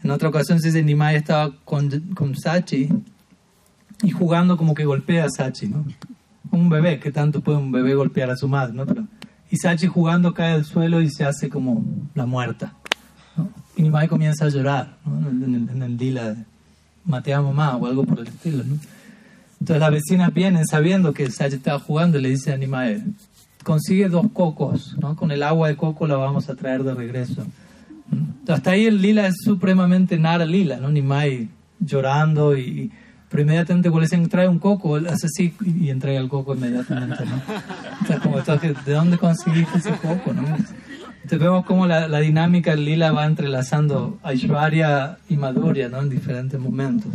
En 0.02 0.10
otra 0.10 0.30
ocasión 0.30 0.58
se 0.58 0.68
dice 0.68 0.82
Nimai 0.82 1.16
estaba 1.16 1.54
con, 1.66 1.90
con 2.14 2.34
Sachi 2.34 2.88
y 4.02 4.10
jugando 4.10 4.56
como 4.56 4.72
que 4.72 4.86
golpea 4.86 5.26
a 5.26 5.28
Sachi, 5.28 5.68
¿no? 5.68 5.84
Un 6.50 6.68
bebé, 6.68 6.98
que 6.98 7.12
tanto 7.12 7.40
puede 7.40 7.58
un 7.58 7.72
bebé 7.72 7.94
golpear 7.94 8.30
a 8.30 8.36
su 8.36 8.48
madre, 8.48 8.74
¿no? 8.74 8.86
Pero, 8.86 9.06
y 9.50 9.56
Sachi 9.56 9.86
jugando 9.86 10.34
cae 10.34 10.52
al 10.52 10.64
suelo 10.64 11.00
y 11.00 11.10
se 11.10 11.24
hace 11.24 11.48
como 11.48 11.84
la 12.14 12.26
muerta. 12.26 12.74
¿no? 13.36 13.50
Y 13.76 13.82
Nimai 13.82 14.08
comienza 14.08 14.44
a 14.44 14.48
llorar, 14.48 14.96
¿no? 15.04 15.28
En 15.28 15.42
el, 15.42 15.68
en 15.70 15.82
el 15.82 17.32
a 17.32 17.42
mamá 17.42 17.76
o 17.76 17.86
algo 17.86 18.04
por 18.04 18.20
el 18.20 18.28
estilo, 18.28 18.64
¿no? 18.64 18.78
Entonces 19.60 19.80
las 19.80 19.90
vecinas 19.90 20.32
vienen 20.32 20.66
sabiendo 20.66 21.12
que 21.12 21.30
Sachi 21.30 21.56
estaba 21.56 21.78
jugando 21.78 22.18
y 22.18 22.22
le 22.22 22.30
dice 22.30 22.52
a 22.52 22.56
Nimai, 22.56 23.02
consigue 23.64 24.08
dos 24.08 24.26
cocos, 24.32 24.96
¿no? 24.98 25.16
Con 25.16 25.30
el 25.30 25.42
agua 25.42 25.68
de 25.68 25.76
coco 25.76 26.06
la 26.06 26.16
vamos 26.16 26.48
a 26.48 26.54
traer 26.54 26.84
de 26.84 26.94
regreso. 26.94 27.44
Hasta 28.46 28.70
ahí 28.70 28.86
el 28.86 29.02
lila 29.02 29.26
es 29.26 29.36
supremamente 29.44 30.18
nara 30.18 30.44
lila, 30.44 30.78
¿no? 30.78 30.90
Nimai 30.90 31.48
llorando 31.80 32.56
y 32.56 32.90
pero 33.30 33.42
inmediatamente 33.42 33.90
cuando 33.90 34.00
le 34.00 34.06
dicen 34.06 34.28
trae 34.28 34.48
un 34.48 34.58
coco, 34.58 34.96
él 34.96 35.06
hace 35.06 35.26
así 35.26 35.54
y 35.60 35.90
entrega 35.90 36.18
el 36.18 36.28
coco 36.28 36.54
inmediatamente, 36.54 37.24
¿no? 37.26 37.42
Entonces, 38.00 38.20
como 38.20 38.38
entonces, 38.38 38.84
¿de 38.84 38.92
dónde 38.92 39.18
conseguiste 39.18 39.78
ese 39.78 39.90
coco, 39.90 40.32
no? 40.32 40.42
Entonces 40.42 41.38
vemos 41.38 41.66
cómo 41.66 41.86
la, 41.86 42.08
la 42.08 42.20
dinámica 42.20 42.74
lila 42.74 43.12
va 43.12 43.26
entrelazando 43.26 44.18
a 44.22 44.30
Aishwarya 44.30 45.18
y 45.28 45.36
Madhurya, 45.36 45.90
¿no? 45.90 46.00
En 46.00 46.08
diferentes 46.08 46.58
momentos. 46.58 47.12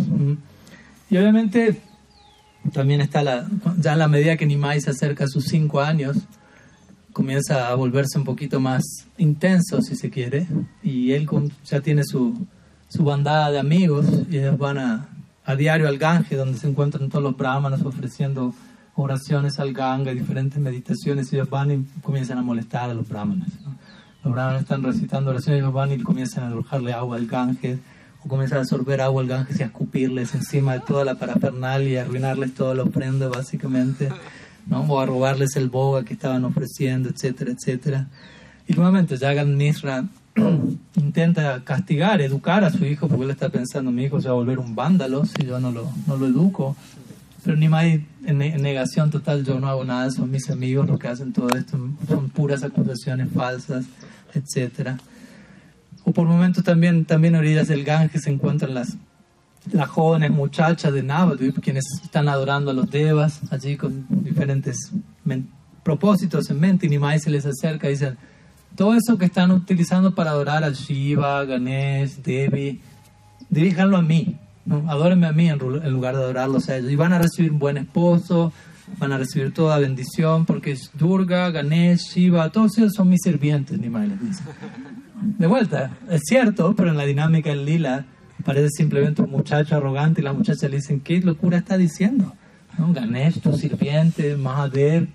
Y 1.09 1.17
obviamente 1.17 1.81
también 2.71 3.01
está 3.01 3.23
la, 3.23 3.47
ya 3.79 3.93
en 3.93 3.99
la 3.99 4.07
medida 4.07 4.37
que 4.37 4.45
Nimai 4.45 4.79
se 4.81 4.91
acerca 4.91 5.25
a 5.25 5.27
sus 5.27 5.45
cinco 5.45 5.81
años, 5.81 6.17
comienza 7.11 7.69
a 7.69 7.75
volverse 7.75 8.17
un 8.17 8.23
poquito 8.23 8.59
más 8.59 8.83
intenso, 9.17 9.81
si 9.81 9.95
se 9.95 10.09
quiere, 10.09 10.47
y 10.81 11.11
él 11.13 11.27
ya 11.65 11.81
tiene 11.81 12.03
su, 12.03 12.45
su 12.87 13.03
bandada 13.03 13.51
de 13.51 13.59
amigos 13.59 14.05
y 14.29 14.37
ellos 14.37 14.57
van 14.57 14.77
a, 14.77 15.09
a 15.45 15.55
diario 15.55 15.87
al 15.87 15.97
Gange, 15.97 16.35
donde 16.35 16.57
se 16.57 16.67
encuentran 16.67 17.09
todos 17.09 17.23
los 17.23 17.35
brahmanas 17.35 17.81
ofreciendo 17.83 18.53
oraciones 18.95 19.59
al 19.59 19.73
Ganga, 19.73 20.13
diferentes 20.13 20.59
meditaciones, 20.59 21.31
y 21.31 21.35
ellos 21.35 21.49
van 21.49 21.71
y 21.71 21.85
comienzan 22.01 22.37
a 22.37 22.41
molestar 22.41 22.89
a 22.89 22.93
los 22.93 23.07
brahmanas. 23.07 23.49
Los 24.23 24.33
brahmanas 24.33 24.61
están 24.61 24.83
recitando 24.83 25.31
oraciones, 25.31 25.61
ellos 25.61 25.73
van 25.73 25.91
y 25.91 25.99
comienzan 25.99 26.45
a 26.45 26.47
arrojarle 26.47 26.93
agua 26.93 27.17
al 27.17 27.27
Gange, 27.27 27.79
o 28.23 28.27
comienzan 28.29 28.59
a 28.59 28.61
absorber 28.61 29.01
agua 29.01 29.21
al 29.21 29.27
Gange 29.27 29.53
y 29.57 29.63
a 29.63 29.65
escupirles 29.65 30.33
encima 30.35 30.73
de 30.73 30.79
toda 30.81 31.03
la 31.03 31.15
parafernalia 31.15 31.89
y 31.89 31.97
arruinarles 31.97 32.53
toda 32.53 32.75
la 32.75 32.83
ofrenda, 32.83 33.27
básicamente, 33.27 34.09
¿no? 34.67 34.81
o 34.81 34.99
a 34.99 35.05
robarles 35.05 35.55
el 35.55 35.69
boga 35.69 36.05
que 36.05 36.13
estaban 36.13 36.45
ofreciendo, 36.45 37.09
etcétera, 37.09 37.51
etcétera. 37.51 38.07
Y 38.67 38.73
nuevamente, 38.73 39.17
Jagan 39.17 39.57
Misra 39.57 40.05
intenta 40.95 41.63
castigar, 41.63 42.21
educar 42.21 42.63
a 42.63 42.71
su 42.71 42.85
hijo, 42.85 43.07
porque 43.07 43.25
él 43.25 43.31
está 43.31 43.49
pensando, 43.49 43.91
mi 43.91 44.03
hijo 44.03 44.19
se 44.21 44.27
va 44.27 44.33
a 44.33 44.37
volver 44.37 44.59
un 44.59 44.75
vándalo 44.75 45.25
si 45.25 45.45
yo 45.45 45.59
no 45.59 45.71
lo, 45.71 45.91
no 46.07 46.17
lo 46.17 46.25
educo. 46.25 46.75
Pero 47.43 47.57
Nimai, 47.57 48.05
en, 48.25 48.41
en 48.41 48.61
negación 48.61 49.11
total, 49.11 49.43
yo 49.43 49.59
no 49.59 49.67
hago 49.67 49.83
nada, 49.83 50.09
son 50.11 50.31
mis 50.31 50.49
amigos 50.49 50.87
los 50.87 50.97
que 50.97 51.09
hacen 51.09 51.33
todo 51.33 51.49
esto, 51.55 51.77
son 52.07 52.29
puras 52.29 52.63
acusaciones 52.63 53.29
falsas, 53.33 53.85
etc. 54.33 54.91
O 56.05 56.11
por 56.11 56.25
momentos 56.25 56.63
también, 56.63 57.05
también 57.05 57.35
orillas 57.35 57.67
del 57.67 57.83
Ganges 57.83 58.23
se 58.23 58.31
encuentran 58.31 58.73
las, 58.73 58.95
las 59.71 59.89
jóvenes 59.89 60.31
muchachas 60.31 60.93
de 60.93 61.03
Navadvip, 61.03 61.59
quienes 61.59 61.83
están 62.01 62.29
adorando 62.29 62.71
a 62.71 62.73
los 62.73 62.89
devas, 62.89 63.41
allí 63.51 63.75
con 63.75 64.05
diferentes 64.09 64.91
propósitos 65.83 66.49
en 66.49 66.59
mente, 66.59 66.85
y 66.85 66.89
Nimai 66.89 67.19
se 67.19 67.29
les 67.29 67.45
acerca 67.45 67.87
y 67.87 67.91
dicen, 67.91 68.17
todo 68.75 68.95
eso 68.95 69.17
que 69.17 69.25
están 69.25 69.51
utilizando 69.51 70.15
para 70.15 70.31
adorar 70.31 70.63
al 70.63 70.73
Shiva, 70.73 71.45
Ganesh, 71.45 72.17
Devi, 72.23 72.81
diríjanlo 73.49 73.97
a 73.97 74.01
mí, 74.01 74.37
¿no? 74.65 74.89
adórenme 74.89 75.27
a 75.27 75.31
mí 75.31 75.49
en 75.49 75.59
lugar 75.59 76.15
de 76.15 76.23
adorarlos 76.23 76.69
a 76.69 76.77
ellos. 76.77 76.91
Y 76.91 76.95
van 76.95 77.13
a 77.13 77.19
recibir 77.19 77.51
un 77.51 77.59
buen 77.59 77.77
esposo, 77.77 78.51
van 78.97 79.11
a 79.11 79.17
recibir 79.17 79.53
toda 79.53 79.77
bendición, 79.77 80.45
porque 80.45 80.77
Durga, 80.93 81.51
Ganesh, 81.51 82.13
Shiva, 82.13 82.51
todos 82.51 82.77
ellos 82.77 82.93
son 82.93 83.09
mis 83.09 83.21
sirvientes, 83.23 83.77
ni 83.79 83.89
más 83.89 84.07
les 84.07 84.19
dice. 84.19 84.43
De 85.21 85.47
vuelta, 85.47 85.91
es 86.09 86.21
cierto, 86.25 86.75
pero 86.75 86.89
en 86.89 86.97
la 86.97 87.05
dinámica 87.05 87.49
del 87.49 87.65
lila 87.65 88.05
parece 88.43 88.69
simplemente 88.69 89.21
un 89.21 89.29
muchacho 89.29 89.75
arrogante 89.75 90.21
y 90.21 90.23
las 90.23 90.35
muchachas 90.35 90.69
le 90.69 90.77
dicen, 90.77 90.99
¿qué 90.99 91.19
locura 91.21 91.57
está 91.57 91.77
diciendo? 91.77 92.33
Ganesh, 92.77 93.39
tu 93.39 93.55
sirviente, 93.55 94.35
Mahadev, 94.35 95.07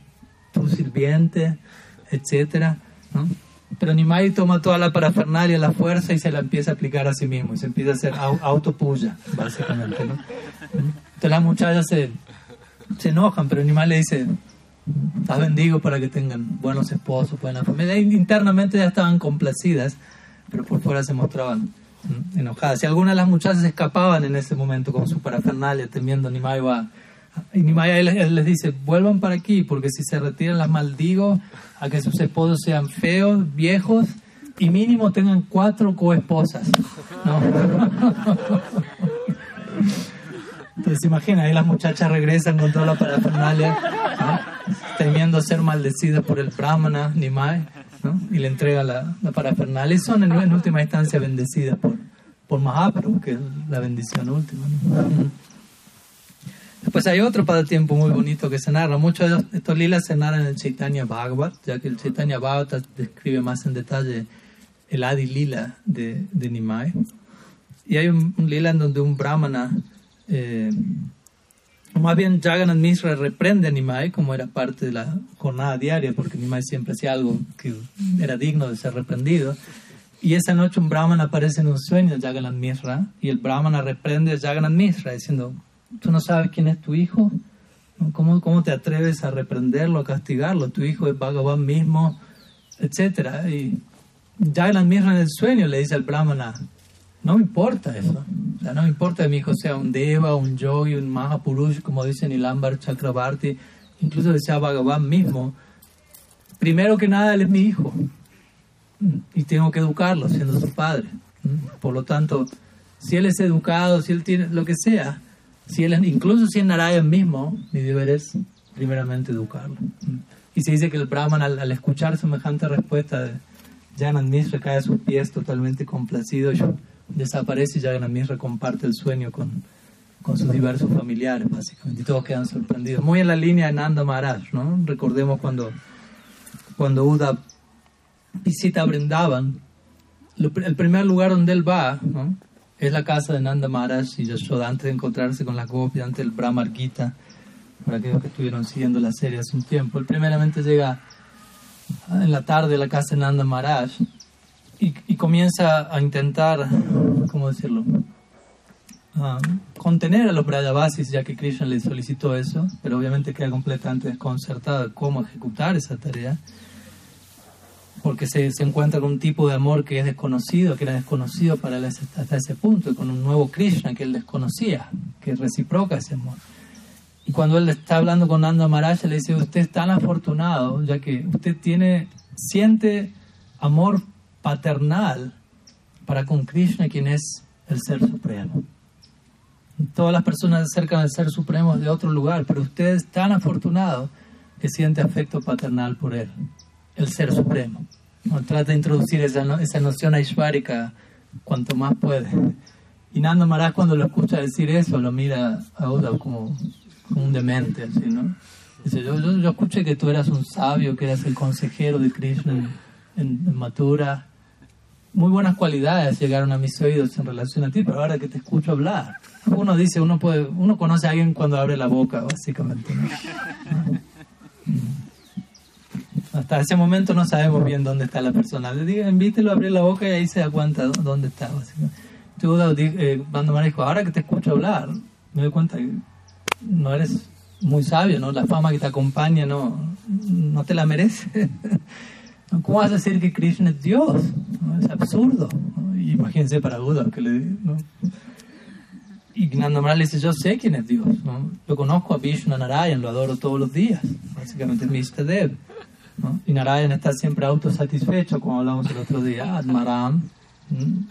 tu 0.53 0.69
sirviente, 0.69 1.59
etcétera. 2.11 2.79
Pero 3.79 3.95
Nimai 3.95 4.31
toma 4.31 4.61
toda 4.61 4.79
la 4.79 4.93
parafernalia, 4.93 5.59
la 5.59 5.73
fuerza 5.73 6.13
y 6.13 6.19
se 6.19 6.33
la 6.33 6.41
empieza 6.41 6.73
a 6.73 6.75
aplicar 6.75 7.07
a 7.07 7.15
sí 7.15 7.29
mismo. 7.29 7.55
Y 7.55 7.59
se 7.59 7.67
empieza 7.67 7.91
a 7.91 7.95
hacer 7.95 8.15
autopuya, 8.43 9.17
básicamente. 9.37 10.05
¿no? 10.05 10.19
Entonces 10.73 11.31
las 11.31 11.43
muchachas 11.43 11.87
se, 11.89 12.11
se 12.99 13.09
enojan, 13.11 13.49
pero 13.49 13.63
Nimai 13.63 13.89
le 13.89 13.97
dice, 13.99 14.27
las 15.27 15.39
bendigo 15.39 15.79
para 15.81 16.01
que 16.01 16.09
tengan 16.09 16.61
buenos 16.61 16.91
esposos, 16.91 17.41
buena 17.41 17.63
familia. 17.63 17.97
Internamente 17.97 18.79
ya 18.79 18.87
estaban 18.87 19.19
complacidas, 19.19 19.97
pero 20.51 20.65
por 20.65 20.81
fuera 20.81 21.03
se 21.05 21.15
mostraban 21.15 21.73
enojadas. 22.37 22.83
Y 22.83 22.87
algunas 22.87 23.13
de 23.13 23.17
las 23.17 23.29
muchachas 23.29 23.65
escapaban 23.65 24.25
en 24.25 24.37
ese 24.37 24.55
momento 24.55 24.93
con 24.93 25.07
su 25.07 25.21
parafernalia, 25.21 25.87
temiendo 25.89 26.31
Nimai 26.31 26.61
va 26.61 26.89
y 27.53 27.61
Nimai 27.61 28.03
les, 28.03 28.31
les 28.31 28.45
dice, 28.45 28.75
vuelvan 28.85 29.21
para 29.21 29.35
aquí, 29.35 29.63
porque 29.63 29.89
si 29.91 30.03
se 30.05 30.19
retiran 30.19 30.59
las 30.59 30.69
maldigo 30.69 31.41
a 31.81 31.89
que 31.89 32.01
sus 32.03 32.19
esposos 32.21 32.59
sean 32.65 32.89
feos, 32.89 33.55
viejos 33.55 34.07
y 34.59 34.71
mínimo 34.71 35.13
tengan 35.13 35.43
cuatro 35.43 35.95
coesposas. 35.95 36.69
¿no? 37.25 37.41
Entonces 40.77 41.05
imagina, 41.05 41.43
ahí 41.43 41.53
las 41.53 41.67
muchachas 41.67 42.11
regresan 42.11 42.59
con 42.59 42.73
toda 42.73 42.87
la 42.87 42.95
parafernalia, 42.95 43.77
¿no? 44.21 44.39
temiendo 44.97 45.41
ser 45.43 45.61
maldecidas 45.61 46.25
por 46.25 46.39
el 46.39 46.49
brahmana, 46.51 47.13
Nimai, 47.15 47.67
¿no? 48.03 48.21
y 48.31 48.39
le 48.39 48.49
entrega 48.49 48.83
la, 48.85 49.17
la 49.23 49.33
parafernalia. 49.33 49.95
Y 49.97 49.99
son 49.99 50.23
en, 50.23 50.33
en, 50.33 50.53
última 50.53 50.83
instancia 50.83 51.19
bendecidas 51.19 51.79
por, 51.79 51.97
por 52.47 52.61
Mahaprabhu, 52.61 53.21
que 53.21 53.33
es 53.33 53.39
la 53.69 53.81
bendición 53.81 54.29
última. 54.29 54.67
¿no? 54.67 55.48
Después 56.83 57.07
hay 57.07 57.21
otro 57.21 57.45
pasatiempo 57.45 57.97
muy 57.97 58.11
bonito 58.11 58.49
que 58.49 58.59
se 58.59 58.71
narra. 58.71 58.99
Muchos 58.99 59.51
de 59.51 59.59
estos 59.59 59.77
lilas 59.77 60.07
se 60.07 60.17
narran 60.17 60.43
en 60.43 60.47
el 60.47 60.57
Chaitanya 60.57 61.05
Bhagavat, 61.05 61.55
ya 61.67 61.79
que 61.79 61.89
el 61.89 61.97
Chaitanya 61.97 62.39
Bhagavat 62.39 62.87
describe 62.97 63.41
más 63.41 63.67
en 63.67 63.75
detalle 63.75 64.27
el 64.89 65.05
Adi 65.05 65.27
Lila 65.27 65.77
de, 65.85 66.25
de 66.33 66.51
Nimai. 66.51 66.93
Y 67.87 67.97
hay 67.97 68.09
un, 68.09 68.35
un, 68.37 68.51
lila 68.51 68.71
en 68.71 68.79
donde 68.79 69.01
un 69.01 69.17
brahmana, 69.17 69.77
eh, 70.29 70.71
más 71.95 72.17
bien 72.17 72.41
Jagannath 72.41 72.77
Mishra 72.77 73.15
reprende 73.17 73.69
a 73.69 73.71
Nimai 73.71 74.11
como 74.11 74.35
era 74.35 74.47
parte 74.47 74.87
de 74.87 74.93
la 74.93 75.19
jornada 75.39 75.79
diaria, 75.79 76.13
porque 76.13 76.39
Nimai 76.39 76.63
siempre 76.63 76.93
hacía 76.93 77.13
algo 77.13 77.39
que 77.57 77.75
era 78.21 78.37
digno 78.37 78.69
de 78.69 78.77
ser 78.77 78.95
reprendido. 78.95 79.57
Y 80.21 80.35
esa 80.35 80.53
noche 80.53 80.81
un 80.81 80.89
brahmana 80.89 81.25
aparece 81.25 81.61
en 81.61 81.69
un 81.69 81.79
sueño 81.79 82.17
de 82.17 82.21
Jagannath 82.21 82.55
Mishra 82.55 83.07
y 83.21 83.29
el 83.29 83.39
brahmana 83.39 83.83
reprende 83.83 84.33
a 84.33 84.39
Jagannath 84.39 84.73
Mishra 84.73 85.13
diciendo, 85.13 85.55
tú 86.01 86.11
no 86.11 86.21
sabes 86.21 86.51
quién 86.51 86.69
es 86.69 86.81
tu 86.81 86.95
hijo, 86.95 87.31
¿Cómo, 88.13 88.41
cómo 88.41 88.63
te 88.63 88.71
atreves 88.71 89.25
a 89.25 89.31
reprenderlo, 89.31 89.99
a 89.99 90.05
castigarlo? 90.05 90.69
Tu 90.69 90.85
hijo 90.85 91.09
es 91.09 91.19
Bhagavan 91.19 91.65
mismo, 91.67 92.19
etc. 92.79 93.49
Y 93.49 93.83
Jagannath 94.55 94.87
Mishra 94.87 95.11
en 95.13 95.23
el 95.23 95.29
sueño 95.29 95.67
le 95.67 95.81
dice 95.81 95.95
al 95.95 96.05
brahmana, 96.05 96.55
no 97.25 97.37
me 97.37 97.43
importa 97.43 97.97
eso, 97.99 98.25
no 98.61 98.83
me 98.83 98.89
importa 98.89 99.25
que 99.25 99.29
mi 99.29 99.39
hijo 99.39 99.53
sea 99.55 99.77
un 99.77 99.91
deva, 99.91 100.37
un 100.37 100.57
yogi, 100.57 100.95
un 100.95 101.11
mahapurush, 101.11 101.81
como 101.81 102.05
dice 102.05 102.29
Nilambar 102.29 102.79
Chakrabarti, 102.79 103.59
incluso 104.01 104.33
que 104.33 104.41
sea 104.41 104.59
Bhagavan 104.59 105.09
mismo. 105.09 105.55
Primero 106.61 106.97
que 106.97 107.09
nada, 107.09 107.35
él 107.35 107.43
es 107.43 107.49
mi 107.49 107.61
hijo 107.61 107.93
y 109.35 109.43
tengo 109.43 109.71
que 109.73 109.81
educarlo 109.81 110.29
siendo 110.29 110.59
su 110.59 110.71
padre. 110.71 111.09
Por 111.81 111.95
lo 111.95 112.05
tanto, 112.05 112.47
si 112.99 113.17
él 113.17 113.27
es 113.27 113.41
educado, 113.41 114.03
si 114.03 114.13
él 114.13 114.23
tiene 114.23 114.49
lo 114.49 114.65
que 114.65 114.75
sea, 114.77 115.21
si 115.69 115.85
él, 115.85 116.05
incluso 116.05 116.47
si 116.47 116.61
es 116.61 116.65
Narayan 116.65 117.09
mismo, 117.09 117.57
mi 117.73 117.81
deber 117.81 118.09
es 118.09 118.37
primeramente 118.75 119.33
educarlo. 119.33 119.77
Y 120.55 120.63
se 120.63 120.73
dice 120.73 120.91
que 120.91 120.97
el 120.97 121.07
Brahman 121.07 121.43
al, 121.43 121.59
al 121.59 121.73
escuchar 121.73 122.17
semejante 122.17 122.67
respuesta 122.69 123.23
de 123.23 123.33
Jagannath 123.99 124.25
Mishra 124.25 124.61
cae 124.61 124.79
a 124.79 124.83
sus 124.83 125.01
pies 125.01 125.31
totalmente 125.31 125.85
complacido 125.85 126.53
y 126.53 126.59
desaparece 127.09 127.79
y 127.79 127.83
Jagannath 127.83 128.11
Mishra 128.11 128.39
comparte 128.39 128.87
el 128.87 128.95
sueño 128.95 129.31
con, 129.31 129.63
con 130.23 130.39
sus 130.39 130.51
diversos 130.51 130.91
familiares, 130.93 131.49
básicamente, 131.51 132.03
y 132.03 132.05
todos 132.05 132.25
quedan 132.25 132.47
sorprendidos. 132.47 133.05
Muy 133.05 133.21
en 133.21 133.27
la 133.27 133.37
línea 133.37 133.67
de 133.67 133.73
Nanda 133.75 134.05
Maharaj, 134.05 134.53
¿no? 134.53 134.81
Recordemos 134.85 135.41
cuando, 135.41 135.71
cuando 136.77 137.05
Uda 137.05 137.39
visita 138.45 138.85
Brindavan, 138.85 139.61
el 140.39 140.77
primer 140.77 141.05
lugar 141.05 141.31
donde 141.31 141.53
él 141.53 141.69
va 141.69 141.99
¿no? 142.01 142.37
Es 142.79 142.93
la 142.93 143.05
casa 143.05 143.33
de 143.33 143.41
Nanda 143.41 143.69
Maharaj 143.69 144.07
y 144.19 144.25
Yashoda 144.25 144.69
antes 144.69 144.85
de 144.85 144.91
encontrarse 144.91 145.45
con 145.45 145.57
las 145.57 145.69
gopis, 145.69 146.03
antes 146.03 146.19
del 146.19 146.31
Brahmar 146.31 146.73
Gita, 146.73 147.15
para 147.85 147.99
aquellos 147.99 148.21
que 148.21 148.29
estuvieron 148.29 148.65
siguiendo 148.65 149.01
la 149.01 149.13
serie 149.13 149.39
hace 149.39 149.57
un 149.57 149.63
tiempo. 149.63 149.99
Él 149.99 150.07
primeramente 150.07 150.63
llega 150.63 151.01
en 152.11 152.31
la 152.31 152.43
tarde 152.43 152.77
a 152.77 152.79
la 152.79 152.89
casa 152.89 153.15
de 153.15 153.21
Nanda 153.21 153.45
Maharaj 153.45 153.91
y, 154.81 155.17
comienza 155.17 155.93
a 155.93 156.01
intentar, 156.01 156.69
¿cómo 157.31 157.49
decirlo? 157.49 157.85
Ah, 159.17 159.39
contener 159.77 160.29
a 160.29 160.33
los 160.33 160.47
Brajavasis, 160.47 161.11
ya 161.11 161.25
que 161.25 161.35
Krishna 161.35 161.67
le 161.67 161.81
solicitó 161.81 162.37
eso, 162.37 162.69
pero 162.83 162.97
obviamente 162.97 163.35
queda 163.35 163.51
completamente 163.51 164.07
desconcertado 164.07 164.87
de 164.87 164.95
cómo 164.95 165.23
ejecutar 165.23 165.75
esa 165.75 165.97
tarea, 165.97 166.39
porque 168.03 168.27
se, 168.27 168.51
se 168.53 168.63
encuentra 168.63 169.01
con 169.01 169.13
un 169.13 169.19
tipo 169.19 169.49
de 169.49 169.55
amor 169.55 169.85
que 169.85 169.99
es 169.99 170.05
desconocido, 170.05 170.77
que 170.77 170.85
era 170.85 170.95
desconocido 170.95 171.57
para 171.57 171.79
él 171.79 171.85
hasta 171.85 172.37
ese 172.37 172.55
punto, 172.55 172.91
y 172.91 172.95
con 172.95 173.11
un 173.11 173.23
nuevo 173.23 173.49
Krishna 173.49 173.95
que 173.95 174.05
él 174.05 174.13
desconocía, 174.13 174.89
que 175.21 175.35
reciproca 175.35 175.97
ese 175.97 176.15
amor. 176.15 176.37
Y 177.27 177.33
cuando 177.33 177.59
él 177.59 177.69
está 177.69 177.97
hablando 177.97 178.27
con 178.27 178.41
Nanda 178.41 178.69
Maharaj, 178.69 179.05
le 179.05 179.17
dice, 179.17 179.35
usted 179.35 179.61
es 179.61 179.71
tan 179.71 179.91
afortunado, 179.91 180.83
ya 180.83 180.99
que 180.99 181.27
usted 181.33 181.57
tiene, 181.61 182.09
siente 182.35 183.13
amor 183.61 184.01
paternal 184.41 185.35
para 186.07 186.25
con 186.25 186.47
Krishna, 186.47 186.89
quien 186.89 187.07
es 187.07 187.43
el 187.69 187.81
Ser 187.83 188.01
Supremo. 188.01 188.63
Todas 189.95 190.13
las 190.13 190.23
personas 190.23 190.69
se 190.69 190.81
acercan 190.81 191.01
al 191.01 191.11
Ser 191.11 191.29
Supremo 191.31 191.77
de 191.77 191.91
otro 191.91 192.11
lugar, 192.11 192.47
pero 192.47 192.63
usted 192.63 192.95
es 192.95 193.07
tan 193.07 193.33
afortunado 193.33 194.09
que 194.59 194.69
siente 194.71 195.03
afecto 195.03 195.41
paternal 195.41 195.97
por 195.97 196.15
él, 196.15 196.31
el 196.99 197.09
Ser 197.09 197.33
Supremo. 197.33 197.87
¿No? 198.25 198.41
Trata 198.43 198.73
de 198.73 198.77
introducir 198.77 199.21
esa, 199.23 199.45
no- 199.45 199.59
esa 199.59 199.81
noción 199.81 200.15
aishvárica 200.15 200.93
cuanto 201.45 201.75
más 201.77 201.95
puede. 201.95 202.29
Y 203.15 203.21
Nanda 203.21 203.47
Maharaj 203.47 203.73
cuando 203.73 203.97
lo 203.97 204.05
escucha 204.07 204.39
decir 204.41 204.69
eso, 204.71 204.99
lo 204.99 205.11
mira 205.13 205.61
a 205.77 205.85
como, 206.19 206.57
como 207.09 207.25
un 207.25 207.33
demente, 207.33 207.85
así, 207.85 208.01
¿no? 208.07 208.35
Dice, 208.85 209.03
yo, 209.03 209.19
yo, 209.19 209.39
yo 209.39 209.51
escuché 209.51 209.85
que 209.85 209.97
tú 209.97 210.09
eras 210.11 210.29
un 210.29 210.45
sabio, 210.45 210.95
que 210.97 211.07
eras 211.07 211.25
el 211.25 211.35
consejero 211.35 211.99
de 211.99 212.11
Krishna 212.13 212.53
en, 212.53 212.69
en- 213.17 213.43
en 213.47 213.55
Mathura. 213.57 214.27
Muy 215.15 215.31
buenas 215.31 215.57
cualidades 215.57 216.21
llegaron 216.21 216.53
a 216.53 216.59
mis 216.59 216.79
oídos 216.83 217.17
en 217.19 217.25
relación 217.27 217.65
a 217.65 217.71
ti, 217.71 217.83
pero 217.83 218.01
ahora 218.01 218.19
que 218.19 218.29
te 218.29 218.39
escucho 218.39 218.73
hablar, 218.73 219.17
uno 219.47 219.75
dice, 219.77 220.01
uno 220.01 220.19
puede, 220.19 220.43
uno 220.47 220.77
conoce 220.77 221.07
a 221.07 221.11
alguien 221.11 221.33
cuando 221.35 221.59
abre 221.59 221.77
la 221.77 221.87
boca, 221.87 222.21
básicamente. 222.21 222.95
¿no? 222.95 223.09
Hasta 226.39 226.61
ese 226.61 226.77
momento 226.77 227.15
no 227.15 227.25
sabemos 227.27 227.65
bien 227.65 227.83
dónde 227.85 228.05
está 228.05 228.21
la 228.21 228.33
persona. 228.33 228.73
Le 228.73 229.09
invítelo 229.09 229.51
a 229.51 229.55
abrir 229.55 229.73
la 229.73 229.83
boca 229.83 230.09
y 230.09 230.13
ahí 230.13 230.27
se 230.29 230.41
da 230.41 230.51
cuenta 230.51 230.85
dó- 230.87 231.03
dónde 231.03 231.29
está. 231.29 231.51
di- 232.77 232.95
eh, 232.97 233.23
Bando 233.31 233.53
dijo, 233.61 233.83
ahora 233.83 234.05
que 234.05 234.13
te 234.13 234.21
escucho 234.21 234.53
hablar, 234.53 234.89
me 235.35 235.43
doy 235.43 235.51
cuenta 235.51 235.77
que 235.77 235.91
no 236.63 236.95
eres 236.95 237.29
muy 237.61 237.83
sabio, 237.83 238.21
¿no? 238.21 238.31
La 238.31 238.47
fama 238.47 238.71
que 238.71 238.79
te 238.79 238.87
acompaña 238.87 239.47
no, 239.47 239.81
no 240.29 240.65
te 240.65 240.75
la 240.75 240.87
merece. 240.87 241.51
¿Cómo 242.63 242.79
vas 242.79 242.91
a 242.91 242.95
decir 242.95 243.21
que 243.21 243.33
Krishna 243.33 243.71
es 243.71 243.83
Dios? 243.83 244.23
Es 244.81 244.89
absurdo. 244.91 245.49
¿no? 245.77 245.97
Imagínense 246.01 246.61
para 246.61 246.79
Buda 246.79 247.07
que 247.13 247.21
le 247.21 247.31
¿no? 247.65 247.77
Y 249.35 249.47
Nanda 249.49 249.81
Maharaj 249.81 249.99
le 249.99 250.05
dice, 250.05 250.19
yo 250.21 250.33
sé 250.33 250.57
quién 250.59 250.75
es 250.77 250.87
Dios. 250.87 251.07
¿no? 251.25 251.51
Yo 251.69 251.77
conozco 251.77 252.15
a 252.15 252.19
Vishnu 252.19 252.57
Narayan, 252.57 253.01
lo 253.03 253.09
adoro 253.09 253.37
todos 253.37 253.59
los 253.61 253.73
días. 253.73 254.01
Básicamente 254.37 254.85
es 254.85 254.91
mi 254.91 254.99
Ishtadev. 254.99 255.53
¿No? 256.19 256.41
Y 256.47 256.53
Narayan 256.53 256.93
está 256.93 257.13
siempre 257.13 257.47
autosatisfecho, 257.47 258.41
como 258.41 258.61
hablamos 258.61 258.91
el 258.91 258.99
otro 258.99 259.23
día. 259.23 259.57
Atmaram, 259.59 260.23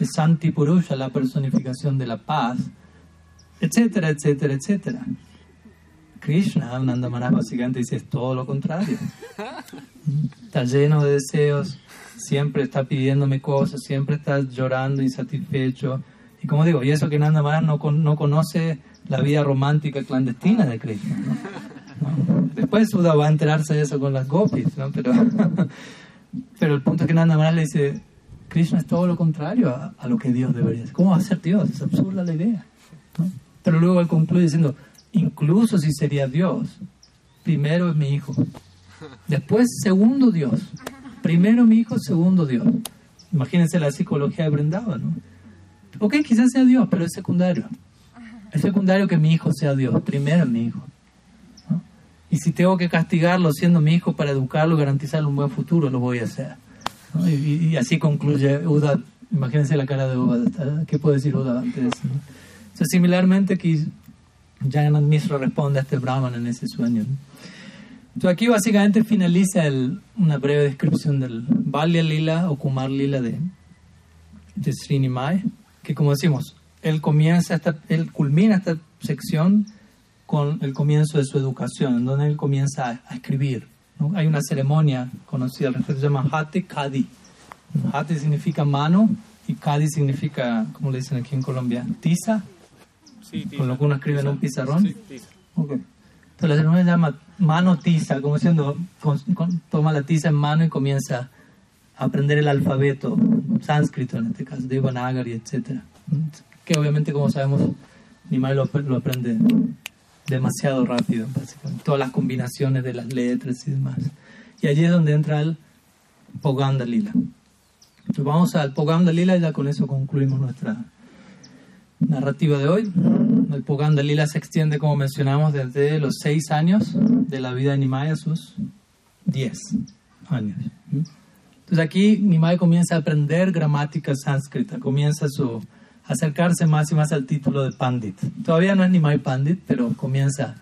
Santi 0.01 0.51
Purusha, 0.51 0.95
la 0.95 1.09
personificación 1.09 1.97
de 1.97 2.07
la 2.07 2.17
paz, 2.17 2.57
etcétera, 3.59 4.09
etcétera, 4.09 4.53
etcétera. 4.53 5.05
Krishna, 6.19 6.77
Nanda 6.79 7.09
Maharaj 7.09 7.33
básicamente 7.33 7.79
dice, 7.79 7.95
es 7.95 8.09
todo 8.09 8.35
lo 8.35 8.45
contrario. 8.45 8.97
Está 10.43 10.63
lleno 10.63 11.03
de 11.03 11.13
deseos, 11.13 11.79
siempre 12.17 12.63
está 12.63 12.83
pidiéndome 12.83 13.41
cosas, 13.41 13.81
siempre 13.85 14.15
está 14.15 14.39
llorando, 14.39 15.01
insatisfecho. 15.01 16.03
Y 16.41 16.47
como 16.47 16.65
digo, 16.65 16.83
y 16.83 16.91
eso 16.91 17.09
que 17.09 17.19
Nanda 17.19 17.41
Maharaj 17.41 17.63
no, 17.63 17.91
no 17.91 18.15
conoce 18.15 18.79
la 19.07 19.21
vida 19.21 19.43
romántica 19.43 20.03
clandestina 20.03 20.65
de 20.65 20.79
Krishna. 20.79 21.17
¿no? 21.17 21.76
Después 22.55 22.89
Suda 22.89 23.15
va 23.15 23.27
a 23.27 23.29
enterarse 23.29 23.73
de 23.73 23.81
eso 23.81 23.99
con 23.99 24.13
las 24.13 24.27
gopis, 24.27 24.77
¿no? 24.77 24.91
pero, 24.91 25.11
pero 26.59 26.75
el 26.75 26.81
punto 26.81 27.03
es 27.03 27.07
que 27.07 27.13
Nanda 27.13 27.37
Maharaj 27.37 27.55
le 27.55 27.61
dice, 27.61 28.01
Krishna 28.49 28.79
es 28.79 28.85
todo 28.85 29.07
lo 29.07 29.15
contrario 29.15 29.69
a, 29.69 30.07
lo 30.07 30.17
que 30.17 30.31
Dios 30.31 30.55
debería 30.55 30.85
ser. 30.85 30.93
¿Cómo 30.93 31.11
va 31.11 31.17
a 31.17 31.21
ser 31.21 31.41
Dios? 31.41 31.69
Es 31.69 31.81
absurda 31.81 32.23
la 32.23 32.33
idea. 32.33 32.65
¿no? 33.17 33.29
Pero 33.63 33.79
luego 33.79 33.99
él 34.01 34.07
concluye 34.07 34.43
diciendo, 34.43 34.75
incluso 35.11 35.77
si 35.77 35.91
sería 35.93 36.27
Dios, 36.27 36.79
primero 37.43 37.89
es 37.89 37.95
mi 37.95 38.09
hijo. 38.09 38.33
Después, 39.27 39.67
segundo 39.81 40.31
Dios. 40.31 40.61
Primero 41.21 41.65
mi 41.65 41.79
hijo, 41.79 41.99
segundo 41.99 42.45
Dios. 42.45 42.67
Imagínense 43.33 43.79
la 43.79 43.91
psicología 43.91 44.45
de 44.45 44.51
Brendava, 44.51 44.97
¿no? 44.97 45.13
Ok, 45.99 46.15
quizás 46.25 46.51
sea 46.51 46.63
Dios, 46.63 46.87
pero 46.89 47.03
es 47.03 47.11
secundario. 47.11 47.67
Es 48.51 48.61
secundario 48.61 49.07
que 49.07 49.17
mi 49.17 49.33
hijo 49.33 49.51
sea 49.51 49.75
Dios. 49.75 50.01
Primero 50.03 50.45
mi 50.45 50.65
hijo. 50.65 50.81
Y 52.29 52.37
si 52.37 52.51
tengo 52.51 52.77
que 52.77 52.89
castigarlo 52.89 53.51
siendo 53.53 53.79
mi 53.81 53.93
hijo 53.93 54.13
para 54.15 54.31
educarlo 54.31 54.75
y 54.75 54.79
garantizarle 54.79 55.27
un 55.27 55.35
buen 55.35 55.49
futuro, 55.49 55.89
lo 55.89 55.99
voy 55.99 56.19
a 56.19 56.23
hacer. 56.25 56.55
¿no? 57.13 57.27
Y, 57.29 57.33
y- 57.71 57.77
así 57.77 57.99
concluye 57.99 58.67
Uda. 58.67 58.99
Imagínense 59.31 59.75
la 59.77 59.85
cara 59.85 60.07
de 60.07 60.17
Uda. 60.17 60.83
¿Qué 60.87 60.99
puede 60.99 61.15
decir 61.17 61.35
Uda 61.35 61.59
antes 61.59 61.83
no? 61.83 62.11
Sea, 62.73 62.85
similarmente, 62.87 63.57
que 63.57 63.85
Jagannath 64.69 65.03
Mishra 65.03 65.37
responde 65.37 65.79
a 65.79 65.83
este 65.83 65.97
Brahman 65.97 66.35
en 66.35 66.47
ese 66.47 66.67
sueño. 66.67 67.03
¿no? 67.03 67.15
Entonces 68.15 68.33
aquí 68.33 68.47
básicamente 68.47 69.03
finaliza 69.03 69.65
el- 69.65 70.01
una 70.17 70.37
breve 70.37 70.63
descripción 70.63 71.19
del 71.19 71.45
Balya 71.47 72.03
Lila 72.03 72.49
o 72.51 72.57
Kumar 72.57 72.89
Lila 72.89 73.21
de, 73.21 73.39
de 74.55 74.73
Srinimai, 74.73 75.43
que 75.83 75.93
como 75.95 76.11
decimos, 76.11 76.55
él 76.81 76.99
comienza 77.01 77.55
esta, 77.55 77.77
él 77.89 78.11
culmina 78.11 78.55
esta 78.57 78.77
sección 79.01 79.65
con 80.27 80.59
el 80.61 80.73
comienzo 80.73 81.17
de 81.17 81.25
su 81.25 81.39
educación, 81.39 81.95
en 81.95 82.05
donde 82.05 82.27
él 82.27 82.35
comienza 82.37 83.01
a, 83.09 83.15
escribir. 83.15 83.67
¿no? 83.99 84.11
Hay 84.15 84.27
una 84.27 84.41
ceremonia 84.41 85.09
conocida 85.25 85.69
al 85.69 85.73
respecto, 85.73 85.99
se 86.01 86.07
llama 86.07 86.27
Hate 86.31 86.65
Kadi. 86.67 87.07
Hate 87.91 88.19
significa 88.19 88.63
mano 88.63 89.09
y 89.47 89.55
Kadi 89.55 89.87
significa, 89.89 90.65
como 90.73 90.91
le 90.91 90.97
dicen 90.99 91.17
aquí 91.17 91.33
en 91.33 91.41
Colombia, 91.41 91.83
tiza, 92.01 92.43
Sí, 93.21 93.45
tiza. 93.45 93.57
con 93.57 93.67
lo 93.67 93.77
que 93.77 93.83
uno 93.85 93.95
escribe 93.95 94.19
en 94.19 94.27
un 94.27 94.37
pizarrón. 94.37 94.83
Sí, 94.83 94.95
tiza. 95.07 95.27
Ok. 95.55 95.71
Entonces 95.71 96.49
la 96.49 96.55
ceremonia 96.55 96.83
se 96.83 96.89
llama 96.91 97.15
mano 97.39 97.79
tiza, 97.79 98.21
como 98.21 98.35
diciendo, 98.35 98.77
con- 99.01 99.17
con- 99.33 99.59
toma 99.71 99.91
la 99.91 100.03
tiza 100.03 100.27
en 100.27 100.35
mano 100.35 100.63
y 100.63 100.69
comienza 100.69 101.29
a 101.97 102.03
aprender 102.05 102.37
el 102.37 102.47
alfabeto 102.47 103.17
sánscrito, 103.61 104.17
en 104.17 104.27
este 104.27 104.43
caso, 104.45 104.61
Devanagari, 104.63 105.31
etc. 105.31 105.79
Que 106.63 106.77
obviamente, 106.77 107.11
como 107.13 107.31
sabemos, 107.31 107.61
Nimai 108.29 108.53
lo, 108.53 108.65
lo 108.65 108.97
aprende 108.97 109.37
demasiado 110.27 110.85
rápido, 110.85 111.27
básicamente. 111.35 111.83
Todas 111.83 111.99
las 111.99 112.11
combinaciones 112.11 112.83
de 112.83 112.93
las 112.93 113.13
letras 113.13 113.67
y 113.67 113.71
demás. 113.71 113.97
Y 114.61 114.67
allí 114.67 114.85
es 114.85 114.91
donde 114.91 115.13
entra 115.13 115.41
el 115.41 115.57
Poganda 116.41 116.85
Lila. 116.85 117.11
Entonces 118.01 118.23
vamos 118.23 118.55
al 118.55 118.73
Poganda 118.73 119.11
Lila 119.11 119.37
y 119.37 119.41
ya 119.41 119.53
con 119.53 119.67
eso 119.67 119.87
concluimos 119.87 120.39
nuestra 120.39 120.85
narrativa 121.99 122.57
de 122.57 122.67
hoy. 122.67 122.91
El 123.51 123.63
Poganda 123.63 124.03
Lila 124.03 124.27
se 124.27 124.37
extiende, 124.37 124.79
como 124.79 124.95
mencionamos, 124.95 125.53
desde 125.53 125.99
los 125.99 126.15
6 126.21 126.51
años 126.51 126.95
de 126.95 127.39
la 127.39 127.53
vida 127.53 127.71
de 127.71 127.79
Nimai 127.79 128.09
a 128.09 128.15
sus 128.15 128.55
10 129.25 129.57
años. 130.29 130.57
Entonces 130.91 131.79
aquí 131.79 132.17
Nimai 132.17 132.57
comienza 132.57 132.95
a 132.95 132.99
aprender 132.99 133.51
gramática 133.51 134.13
sánscrita, 134.15 134.79
comienza 134.79 135.27
su, 135.29 135.61
acercarse 136.07 136.65
más 136.67 136.91
y 136.91 136.95
más 136.95 137.11
al 137.11 137.25
título 137.25 137.63
de 137.63 137.71
Pandit. 137.71 138.17
Todavía 138.43 138.75
no 138.75 138.83
es 138.83 138.89
Nimai 138.89 139.19
Pandit, 139.19 139.59
pero 139.67 139.89
comienza 139.93 140.55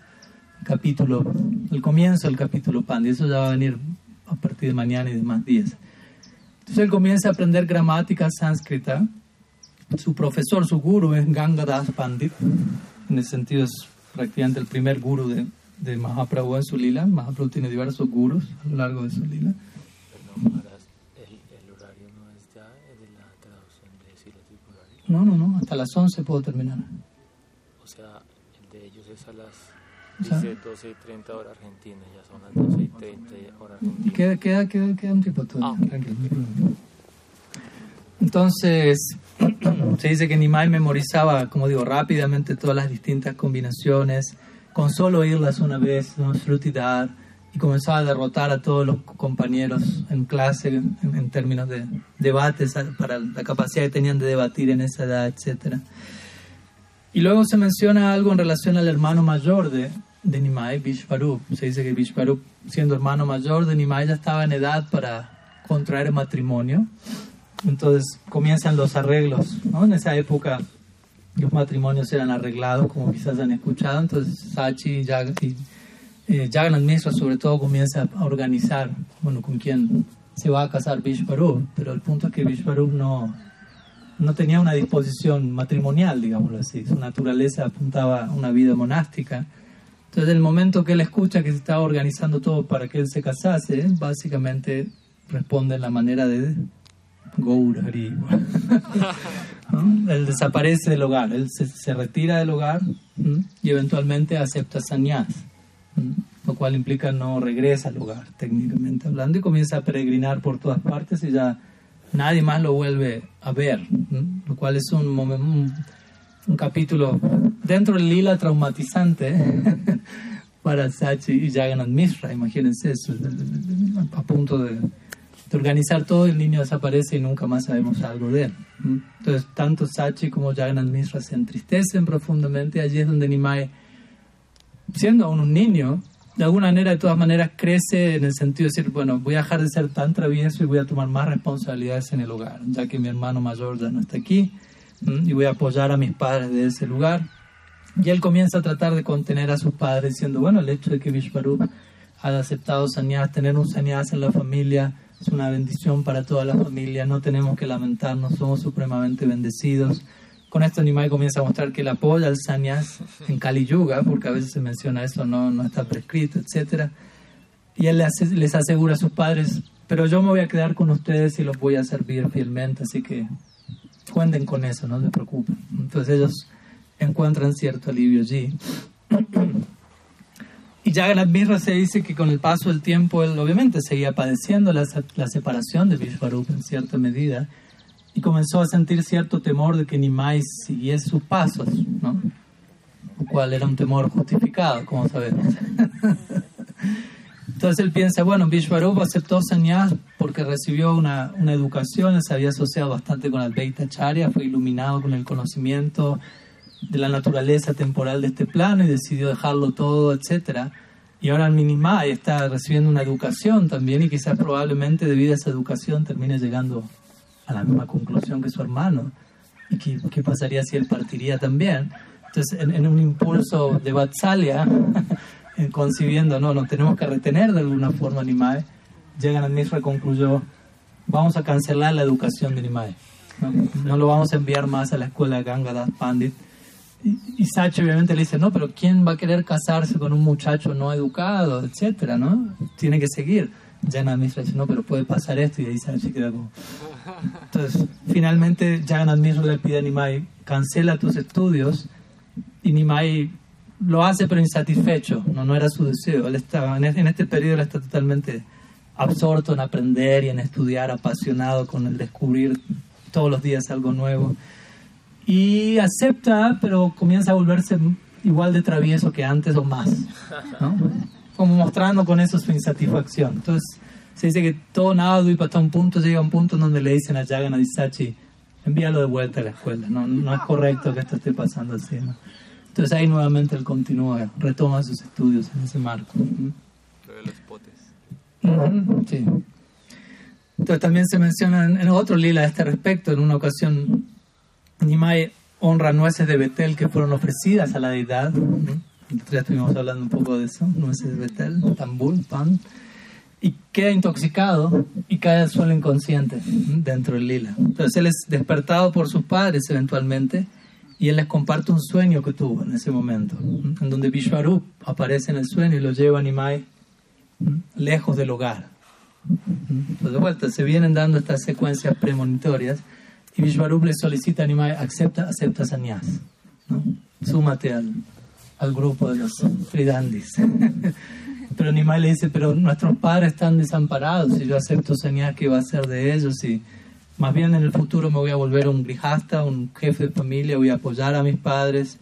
el 0.60 0.66
capítulo, 0.66 1.24
el 1.70 1.80
comienzo 1.80 2.28
del 2.28 2.36
capítulo 2.36 2.82
Pandit. 2.82 3.12
Eso 3.12 3.26
ya 3.26 3.38
va 3.38 3.48
a 3.48 3.50
venir 3.52 3.78
a 4.26 4.34
partir 4.34 4.70
de 4.70 4.74
mañana 4.74 5.10
y 5.10 5.14
demás 5.14 5.44
días. 5.44 5.76
Entonces 6.60 6.84
él 6.84 6.90
comienza 6.90 7.28
a 7.28 7.32
aprender 7.32 7.64
gramática 7.66 8.28
sánscrita 8.30 9.06
su 9.96 10.14
profesor, 10.14 10.66
su 10.66 10.80
guru 10.80 11.14
es 11.14 11.30
Gangadas 11.30 11.90
Pandit. 11.92 12.32
En 13.08 13.18
ese 13.18 13.30
sentido 13.30 13.64
es 13.64 13.70
prácticamente 14.12 14.58
el 14.58 14.66
primer 14.66 14.98
guru 14.98 15.28
de, 15.28 15.46
de 15.78 15.96
Mahaprabhu 15.96 16.56
en 16.56 16.64
su 16.64 16.76
lila. 16.76 17.06
Mahaprabhu 17.06 17.50
tiene 17.50 17.70
diversos 17.70 18.10
gurus 18.10 18.44
a 18.64 18.68
lo 18.68 18.76
largo 18.76 19.04
de 19.04 19.10
su 19.10 19.24
lila. 19.24 19.54
Perdón, 20.10 20.54
Maharaj, 20.54 20.80
el, 21.16 21.38
el 21.38 21.70
horario 21.70 22.08
no 22.18 22.28
es 22.34 22.42
ya 22.52 22.66
el 22.90 22.98
de 22.98 23.12
la 23.14 23.30
traducción 23.40 23.92
de 24.02 24.10
Sila 24.18 24.40
Tripurari. 24.48 24.95
No, 25.08 25.24
no, 25.24 25.36
no, 25.36 25.58
hasta 25.58 25.76
las 25.76 25.96
11 25.96 26.22
puedo 26.22 26.42
terminar. 26.42 26.78
O 27.82 27.86
sea, 27.86 28.22
el 28.62 28.70
de 28.70 28.86
ellos 28.86 29.06
es 29.08 29.28
a 29.28 29.32
las 29.32 29.76
Dice 30.18 30.56
12 30.64 30.90
y 30.90 30.94
30 30.94 31.36
hora 31.36 31.50
argentina, 31.50 32.00
ya 32.14 32.24
son 32.24 32.40
las 32.40 32.70
12 32.70 32.82
y 32.84 32.88
30 32.88 33.30
hora 33.60 33.74
argentina. 33.74 34.12
Queda, 34.14 34.36
queda, 34.38 34.66
queda, 34.66 34.96
queda 34.96 35.12
un 35.12 35.22
tiempo 35.22 35.44
todavía, 35.44 35.90
Ah. 35.90 36.70
Entonces, 38.18 39.18
se 39.98 40.08
dice 40.08 40.26
que 40.26 40.36
Nimai 40.38 40.70
memorizaba, 40.70 41.50
como 41.50 41.68
digo, 41.68 41.84
rápidamente 41.84 42.56
todas 42.56 42.74
las 42.74 42.88
distintas 42.88 43.34
combinaciones, 43.34 44.36
con 44.72 44.90
solo 44.90 45.18
oírlas 45.18 45.58
una 45.58 45.76
vez, 45.76 46.16
¿no? 46.16 46.32
Shrutidar, 46.32 47.10
y 47.56 47.58
comenzaba 47.58 47.98
a 47.98 48.04
derrotar 48.04 48.50
a 48.50 48.60
todos 48.60 48.86
los 48.86 48.98
compañeros 49.16 50.04
en 50.10 50.26
clase 50.26 50.68
en, 50.68 50.98
en 51.02 51.30
términos 51.30 51.66
de 51.66 51.86
debates, 52.18 52.74
para 52.98 53.18
la 53.18 53.44
capacidad 53.44 53.84
que 53.84 53.90
tenían 53.90 54.18
de 54.18 54.26
debatir 54.26 54.68
en 54.68 54.82
esa 54.82 55.04
edad, 55.04 55.26
etcétera. 55.26 55.80
Y 57.14 57.22
luego 57.22 57.46
se 57.46 57.56
menciona 57.56 58.12
algo 58.12 58.30
en 58.30 58.36
relación 58.36 58.76
al 58.76 58.88
hermano 58.88 59.22
mayor 59.22 59.70
de, 59.70 59.90
de 60.22 60.38
Nimai, 60.38 60.80
Vishvarup. 60.80 61.40
Se 61.54 61.64
dice 61.64 61.82
que 61.82 61.94
Vishvarup, 61.94 62.42
siendo 62.68 62.94
hermano 62.94 63.24
mayor 63.24 63.64
de 63.64 63.74
Nimai, 63.74 64.06
ya 64.06 64.14
estaba 64.16 64.44
en 64.44 64.52
edad 64.52 64.90
para 64.90 65.62
contraer 65.66 66.12
matrimonio. 66.12 66.86
Entonces 67.66 68.20
comienzan 68.28 68.76
los 68.76 68.96
arreglos. 68.96 69.64
¿no? 69.64 69.86
En 69.86 69.94
esa 69.94 70.14
época 70.14 70.58
los 71.36 71.54
matrimonios 71.54 72.12
eran 72.12 72.30
arreglados, 72.30 72.92
como 72.92 73.12
quizás 73.12 73.38
han 73.38 73.52
escuchado. 73.52 73.98
Entonces 74.00 74.38
Sachi 74.52 75.06
y 75.40 75.56
eh, 76.28 76.50
Jagannath 76.52 76.82
Mishra 76.82 77.12
sobre 77.12 77.36
todo 77.36 77.58
comienza 77.58 78.08
a 78.14 78.24
organizar 78.24 78.90
bueno, 79.22 79.42
con 79.42 79.58
quién 79.58 80.04
se 80.34 80.50
va 80.50 80.62
a 80.62 80.70
casar 80.70 81.02
Vishvarup. 81.02 81.66
Pero 81.74 81.92
el 81.92 82.00
punto 82.00 82.28
es 82.28 82.32
que 82.32 82.44
Vishvarup 82.44 82.92
no, 82.92 83.34
no 84.18 84.34
tenía 84.34 84.60
una 84.60 84.72
disposición 84.72 85.52
matrimonial, 85.52 86.20
digámoslo 86.20 86.58
así. 86.58 86.84
Su 86.84 86.96
naturaleza 86.96 87.66
apuntaba 87.66 88.26
a 88.26 88.30
una 88.30 88.50
vida 88.50 88.74
monástica. 88.74 89.46
Entonces, 90.10 90.34
el 90.34 90.40
momento 90.40 90.84
que 90.84 90.92
él 90.92 91.00
escucha 91.00 91.42
que 91.42 91.50
se 91.50 91.58
estaba 91.58 91.80
organizando 91.80 92.40
todo 92.40 92.66
para 92.66 92.88
que 92.88 93.00
él 93.00 93.08
se 93.08 93.22
casase, 93.22 93.86
básicamente 93.98 94.88
responde 95.28 95.74
en 95.74 95.80
la 95.82 95.90
manera 95.90 96.26
de 96.26 96.54
Gourari. 97.36 98.10
¿no? 99.72 100.12
Él 100.12 100.26
desaparece 100.26 100.90
del 100.90 101.02
hogar, 101.02 101.32
él 101.32 101.48
se, 101.50 101.66
se 101.66 101.92
retira 101.92 102.38
del 102.38 102.50
hogar 102.50 102.80
¿m? 103.18 103.44
y 103.62 103.70
eventualmente 103.70 104.38
acepta 104.38 104.80
sannyas, 104.80 105.26
lo 106.46 106.54
cual 106.54 106.74
implica 106.74 107.12
no 107.12 107.40
regresa 107.40 107.88
al 107.88 107.98
hogar, 107.98 108.26
técnicamente 108.36 109.08
hablando, 109.08 109.38
y 109.38 109.40
comienza 109.40 109.78
a 109.78 109.80
peregrinar 109.82 110.40
por 110.40 110.58
todas 110.58 110.80
partes 110.80 111.22
y 111.24 111.30
ya 111.30 111.58
nadie 112.12 112.42
más 112.42 112.62
lo 112.62 112.72
vuelve 112.72 113.24
a 113.40 113.52
ver, 113.52 113.80
lo 114.46 114.56
cual 114.56 114.76
es 114.76 114.92
un, 114.92 115.18
un, 115.18 115.74
un 116.46 116.56
capítulo 116.56 117.20
dentro 117.64 117.94
del 117.94 118.08
lila 118.08 118.38
traumatizante 118.38 119.34
para 120.62 120.90
Sachi 120.90 121.32
y 121.32 121.50
Jagannath 121.50 121.88
Mishra, 121.88 122.32
imagínense 122.32 122.92
eso, 122.92 123.14
a 124.12 124.22
punto 124.22 124.58
de, 124.58 124.80
de 125.50 125.56
organizar 125.56 126.04
todo, 126.04 126.26
el 126.26 126.38
niño 126.38 126.60
desaparece 126.60 127.16
y 127.16 127.20
nunca 127.20 127.46
más 127.46 127.66
sabemos 127.66 128.02
algo 128.02 128.30
de 128.30 128.44
él. 128.44 128.52
Entonces, 129.20 129.46
tanto 129.54 129.86
Sachi 129.86 130.30
como 130.30 130.52
Jagannath 130.54 130.86
Mishra 130.86 131.20
se 131.20 131.34
entristecen 131.34 132.04
profundamente, 132.04 132.80
allí 132.80 132.98
es 132.98 133.06
donde 133.06 133.28
Nimai, 133.28 133.70
siendo 134.94 135.24
aún 135.24 135.40
un 135.40 135.52
niño, 135.52 136.02
de 136.36 136.44
alguna 136.44 136.66
manera, 136.66 136.90
de 136.90 136.98
todas 136.98 137.16
maneras, 137.16 137.52
crece 137.56 138.16
en 138.16 138.24
el 138.24 138.34
sentido 138.34 138.68
de 138.68 138.72
decir, 138.76 138.92
bueno, 138.92 139.18
voy 139.18 139.34
a 139.34 139.38
dejar 139.38 139.62
de 139.62 139.68
ser 139.68 139.88
tan 139.88 140.12
travieso 140.12 140.62
y 140.62 140.66
voy 140.66 140.78
a 140.78 140.84
tomar 140.84 141.08
más 141.08 141.28
responsabilidades 141.28 142.12
en 142.12 142.20
el 142.20 142.30
hogar, 142.30 142.60
ya 142.66 142.86
que 142.86 142.98
mi 142.98 143.08
hermano 143.08 143.40
mayor 143.40 143.78
ya 143.78 143.90
no 143.90 144.00
está 144.00 144.18
aquí, 144.18 144.52
y 145.00 145.32
voy 145.32 145.46
a 145.46 145.50
apoyar 145.50 145.92
a 145.92 145.96
mis 145.96 146.12
padres 146.12 146.50
de 146.50 146.66
ese 146.66 146.86
lugar. 146.86 147.22
Y 148.02 148.10
él 148.10 148.20
comienza 148.20 148.58
a 148.58 148.62
tratar 148.62 148.94
de 148.94 149.02
contener 149.02 149.50
a 149.50 149.56
sus 149.56 149.72
padres, 149.72 150.14
diciendo, 150.14 150.40
bueno, 150.40 150.60
el 150.60 150.68
hecho 150.68 150.90
de 150.90 151.00
que 151.00 151.10
Vishvarup 151.10 151.62
haya 152.20 152.38
aceptado 152.38 152.86
sannyas, 152.88 153.32
tener 153.32 153.56
un 153.56 153.66
sannyas 153.66 154.12
en 154.12 154.20
la 154.20 154.32
familia 154.32 154.94
es 155.20 155.28
una 155.28 155.48
bendición 155.48 156.04
para 156.04 156.24
toda 156.24 156.44
la 156.44 156.54
familia, 156.54 157.06
no 157.06 157.20
tenemos 157.20 157.56
que 157.56 157.66
lamentarnos, 157.66 158.34
somos 158.34 158.60
supremamente 158.60 159.26
bendecidos. 159.26 160.02
Con 160.56 160.62
esto 160.62 160.82
Nimai 160.82 161.10
comienza 161.10 161.40
a 161.40 161.42
mostrar 161.42 161.70
que 161.70 161.82
él 161.82 161.88
apoya 161.88 162.28
al 162.28 162.38
sannyas 162.38 163.00
en 163.28 163.38
Kali 163.38 163.66
Yuga, 163.66 164.02
porque 164.02 164.28
a 164.28 164.30
veces 164.30 164.52
se 164.52 164.60
menciona 164.62 165.04
eso, 165.04 165.26
no, 165.26 165.50
no 165.50 165.64
está 165.64 165.84
prescrito, 165.84 166.38
etc. 166.38 166.88
Y 167.76 167.88
él 167.88 168.02
les 168.30 168.54
asegura 168.54 168.94
a 168.94 168.96
sus 168.96 169.12
padres, 169.12 169.60
pero 169.86 170.06
yo 170.06 170.22
me 170.22 170.30
voy 170.30 170.40
a 170.40 170.48
quedar 170.48 170.74
con 170.74 170.88
ustedes 170.88 171.38
y 171.38 171.44
los 171.44 171.58
voy 171.58 171.76
a 171.76 171.84
servir 171.84 172.30
fielmente, 172.30 172.84
así 172.84 173.02
que 173.02 173.28
cuenten 174.10 174.46
con 174.46 174.64
eso, 174.64 174.88
no 174.88 174.98
se 174.98 175.10
preocupen. 175.10 175.58
Entonces 175.78 176.14
ellos 176.14 176.32
encuentran 176.98 177.52
cierto 177.52 177.90
alivio 177.90 178.22
allí. 178.22 178.56
Y 180.84 180.94
Jagannath 180.94 181.28
Mishra 181.28 181.58
se 181.58 181.72
dice 181.72 182.00
que 182.00 182.14
con 182.14 182.30
el 182.30 182.40
paso 182.40 182.70
del 182.70 182.80
tiempo 182.80 183.22
él 183.22 183.38
obviamente 183.38 183.80
seguía 183.82 184.12
padeciendo 184.12 184.72
la, 184.72 184.84
la 185.16 185.26
separación 185.28 185.90
de 185.90 185.98
Vishvarup 185.98 186.48
en 186.48 186.62
cierta 186.62 186.96
medida 186.96 187.46
y 188.16 188.22
comenzó 188.22 188.62
a 188.62 188.66
sentir 188.66 189.02
cierto 189.02 189.42
temor 189.42 189.76
de 189.76 189.84
que 189.84 189.98
Nimai 189.98 190.40
siguiese 190.42 191.10
sus 191.10 191.22
pasos, 191.22 191.68
¿no? 192.00 192.18
Lo 193.18 193.26
cual 193.26 193.52
era 193.52 193.66
un 193.66 193.76
temor 193.76 194.08
justificado, 194.08 194.86
como 194.86 195.06
sabemos. 195.06 195.54
Entonces 197.46 197.84
él 197.84 197.92
piensa, 197.92 198.22
bueno, 198.22 198.48
Vishvarup 198.48 198.98
aceptó 199.00 199.40
sannyas 199.42 199.94
porque 200.16 200.44
recibió 200.44 200.96
una, 200.96 201.32
una 201.36 201.52
educación, 201.52 202.22
se 202.22 202.32
había 202.32 202.48
asociado 202.48 202.90
bastante 202.90 203.30
con 203.30 203.42
Advaita 203.42 203.86
Charya, 203.86 204.30
fue 204.30 204.44
iluminado 204.44 205.02
con 205.02 205.12
el 205.12 205.24
conocimiento 205.24 206.18
de 206.88 206.98
la 206.98 207.10
naturaleza 207.10 207.74
temporal 207.74 208.22
de 208.22 208.28
este 208.28 208.46
plano 208.46 208.82
y 208.84 208.88
decidió 208.88 209.28
dejarlo 209.28 209.72
todo, 209.72 210.14
etcétera. 210.14 210.72
Y 211.20 211.28
ahora 211.28 211.50
Minimai 211.50 212.10
está 212.10 212.48
recibiendo 212.48 212.88
una 212.88 213.02
educación 213.02 213.68
también 213.68 214.02
y 214.02 214.08
quizás 214.08 214.38
probablemente 214.38 215.04
debido 215.04 215.32
a 215.32 215.36
esa 215.36 215.50
educación 215.50 216.04
termine 216.04 216.38
llegando 216.38 216.82
a 217.46 217.52
la 217.52 217.64
misma 217.64 217.86
conclusión 217.86 218.42
que 218.42 218.50
su 218.50 218.60
hermano. 218.60 219.12
¿Y 219.70 219.78
qué, 219.78 219.98
qué 220.10 220.22
pasaría 220.22 220.62
si 220.62 220.76
él 220.76 220.86
partiría 220.86 221.38
también? 221.38 221.90
Entonces, 222.26 222.60
en, 222.60 222.86
un 222.86 222.98
impulso 222.98 223.80
de 223.82 223.92
Vatsalya, 223.92 224.66
en 225.56 225.70
concibiendo, 225.70 226.38
no, 226.38 226.52
nos 226.52 226.68
tenemos 226.68 226.96
que 226.96 227.06
retener 227.06 227.52
de 227.52 227.60
alguna 227.60 227.90
forma 227.90 228.20
a 228.20 228.24
Nimai, 228.24 228.64
llegan 229.18 229.44
a 229.44 229.48
Mishra 229.48 229.80
concluyó, 229.80 230.42
vamos 231.06 231.36
a 231.36 231.42
cancelar 231.42 231.94
la 231.94 232.02
educación 232.02 232.54
de 232.54 232.62
Nimai. 232.62 232.94
No, 233.40 233.52
no 233.84 233.96
lo 233.96 234.06
vamos 234.06 234.32
a 234.32 234.36
enviar 234.36 234.66
más 234.66 234.92
a 234.92 234.98
la 234.98 235.06
escuela 235.06 235.42
Gangadath 235.42 235.90
Pandit. 235.96 236.34
Y, 237.02 237.18
y 237.38 237.46
Sachi 237.46 237.82
obviamente 237.82 238.14
le 238.14 238.20
dice, 238.20 238.38
no, 238.38 238.52
pero 238.52 238.70
¿quién 238.70 239.06
va 239.06 239.12
a 239.12 239.16
querer 239.16 239.44
casarse 239.44 239.98
con 239.98 240.12
un 240.12 240.20
muchacho 240.20 240.74
no 240.74 240.92
educado, 240.92 241.64
etcétera, 241.64 242.18
no? 242.18 242.54
Tiene 242.76 243.00
que 243.00 243.08
seguir. 243.08 243.50
Mishra 243.82 244.42
dice, 244.42 244.54
no, 244.56 244.66
pero 244.66 244.82
puede 244.82 245.04
pasar 245.04 245.38
esto, 245.38 245.62
y 245.62 245.66
ahí 245.66 245.78
Sachi 245.78 246.12
queda 246.12 246.30
como... 246.30 246.50
Entonces, 247.44 247.86
finalmente 248.08 248.82
Jagannath 248.86 249.18
Mishra 249.18 249.42
le 249.44 249.58
pide 249.58 249.78
a 249.78 249.82
Nimai, 249.82 250.26
cancela 250.44 250.98
tus 250.98 251.16
estudios, 251.16 251.88
y 252.62 252.72
Nimai 252.72 253.30
lo 253.80 254.04
hace 254.04 254.26
pero 254.26 254.40
insatisfecho, 254.40 255.24
no, 255.32 255.44
no 255.44 255.54
era 255.54 255.68
su 255.68 255.84
deseo. 255.84 256.26
Él 256.28 256.42
en 256.52 257.06
este 257.06 257.26
periodo 257.26 257.54
él 257.54 257.60
está 257.60 257.80
totalmente 257.80 258.42
absorto 258.96 259.52
en 259.52 259.60
aprender 259.60 260.24
y 260.24 260.30
en 260.30 260.38
estudiar, 260.40 260.90
apasionado 260.90 261.66
con 261.66 261.86
el 261.86 261.98
descubrir 261.98 262.60
todos 263.12 263.30
los 263.30 263.42
días 263.42 263.70
algo 263.70 263.92
nuevo. 263.92 264.34
Y 265.26 265.78
acepta, 265.78 266.58
pero 266.60 266.94
comienza 266.96 267.32
a 267.32 267.34
volverse 267.34 267.78
igual 268.24 268.52
de 268.52 268.62
travieso 268.62 269.12
que 269.12 269.24
antes 269.24 269.56
o 269.56 269.64
más, 269.64 269.90
¿no? 270.60 270.76
Como 271.36 271.54
mostrando 271.54 272.04
con 272.04 272.20
eso 272.20 272.38
su 272.38 272.52
insatisfacción. 272.52 273.34
Entonces, 273.34 273.80
se 274.14 274.28
dice 274.28 274.42
que 274.42 274.56
todo 274.72 274.94
nada 274.94 275.22
y 275.30 275.36
hasta 275.38 275.58
un 275.58 275.70
punto 275.70 276.00
llega 276.00 276.18
a 276.18 276.22
un 276.22 276.30
punto 276.30 276.56
donde 276.56 276.80
le 276.80 276.92
dicen 276.92 277.16
a 277.16 277.26
Jagannath 277.26 277.60
y 277.60 277.66
Sachi, 277.66 278.16
envíalo 278.64 279.00
de 279.00 279.06
vuelta 279.06 279.40
a 279.40 279.44
la 279.44 279.50
escuela, 279.50 279.88
no, 279.88 280.06
no 280.06 280.34
es 280.34 280.40
correcto 280.40 280.92
que 280.94 281.00
esto 281.00 281.16
esté 281.16 281.32
pasando 281.32 281.74
así. 281.74 281.96
¿no? 282.00 282.16
Entonces 282.68 282.92
ahí 282.92 283.06
nuevamente 283.06 283.56
él 283.56 283.64
continúa, 283.64 284.30
retoma 284.38 284.82
sus 284.82 285.00
estudios 285.00 285.50
en 285.54 285.64
ese 285.64 285.78
marco. 285.78 286.12
Lo 287.06 287.14
de 287.14 287.22
los 287.22 287.34
potes. 287.46 287.72
Sí. 289.08 289.24
Entonces 290.58 290.80
también 290.80 291.06
se 291.06 291.18
menciona 291.18 291.64
en, 291.64 291.88
otro 291.88 292.16
lila 292.16 292.42
a 292.42 292.44
este 292.44 292.64
respecto, 292.64 293.12
en 293.12 293.20
una 293.20 293.36
ocasión 293.36 294.06
Nimai 294.80 295.32
honra 295.60 295.92
nueces 295.92 296.26
de 296.26 296.36
Betel 296.36 296.76
que 296.76 296.88
fueron 296.88 297.12
ofrecidas 297.12 297.74
a 297.74 297.80
la 297.80 297.90
deidad. 297.90 298.36
Ujú. 298.36 298.80
Ya 299.30 299.40
estuvimos 299.40 299.74
hablando 299.76 300.02
un 300.02 300.08
poco 300.08 300.38
de 300.38 300.46
eso, 300.46 300.66
nueces 300.66 301.10
de 301.10 301.14
Betel, 301.14 301.62
tambul, 301.76 302.24
pan. 302.24 302.58
Y 303.40 303.54
queda 303.70 303.90
intoxicado 303.90 304.86
y 305.08 305.18
cae 305.18 305.42
al 305.42 305.50
suelo 305.50 305.72
inconsciente 305.72 306.40
dentro 306.44 307.14
del 307.14 307.28
lila. 307.28 307.54
Entonces 307.58 307.96
él 307.96 308.06
es 308.06 308.24
despertado 308.28 308.90
por 308.92 309.08
sus 309.08 309.22
padres 309.24 309.64
eventualmente 309.70 310.46
y 310.98 311.08
él 311.10 311.16
les 311.16 311.26
comparte 311.26 311.70
un 311.70 311.80
sueño 311.80 312.22
que 312.22 312.32
tuvo 312.32 312.64
en 312.64 312.72
ese 312.72 312.90
momento, 312.90 313.36
en 313.38 313.90
donde 313.90 314.10
Vishvarup 314.10 314.64
aparece 314.84 315.30
en 315.30 315.36
el 315.36 315.46
sueño 315.46 315.76
y 315.76 315.80
lo 315.80 315.92
lleva 315.92 316.20
a 316.20 316.22
Nimai 316.22 316.64
lejos 317.76 318.16
del 318.16 318.30
hogar. 318.30 318.68
Entonces, 319.68 320.12
de 320.12 320.18
vuelta, 320.18 320.50
se 320.50 320.64
vienen 320.64 320.94
dando 320.94 321.18
estas 321.18 321.42
secuencias 321.42 321.94
premonitorias 321.98 322.78
y 323.36 323.42
Vishvarup 323.42 323.84
le 323.84 323.92
solicita 323.94 324.44
a 324.44 324.46
Nimai, 324.46 324.70
acepta, 324.72 325.28
acepta 325.28 325.66
sannyas, 325.66 326.20
¿no? 326.68 326.82
súmate 327.22 327.72
al, 327.72 327.92
al 328.58 328.72
grupo 328.72 329.12
de 329.12 329.18
los 329.18 329.32
Fridandis. 329.70 330.32
pero 331.56 331.72
Nimai 331.72 332.00
le 332.00 332.08
dice, 332.10 332.30
pero 332.30 332.54
nuestros 332.54 332.96
padres 332.96 333.32
están 333.32 333.58
desamparados 333.58 334.40
y 334.40 334.46
yo 334.46 334.56
acepto 334.56 334.94
señal 334.94 335.34
que 335.34 335.48
va 335.48 335.58
a 335.58 335.62
ser 335.62 335.86
de 335.86 336.14
ellos 336.14 336.42
y 336.44 336.62
más 337.18 337.32
bien 337.32 337.54
en 337.54 337.62
el 337.62 337.72
futuro 337.72 338.10
me 338.10 338.18
voy 338.18 338.30
a 338.30 338.36
volver 338.36 338.68
un 338.68 338.82
grijasta, 338.82 339.44
un 339.44 339.70
jefe 339.74 340.08
de 340.08 340.12
familia, 340.12 340.58
voy 340.58 340.68
a 340.68 340.74
apoyar 340.74 341.14
a 341.14 341.22
mis 341.22 341.36
padres. 341.36 341.98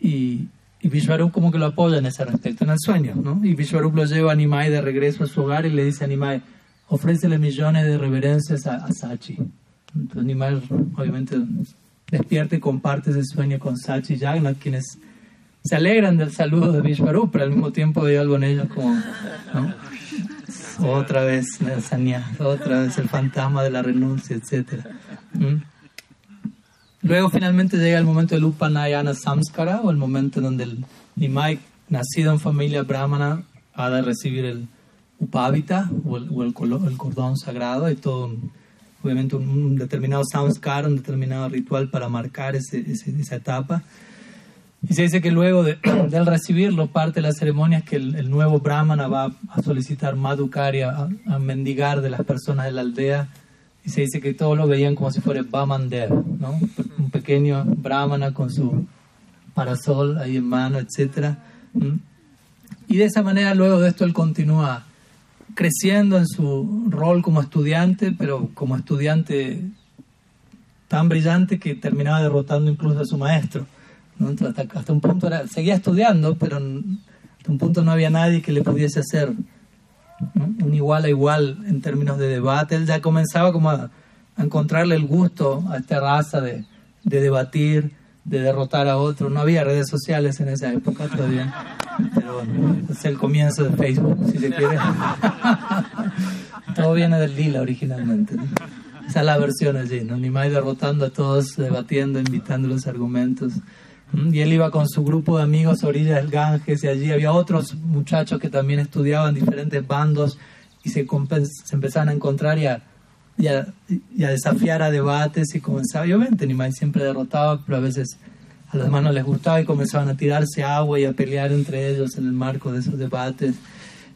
Y, 0.00 0.48
y 0.80 0.88
Vishwarup 0.88 1.30
como 1.30 1.52
que 1.52 1.58
lo 1.58 1.66
apoya 1.66 1.98
en 1.98 2.06
ese 2.06 2.24
respecto, 2.24 2.64
en 2.64 2.70
el 2.70 2.78
sueño, 2.80 3.14
¿no? 3.14 3.40
Y 3.44 3.54
Vishwarup 3.54 3.94
lo 3.94 4.04
lleva 4.06 4.32
a 4.32 4.34
Nimai 4.34 4.70
de 4.70 4.80
regreso 4.80 5.24
a 5.24 5.26
su 5.26 5.42
hogar 5.42 5.66
y 5.66 5.70
le 5.70 5.84
dice 5.84 6.04
a 6.04 6.06
Nimai, 6.08 6.42
ofrécele 6.88 7.38
millones 7.38 7.84
de 7.84 7.98
reverencias 7.98 8.66
a, 8.66 8.84
a 8.84 8.92
Sachi. 8.92 9.36
Entonces 9.94 10.24
Nimai 10.24 10.60
obviamente 10.96 11.36
despierta 12.10 12.56
y 12.56 12.60
comparte 12.60 13.10
ese 13.10 13.24
sueño 13.24 13.58
con 13.60 13.76
Sachi 13.76 14.18
Jagannath, 14.18 14.58
quienes 14.58 14.98
se 15.62 15.76
alegran 15.76 16.16
del 16.16 16.32
saludo 16.32 16.72
de 16.72 16.80
Vishwarup, 16.80 17.30
pero 17.32 17.44
al 17.44 17.50
mismo 17.50 17.70
tiempo 17.72 18.04
hay 18.04 18.16
algo 18.16 18.36
en 18.36 18.44
ellos 18.44 18.68
como, 18.74 18.94
¿no? 19.54 19.74
Otra 20.82 21.24
vez 21.24 21.60
la 21.60 21.76
otra 22.46 22.80
vez 22.82 22.96
el 22.98 23.08
fantasma 23.08 23.62
de 23.62 23.70
la 23.70 23.82
renuncia, 23.82 24.34
etc. 24.36 24.84
¿Mm? 25.34 25.56
Luego 27.02 27.30
finalmente 27.30 27.76
llega 27.76 27.98
el 27.98 28.04
momento 28.04 28.34
del 28.34 28.44
Upanayana 28.44 29.14
Samskara, 29.14 29.80
o 29.80 29.90
el 29.90 29.96
momento 29.96 30.40
donde 30.40 30.64
el 30.64 30.84
Nimai, 31.16 31.58
nacido 31.88 32.32
en 32.32 32.40
familia 32.40 32.82
brahmana, 32.82 33.42
ha 33.74 33.90
de 33.90 34.02
recibir 34.02 34.44
el 34.44 34.68
Upavita, 35.18 35.90
o 36.04 36.16
el, 36.16 36.28
o 36.32 36.42
el, 36.42 36.54
el 36.88 36.96
cordón 36.96 37.36
sagrado, 37.36 37.90
y 37.90 37.96
todo, 37.96 38.34
obviamente 39.02 39.36
un, 39.36 39.48
un 39.48 39.76
determinado 39.76 40.22
samskara, 40.30 40.88
un 40.88 40.96
determinado 40.96 41.48
ritual 41.48 41.88
para 41.90 42.08
marcar 42.08 42.56
ese- 42.56 42.84
ese- 42.90 43.18
esa 43.20 43.36
etapa. 43.36 43.82
Y 44.88 44.94
se 44.94 45.02
dice 45.02 45.20
que 45.20 45.30
luego 45.30 45.62
de, 45.62 45.78
del 46.10 46.26
recibirlo, 46.26 46.88
parte 46.88 47.20
de 47.20 47.28
la 47.28 47.32
ceremonia 47.32 47.78
es 47.78 47.84
que 47.84 47.96
el, 47.96 48.30
nuevo 48.30 48.60
brahmana 48.60 49.08
va 49.08 49.32
a 49.50 49.62
solicitar 49.62 50.16
madhukari, 50.16 50.82
a, 50.82 51.08
a 51.26 51.38
mendigar 51.38 52.00
de 52.00 52.10
las 52.10 52.22
personas 52.24 52.66
de 52.66 52.72
la 52.72 52.80
aldea. 52.80 53.28
Y 53.84 53.90
se 53.90 54.02
dice 54.02 54.20
que 54.20 54.34
todos 54.34 54.56
lo 54.56 54.66
veían 54.66 54.94
como 54.94 55.10
si 55.10 55.20
fuera 55.20 55.42
Bamander, 55.42 56.10
¿no? 56.10 56.58
Un 56.98 57.10
pequeño 57.10 57.64
brahmana 57.64 58.34
con 58.34 58.50
su 58.50 58.86
parasol 59.54 60.18
ahí 60.18 60.36
en 60.36 60.44
mano, 60.44 60.78
etc. 60.78 61.34
Y 62.88 62.96
de 62.96 63.04
esa 63.04 63.22
manera, 63.22 63.54
luego 63.54 63.80
de 63.80 63.88
esto, 63.88 64.04
él 64.04 64.12
continúa 64.12 64.84
creciendo 65.54 66.18
en 66.18 66.26
su 66.26 66.86
rol 66.88 67.22
como 67.22 67.40
estudiante, 67.40 68.14
pero 68.16 68.50
como 68.54 68.76
estudiante 68.76 69.62
tan 70.88 71.08
brillante 71.08 71.58
que 71.58 71.74
terminaba 71.74 72.22
derrotando 72.22 72.70
incluso 72.70 73.00
a 73.00 73.04
su 73.04 73.16
maestro. 73.16 73.66
Hasta, 74.20 74.92
un 74.92 75.00
punto 75.00 75.30
seguía 75.48 75.74
estudiando, 75.74 76.36
pero 76.36 76.56
hasta 76.56 77.50
un 77.50 77.58
punto 77.58 77.82
no 77.82 77.92
había 77.92 78.10
nadie 78.10 78.42
que 78.42 78.52
le 78.52 78.62
pudiese 78.62 79.00
hacer 79.00 79.32
un 80.34 80.74
igual 80.74 81.04
a 81.04 81.08
igual 81.08 81.58
en 81.66 81.80
términos 81.80 82.18
de 82.18 82.28
debate. 82.28 82.76
Él 82.76 82.86
ya 82.86 83.00
comenzaba 83.00 83.52
como 83.52 83.70
a, 83.70 83.90
encontrarle 84.36 84.94
el 84.94 85.06
gusto 85.06 85.64
a 85.70 85.76
esta 85.76 86.00
raza 86.00 86.40
de, 86.40 86.64
de 87.04 87.20
debatir, 87.20 87.92
de 88.24 88.40
derrotar 88.40 88.88
a 88.88 88.96
otro. 88.96 89.28
No 89.28 89.40
había 89.40 89.64
redes 89.64 89.88
sociales 89.88 90.40
en 90.40 90.48
esa 90.48 90.72
época 90.72 91.08
todavía, 91.08 91.52
pero 92.14 92.34
bueno, 92.34 92.76
es 92.90 93.04
el 93.04 93.18
comienzo 93.18 93.64
de 93.64 93.76
Facebook, 93.76 94.18
si 94.30 94.38
se 94.38 94.50
quiere. 94.50 94.78
Todo 96.74 96.94
viene 96.94 97.18
del 97.18 97.36
lila 97.36 97.60
originalmente. 97.60 98.36
Esa 99.06 99.20
es 99.20 99.26
la 99.26 99.38
versión 99.38 99.76
allí, 99.76 100.04
¿no? 100.04 100.16
Nimai 100.16 100.50
derrotando 100.50 101.06
a 101.06 101.10
todos, 101.10 101.56
debatiendo, 101.56 102.20
invitando 102.20 102.68
los 102.68 102.86
argumentos. 102.86 103.54
¿Mm? 104.12 104.34
Y 104.34 104.40
él 104.40 104.52
iba 104.52 104.70
con 104.70 104.88
su 104.88 105.04
grupo 105.04 105.36
de 105.36 105.44
amigos 105.44 105.82
a 105.82 105.88
orillas 105.88 106.16
del 106.16 106.30
Ganges 106.30 106.82
y 106.84 106.88
allí 106.88 107.12
había 107.12 107.32
otros 107.32 107.74
muchachos 107.74 108.40
que 108.40 108.48
también 108.48 108.80
estudiaban 108.80 109.34
diferentes 109.34 109.86
bandos 109.86 110.38
y 110.82 110.90
se, 110.90 111.06
se 111.06 111.74
empezaban 111.74 112.08
a 112.08 112.12
encontrar 112.12 112.58
y 112.58 112.66
a, 112.66 112.82
y, 113.38 113.46
a, 113.48 114.30
desafiar 114.30 114.82
a 114.82 114.90
debates 114.90 115.54
y 115.54 115.60
comenzaba, 115.60 116.06
y 116.06 116.12
obviamente 116.12 116.46
Nimai 116.46 116.72
siempre 116.72 117.04
derrotaba, 117.04 117.62
pero 117.64 117.78
a 117.78 117.80
veces 117.80 118.18
a 118.70 118.76
los 118.76 118.88
no 118.90 119.12
les 119.12 119.24
gustaba 119.24 119.60
y 119.60 119.64
comenzaban 119.64 120.08
a 120.08 120.16
tirarse 120.16 120.62
agua 120.62 121.00
y 121.00 121.04
a 121.04 121.12
pelear 121.12 121.50
entre 121.52 121.90
ellos 121.90 122.16
en 122.16 122.26
el 122.26 122.32
marco 122.32 122.72
de 122.72 122.80
esos 122.80 122.98
debates. 122.98 123.56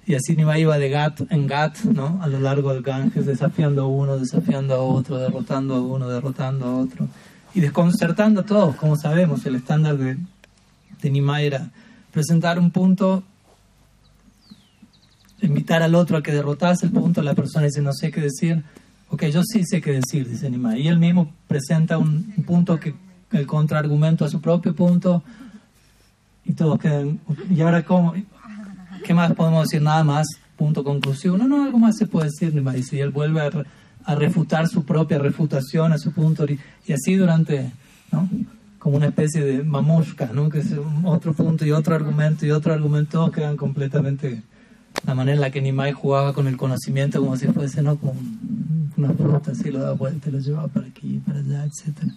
Y 0.06 0.14
así 0.14 0.36
Nimai 0.36 0.60
iba 0.60 0.78
de 0.78 0.90
gat 0.90 1.22
en 1.30 1.46
gat, 1.46 1.78
¿no? 1.80 2.20
A 2.22 2.28
lo 2.28 2.38
largo 2.38 2.72
del 2.72 2.82
Ganges, 2.82 3.24
desafiando 3.24 3.82
a 3.82 3.86
uno, 3.86 4.18
desafiando 4.18 4.74
a 4.74 4.78
otro, 4.78 5.18
derrotando 5.18 5.74
a 5.74 5.80
uno, 5.80 6.08
derrotando 6.08 6.66
a 6.66 6.76
otro. 6.76 7.08
Y 7.54 7.60
desconcertando 7.60 8.40
a 8.40 8.44
todos, 8.44 8.76
como 8.76 8.96
sabemos, 8.96 9.46
el 9.46 9.54
estándar 9.54 9.96
de, 9.96 10.16
de 11.00 11.10
Nimai 11.10 11.46
era 11.46 11.70
presentar 12.10 12.58
un 12.58 12.70
punto, 12.70 13.22
invitar 15.40 15.82
al 15.82 15.94
otro 15.94 16.16
a 16.16 16.22
que 16.22 16.32
derrotase 16.32 16.86
el 16.86 16.92
punto, 16.92 17.22
la 17.22 17.34
persona 17.34 17.66
dice, 17.66 17.80
no 17.80 17.92
sé 17.92 18.10
qué 18.10 18.20
decir. 18.20 18.64
Ok, 19.10 19.26
yo 19.26 19.42
sí 19.44 19.64
sé 19.64 19.80
qué 19.80 19.92
decir, 19.92 20.28
dice 20.28 20.50
Nimai. 20.50 20.80
Y 20.80 20.88
él 20.88 20.98
mismo 20.98 21.32
presenta 21.46 21.98
un, 21.98 22.32
un 22.36 22.44
punto 22.44 22.80
que 22.80 22.94
el 23.30 23.46
contraargumento 23.46 24.24
a 24.24 24.28
su 24.28 24.40
propio 24.40 24.74
punto 24.74 25.22
y 26.44 26.52
todos 26.52 26.78
quedan, 26.78 27.20
¿y 27.50 27.60
ahora 27.60 27.84
cómo? 27.84 28.14
¿Qué 29.04 29.14
más 29.14 29.32
podemos 29.32 29.64
decir? 29.64 29.82
Nada 29.82 30.04
más, 30.04 30.26
punto 30.56 30.84
conclusión. 30.84 31.38
No, 31.38 31.46
no, 31.46 31.64
algo 31.64 31.78
más 31.78 31.96
se 31.96 32.06
puede 32.06 32.26
decir, 32.26 32.54
Nimai. 32.54 32.82
Y 32.90 32.98
él 32.98 33.10
vuelve 33.10 33.40
a, 33.40 33.50
a 34.04 34.14
refutar 34.14 34.68
su 34.68 34.84
propia 34.84 35.18
refutación 35.18 35.92
a 35.92 35.98
su 35.98 36.12
punto. 36.12 36.46
Y, 36.46 36.92
así 36.92 37.14
durante, 37.16 37.70
¿no? 38.12 38.28
Como 38.78 38.96
una 38.96 39.06
especie 39.06 39.42
de 39.42 39.62
mamushka, 39.62 40.30
¿no? 40.34 40.50
Que 40.50 40.58
es 40.60 40.72
otro 41.04 41.32
punto 41.32 41.64
y 41.64 41.72
otro 41.72 41.94
argumento 41.94 42.44
y 42.46 42.50
otro 42.50 42.72
argumento, 42.74 43.12
todos 43.18 43.32
quedan 43.32 43.56
completamente... 43.56 44.42
La 45.06 45.14
manera 45.14 45.34
en 45.34 45.40
la 45.40 45.50
que 45.50 45.60
Nimai 45.60 45.92
jugaba 45.92 46.32
con 46.34 46.46
el 46.46 46.56
conocimiento 46.56 47.20
como 47.20 47.36
si 47.36 47.48
fuese, 47.48 47.82
¿no? 47.82 47.96
Como 47.96 48.12
un- 48.12 48.92
una 48.96 49.12
fruta, 49.12 49.50
así 49.50 49.70
lo 49.72 49.80
daba 49.80 49.94
vuelta, 49.94 50.30
lo 50.30 50.38
llevaba 50.38 50.68
para 50.68 50.86
aquí, 50.86 51.20
para 51.26 51.40
allá, 51.40 51.64
etcétera. 51.64 52.12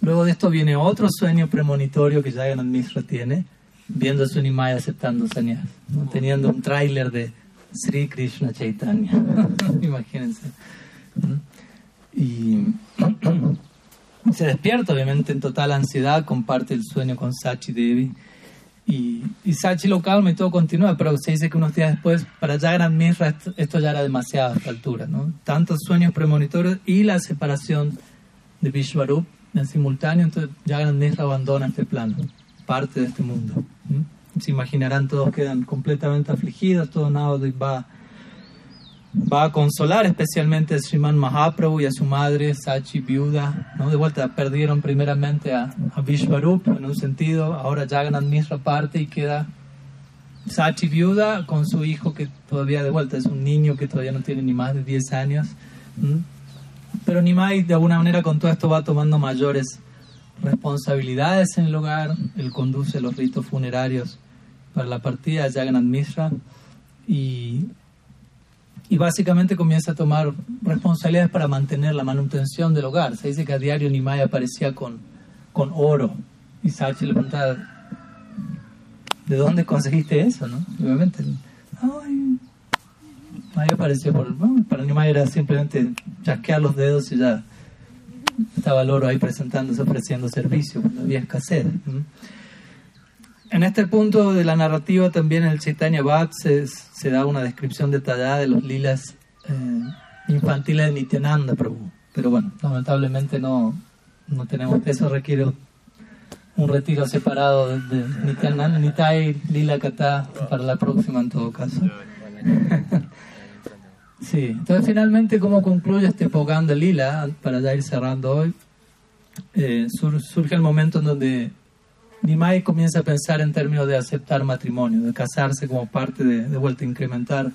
Luego 0.00 0.24
de 0.24 0.32
esto 0.32 0.50
viene 0.50 0.74
otro 0.74 1.08
sueño 1.10 1.46
premonitorio 1.48 2.22
que 2.24 2.32
Jagannath 2.32 2.66
Mishra 2.66 3.02
tiene, 3.02 3.44
viendo 3.86 4.24
a 4.24 4.26
su 4.26 4.42
Nimai 4.42 4.72
aceptando 4.72 5.28
sannyas, 5.28 5.60
¿no? 5.88 6.08
teniendo 6.10 6.48
un 6.48 6.60
tráiler 6.60 7.12
de 7.12 7.32
Sri 7.72 8.08
Krishna 8.08 8.52
Chaitanya. 8.52 9.12
Imagínense. 9.82 10.50
Y 12.14 12.66
se 14.32 14.46
despierta, 14.46 14.92
obviamente, 14.92 15.32
en 15.32 15.40
total 15.40 15.72
ansiedad, 15.72 16.24
comparte 16.24 16.74
el 16.74 16.82
sueño 16.84 17.16
con 17.16 17.32
Sachi 17.32 17.72
Devi. 17.72 18.12
Y, 18.86 19.22
Sachi 19.52 19.88
lo 19.88 20.02
calma 20.02 20.30
y 20.30 20.34
todo 20.34 20.50
continúa, 20.50 20.96
pero 20.96 21.16
se 21.16 21.32
dice 21.32 21.48
que 21.48 21.56
unos 21.56 21.74
días 21.74 21.92
después, 21.92 22.26
para 22.40 22.58
Jagannath 22.58 22.92
Mishra, 22.92 23.28
esto, 23.28 23.54
esto 23.56 23.78
ya 23.78 23.90
era 23.90 24.02
demasiado 24.02 24.54
a 24.54 24.56
esta 24.56 24.70
altura. 24.70 25.06
¿no? 25.06 25.32
Tantos 25.44 25.80
sueños 25.86 26.12
premonitorios 26.12 26.78
y 26.84 27.02
la 27.02 27.18
separación 27.18 27.98
de 28.60 28.70
Vishwarup 28.70 29.26
en 29.54 29.66
simultáneo, 29.66 30.24
entonces 30.24 30.50
Jagannath 30.66 30.94
Mishra 30.94 31.24
abandona 31.24 31.66
este 31.66 31.84
plano, 31.84 32.16
parte 32.66 33.00
de 33.00 33.06
este 33.06 33.22
mundo. 33.22 33.64
Se 34.40 34.50
imaginarán, 34.50 35.08
todos 35.08 35.30
quedan 35.32 35.62
completamente 35.62 36.32
afligidos, 36.32 36.90
todo 36.90 37.10
Navadvip 37.10 37.60
va, 37.60 37.86
va 39.14 39.44
a 39.44 39.52
consolar 39.52 40.06
especialmente 40.06 40.74
a 40.74 40.78
Sriman 40.78 41.18
Mahaprabhu 41.18 41.80
y 41.80 41.86
a 41.86 41.92
su 41.92 42.04
madre, 42.04 42.54
Sachi, 42.54 43.00
viuda. 43.00 43.74
¿no? 43.78 43.90
De 43.90 43.96
vuelta, 43.96 44.34
perdieron 44.34 44.80
primeramente 44.80 45.52
a, 45.52 45.74
a 45.94 46.00
Vishwarup 46.00 46.66
en 46.68 46.84
un 46.84 46.96
sentido, 46.96 47.54
ahora 47.54 47.86
Jagannath 47.88 48.24
Mishra 48.24 48.58
parte 48.58 49.00
y 49.00 49.06
queda 49.06 49.46
Sachi 50.46 50.88
viuda 50.88 51.46
con 51.46 51.66
su 51.66 51.84
hijo 51.84 52.14
que 52.14 52.28
todavía 52.48 52.82
de 52.82 52.90
vuelta 52.90 53.16
es 53.16 53.26
un 53.26 53.44
niño 53.44 53.76
que 53.76 53.86
todavía 53.86 54.12
no 54.12 54.20
tiene 54.20 54.42
ni 54.42 54.52
más 54.52 54.74
de 54.74 54.82
10 54.82 55.12
años. 55.12 55.48
Pero 57.04 57.22
Nimai 57.22 57.62
de 57.62 57.74
alguna 57.74 57.98
manera 57.98 58.22
con 58.22 58.38
todo 58.38 58.50
esto 58.50 58.68
va 58.68 58.82
tomando 58.82 59.18
mayores 59.18 59.78
responsabilidades 60.42 61.56
en 61.58 61.66
el 61.66 61.74
hogar. 61.74 62.16
Él 62.36 62.50
conduce 62.50 63.00
los 63.00 63.16
ritos 63.16 63.46
funerarios 63.46 64.18
para 64.74 64.86
la 64.88 64.98
partida 65.00 65.44
de 65.44 65.52
Jagannath 65.52 65.82
Mishra 65.82 66.30
y, 67.06 67.66
y 68.88 68.96
básicamente 68.98 69.56
comienza 69.56 69.92
a 69.92 69.94
tomar 69.94 70.32
responsabilidades 70.62 71.30
para 71.30 71.48
mantener 71.48 71.94
la 71.94 72.04
manutención 72.04 72.74
del 72.74 72.84
hogar. 72.86 73.16
Se 73.16 73.28
dice 73.28 73.44
que 73.44 73.52
a 73.52 73.58
diario 73.58 73.90
Nimai 73.90 74.20
aparecía 74.20 74.74
con, 74.74 74.98
con 75.52 75.70
oro 75.74 76.14
y 76.62 76.70
Sachi 76.70 77.06
le 77.06 77.12
preguntaba, 77.14 77.56
¿de 79.26 79.36
dónde 79.36 79.64
conseguiste 79.64 80.20
eso? 80.20 80.46
¿no? 80.46 80.64
Obviamente, 80.80 81.24
"Ay, 81.80 82.38
Ahí 83.54 83.68
apareció 83.70 84.12
por. 84.12 84.32
Bueno, 84.32 84.64
para 84.66 84.82
Nimai 84.82 85.10
era 85.10 85.26
simplemente 85.26 85.92
chasquear 86.22 86.62
los 86.62 86.74
dedos 86.74 87.12
y 87.12 87.18
ya 87.18 87.42
estaba 88.56 88.82
el 88.82 88.90
oro 88.90 89.08
ahí 89.08 89.18
presentándose, 89.18 89.82
ofreciendo 89.82 90.28
servicio 90.28 90.80
cuando 90.80 91.02
había 91.02 91.18
escasez. 91.18 91.66
¿m? 91.66 92.04
En 93.52 93.62
este 93.62 93.86
punto 93.86 94.32
de 94.32 94.44
la 94.44 94.56
narrativa 94.56 95.10
también 95.10 95.42
en 95.44 95.50
el 95.50 95.60
Chaitanya 95.60 96.02
Bhatt 96.02 96.32
se, 96.32 96.66
se 96.66 97.10
da 97.10 97.26
una 97.26 97.42
descripción 97.42 97.90
detallada 97.90 98.38
de 98.38 98.46
los 98.48 98.62
lilas 98.64 99.14
eh, 99.48 99.82
infantiles 100.28 100.86
de 100.86 100.92
Nityananda 100.92 101.54
Prabhu. 101.54 101.90
Pero 102.14 102.30
bueno, 102.30 102.50
lamentablemente 102.62 103.38
no, 103.38 103.74
no 104.28 104.46
tenemos. 104.46 104.80
Eso 104.86 105.08
requiere 105.10 105.46
un 106.56 106.68
retiro 106.68 107.06
separado 107.06 107.68
de, 107.68 107.80
de 107.98 108.08
Nityananda- 108.24 108.78
Nitai 108.78 109.36
Lila 109.50 109.78
Kata 109.78 110.28
para 110.48 110.62
la 110.62 110.76
próxima 110.76 111.20
en 111.20 111.28
todo 111.30 111.52
caso. 111.52 111.80
Sí, 114.20 114.46
entonces 114.46 114.86
finalmente 114.86 115.40
cómo 115.40 115.62
concluye 115.62 116.06
este 116.06 116.28
Poganda 116.28 116.76
Lila, 116.76 117.28
para 117.42 117.58
ya 117.58 117.74
ir 117.74 117.82
cerrando 117.82 118.30
hoy, 118.36 118.54
Eh, 119.54 119.88
sur- 119.90 120.20
surge 120.22 120.54
el 120.54 120.60
momento 120.60 121.00
en 121.00 121.04
donde 121.06 121.50
Nimai 122.22 122.62
comienza 122.62 123.00
a 123.00 123.02
pensar 123.02 123.40
en 123.40 123.52
términos 123.52 123.86
de 123.86 123.96
aceptar 123.96 124.44
matrimonio, 124.44 125.02
de 125.02 125.12
casarse 125.12 125.68
como 125.68 125.86
parte 125.86 126.24
de, 126.24 126.48
de 126.48 126.56
vuelta 126.56 126.84
incrementar 126.84 127.50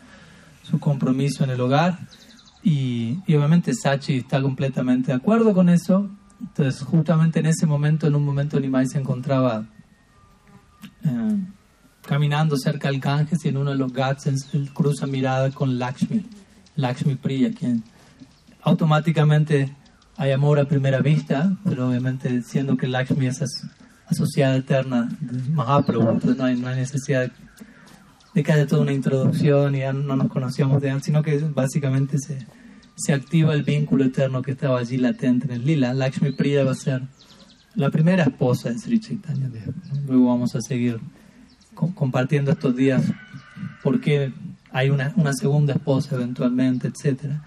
su 0.63 0.79
compromiso 0.79 1.43
en 1.43 1.51
el 1.51 1.61
hogar 1.61 1.97
y, 2.63 3.19
obviamente 3.29 3.73
Sachi 3.73 4.17
está 4.17 4.41
completamente 4.41 5.11
de 5.11 5.17
acuerdo 5.17 5.53
con 5.53 5.69
eso. 5.69 6.09
Entonces 6.41 6.81
justamente 6.81 7.39
en 7.39 7.45
ese 7.45 7.65
momento, 7.65 8.07
en 8.07 8.15
un 8.15 8.25
momento 8.25 8.59
Nimai 8.59 8.87
se 8.87 8.99
encontraba 8.99 9.65
eh, 11.03 11.37
caminando 12.05 12.57
cerca 12.57 12.89
del 12.89 12.99
Ganges 12.99 13.43
y 13.45 13.47
en 13.47 13.57
uno 13.57 13.71
de 13.71 13.77
los 13.77 13.93
ghats 13.93 14.29
cruza 14.73 15.07
mirada 15.07 15.49
con 15.51 15.79
Lakshmi, 15.79 16.25
Lakshmi 16.75 17.15
Priya, 17.15 17.53
quien 17.53 17.83
automáticamente 18.61 19.73
hay 20.17 20.31
amor 20.31 20.59
a 20.59 20.65
primera 20.65 20.99
vista, 20.99 21.55
pero 21.63 21.87
obviamente 21.87 22.41
siendo 22.41 22.75
que 22.75 22.87
Lakshmi 22.87 23.27
es 23.27 23.41
asociada 24.07 24.55
eterna 24.55 25.09
de 25.19 25.49
Mahaprabhu, 25.49 26.09
entonces 26.09 26.37
no 26.37 26.45
hay, 26.45 26.55
no 26.57 26.67
hay 26.67 26.75
necesidad 26.77 27.31
de, 28.33 28.43
que 28.43 28.51
haya 28.51 28.67
toda 28.67 28.81
una 28.83 28.93
introducción 28.93 29.75
y 29.75 29.79
ya 29.79 29.93
no 29.93 30.15
nos 30.15 30.29
conocíamos 30.29 30.81
de 30.81 30.91
antes, 30.91 31.05
sino 31.07 31.23
que 31.23 31.37
básicamente 31.39 32.17
se, 32.19 32.45
se 32.95 33.13
activa 33.13 33.53
el 33.53 33.63
vínculo 33.63 34.05
eterno 34.05 34.41
que 34.41 34.51
estaba 34.51 34.79
allí 34.79 34.97
latente 34.97 35.45
en 35.47 35.53
el 35.53 35.65
lila. 35.65 35.93
Lakshmi 35.93 36.31
Priya 36.33 36.63
va 36.63 36.71
a 36.71 36.75
ser 36.75 37.01
la 37.75 37.89
primera 37.89 38.23
esposa 38.23 38.69
de 38.69 38.77
Sri 38.77 38.99
Chaitanya. 38.99 39.49
Luego 40.07 40.27
vamos 40.27 40.55
a 40.55 40.61
seguir 40.61 40.99
co- 41.73 41.93
compartiendo 41.95 42.51
estos 42.51 42.75
días 42.75 43.03
por 43.83 43.99
qué 44.01 44.31
hay 44.71 44.89
una, 44.91 45.13
una 45.15 45.33
segunda 45.33 45.73
esposa 45.73 46.15
eventualmente, 46.15 46.87
etcétera. 46.89 47.43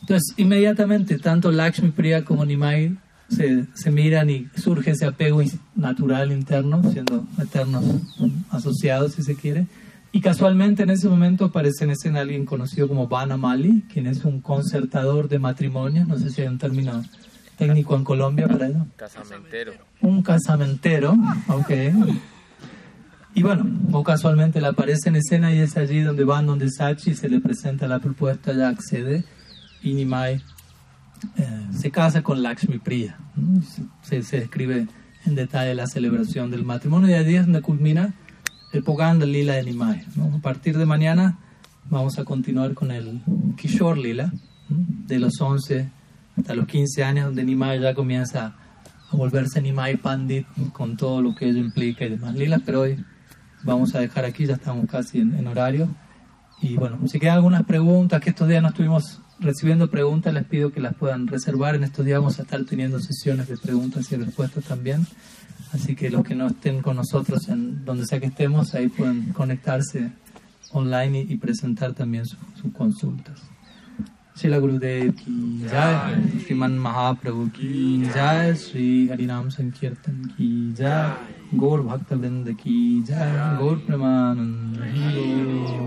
Entonces, 0.00 0.34
inmediatamente, 0.36 1.18
tanto 1.18 1.50
Lakshmi 1.52 1.90
Priya 1.90 2.24
como 2.24 2.44
Nimai 2.44 2.96
se, 3.28 3.66
se 3.74 3.90
miran 3.90 4.30
y 4.30 4.48
surge 4.56 4.92
ese 4.92 5.06
apego 5.06 5.42
natural 5.74 6.32
interno, 6.32 6.82
siendo 6.90 7.26
eternos 7.40 7.84
asociados, 8.50 9.14
si 9.14 9.22
se 9.22 9.34
quiere. 9.34 9.66
Y 10.12 10.20
casualmente 10.20 10.84
en 10.84 10.90
ese 10.90 11.08
momento 11.08 11.46
aparece 11.46 11.84
en 11.84 11.90
escena 11.90 12.20
alguien 12.20 12.46
conocido 12.46 12.88
como 12.88 13.06
Vana 13.06 13.36
Mali, 13.36 13.84
quien 13.92 14.06
es 14.06 14.24
un 14.24 14.40
concertador 14.40 15.28
de 15.28 15.38
matrimonios, 15.38 16.08
no 16.08 16.18
sé 16.18 16.30
si 16.30 16.40
hay 16.40 16.48
un 16.48 16.58
término 16.58 17.04
técnico 17.58 17.96
en 17.96 18.04
Colombia 18.04 18.48
para 18.48 18.68
eso. 18.68 18.86
Casamentero. 18.96 19.72
Un 20.00 20.22
casamentero, 20.22 21.16
ok. 21.48 21.70
Y 23.34 23.42
bueno, 23.42 23.66
o 23.92 24.02
casualmente 24.02 24.60
le 24.62 24.68
aparece 24.68 25.10
en 25.10 25.16
escena 25.16 25.52
y 25.52 25.58
es 25.58 25.76
allí 25.76 26.00
donde 26.00 26.24
van 26.24 26.46
donde 26.46 26.70
Sachi 26.70 27.14
se 27.14 27.28
le 27.28 27.40
presenta 27.40 27.86
la 27.86 27.98
propuesta, 27.98 28.54
ya 28.54 28.68
accede 28.68 29.24
y 29.82 29.92
Nimai 29.92 30.42
eh, 31.36 31.66
se 31.72 31.90
casa 31.90 32.22
con 32.22 32.42
Lakshmi 32.42 32.78
Priya. 32.78 33.16
Se, 34.02 34.22
se 34.22 34.40
describe 34.40 34.86
en 35.24 35.34
detalle 35.34 35.74
la 35.74 35.86
celebración 35.86 36.50
del 36.50 36.64
matrimonio 36.64 37.10
y 37.10 37.14
allí 37.14 37.36
es 37.36 37.44
donde 37.44 37.62
culmina 37.62 38.14
el 38.72 38.82
Poganda 38.82 39.26
Lila 39.26 39.54
de 39.54 39.64
Nimai. 39.64 40.04
A 40.34 40.38
partir 40.40 40.76
de 40.76 40.86
mañana 40.86 41.38
vamos 41.88 42.18
a 42.18 42.24
continuar 42.24 42.74
con 42.74 42.90
el 42.90 43.20
Kishore 43.56 44.00
Lila, 44.00 44.32
de 44.68 45.18
los 45.18 45.40
11 45.40 45.88
hasta 46.36 46.54
los 46.54 46.66
15 46.66 47.04
años, 47.04 47.26
donde 47.26 47.44
Nimai 47.44 47.80
ya 47.80 47.94
comienza 47.94 48.54
a 49.10 49.16
volverse 49.16 49.62
Nimai 49.62 49.96
Pandit 49.96 50.46
con 50.72 50.96
todo 50.96 51.22
lo 51.22 51.34
que 51.34 51.48
ello 51.48 51.58
implica 51.58 52.04
y 52.04 52.10
demás 52.10 52.34
lilas, 52.34 52.62
pero 52.64 52.82
hoy 52.82 53.02
vamos 53.62 53.94
a 53.94 54.00
dejar 54.00 54.24
aquí, 54.24 54.46
ya 54.46 54.54
estamos 54.54 54.86
casi 54.86 55.20
en, 55.20 55.34
en 55.34 55.46
horario. 55.46 55.88
Y 56.60 56.76
bueno, 56.76 56.98
si 57.06 57.18
quedan 57.18 57.36
algunas 57.36 57.64
preguntas, 57.64 58.20
que 58.20 58.30
estos 58.30 58.48
días 58.48 58.62
no 58.62 58.68
estuvimos 58.68 59.20
recibiendo 59.40 59.88
preguntas, 59.90 60.32
les 60.34 60.44
pido 60.44 60.72
que 60.72 60.80
las 60.80 60.94
puedan 60.94 61.26
reservar. 61.26 61.74
En 61.74 61.84
estos 61.84 62.04
días 62.04 62.18
vamos 62.20 62.38
a 62.38 62.42
estar 62.42 62.62
teniendo 62.64 62.98
sesiones 63.00 63.48
de 63.48 63.56
preguntas 63.56 64.10
y 64.12 64.16
respuestas 64.16 64.64
también. 64.64 65.06
Así 65.72 65.94
que 65.94 66.10
los 66.10 66.22
que 66.24 66.34
no 66.34 66.46
estén 66.48 66.80
con 66.82 66.96
nosotros, 66.96 67.48
en 67.48 67.84
donde 67.84 68.06
sea 68.06 68.20
que 68.20 68.26
estemos, 68.26 68.74
ahí 68.74 68.88
pueden 68.88 69.32
conectarse 69.32 70.10
online 70.72 71.26
y, 71.28 71.32
y 71.34 71.36
presentar 71.38 71.92
también 71.94 72.24
su- 72.26 72.36
sus 72.60 72.72
consultas. 72.72 73.40
Shila 74.36 74.58
Gurudev 74.58 75.14
ki 75.14 75.64
jai, 75.70 76.20
Sriman 76.44 76.76
Mahaprabhu 76.78 77.50
ki 77.52 78.04
jai, 78.12 78.54
Sri 78.54 79.08
Harinam 79.08 79.50
Sankirtan 79.50 80.34
ki 80.36 80.74
jai, 80.76 81.14
Gaur 81.52 81.82
Bhakta 81.82 82.16
Vrinda 82.16 82.52
ki 82.54 83.02
jai, 83.08 83.56
Gaur 83.58 83.78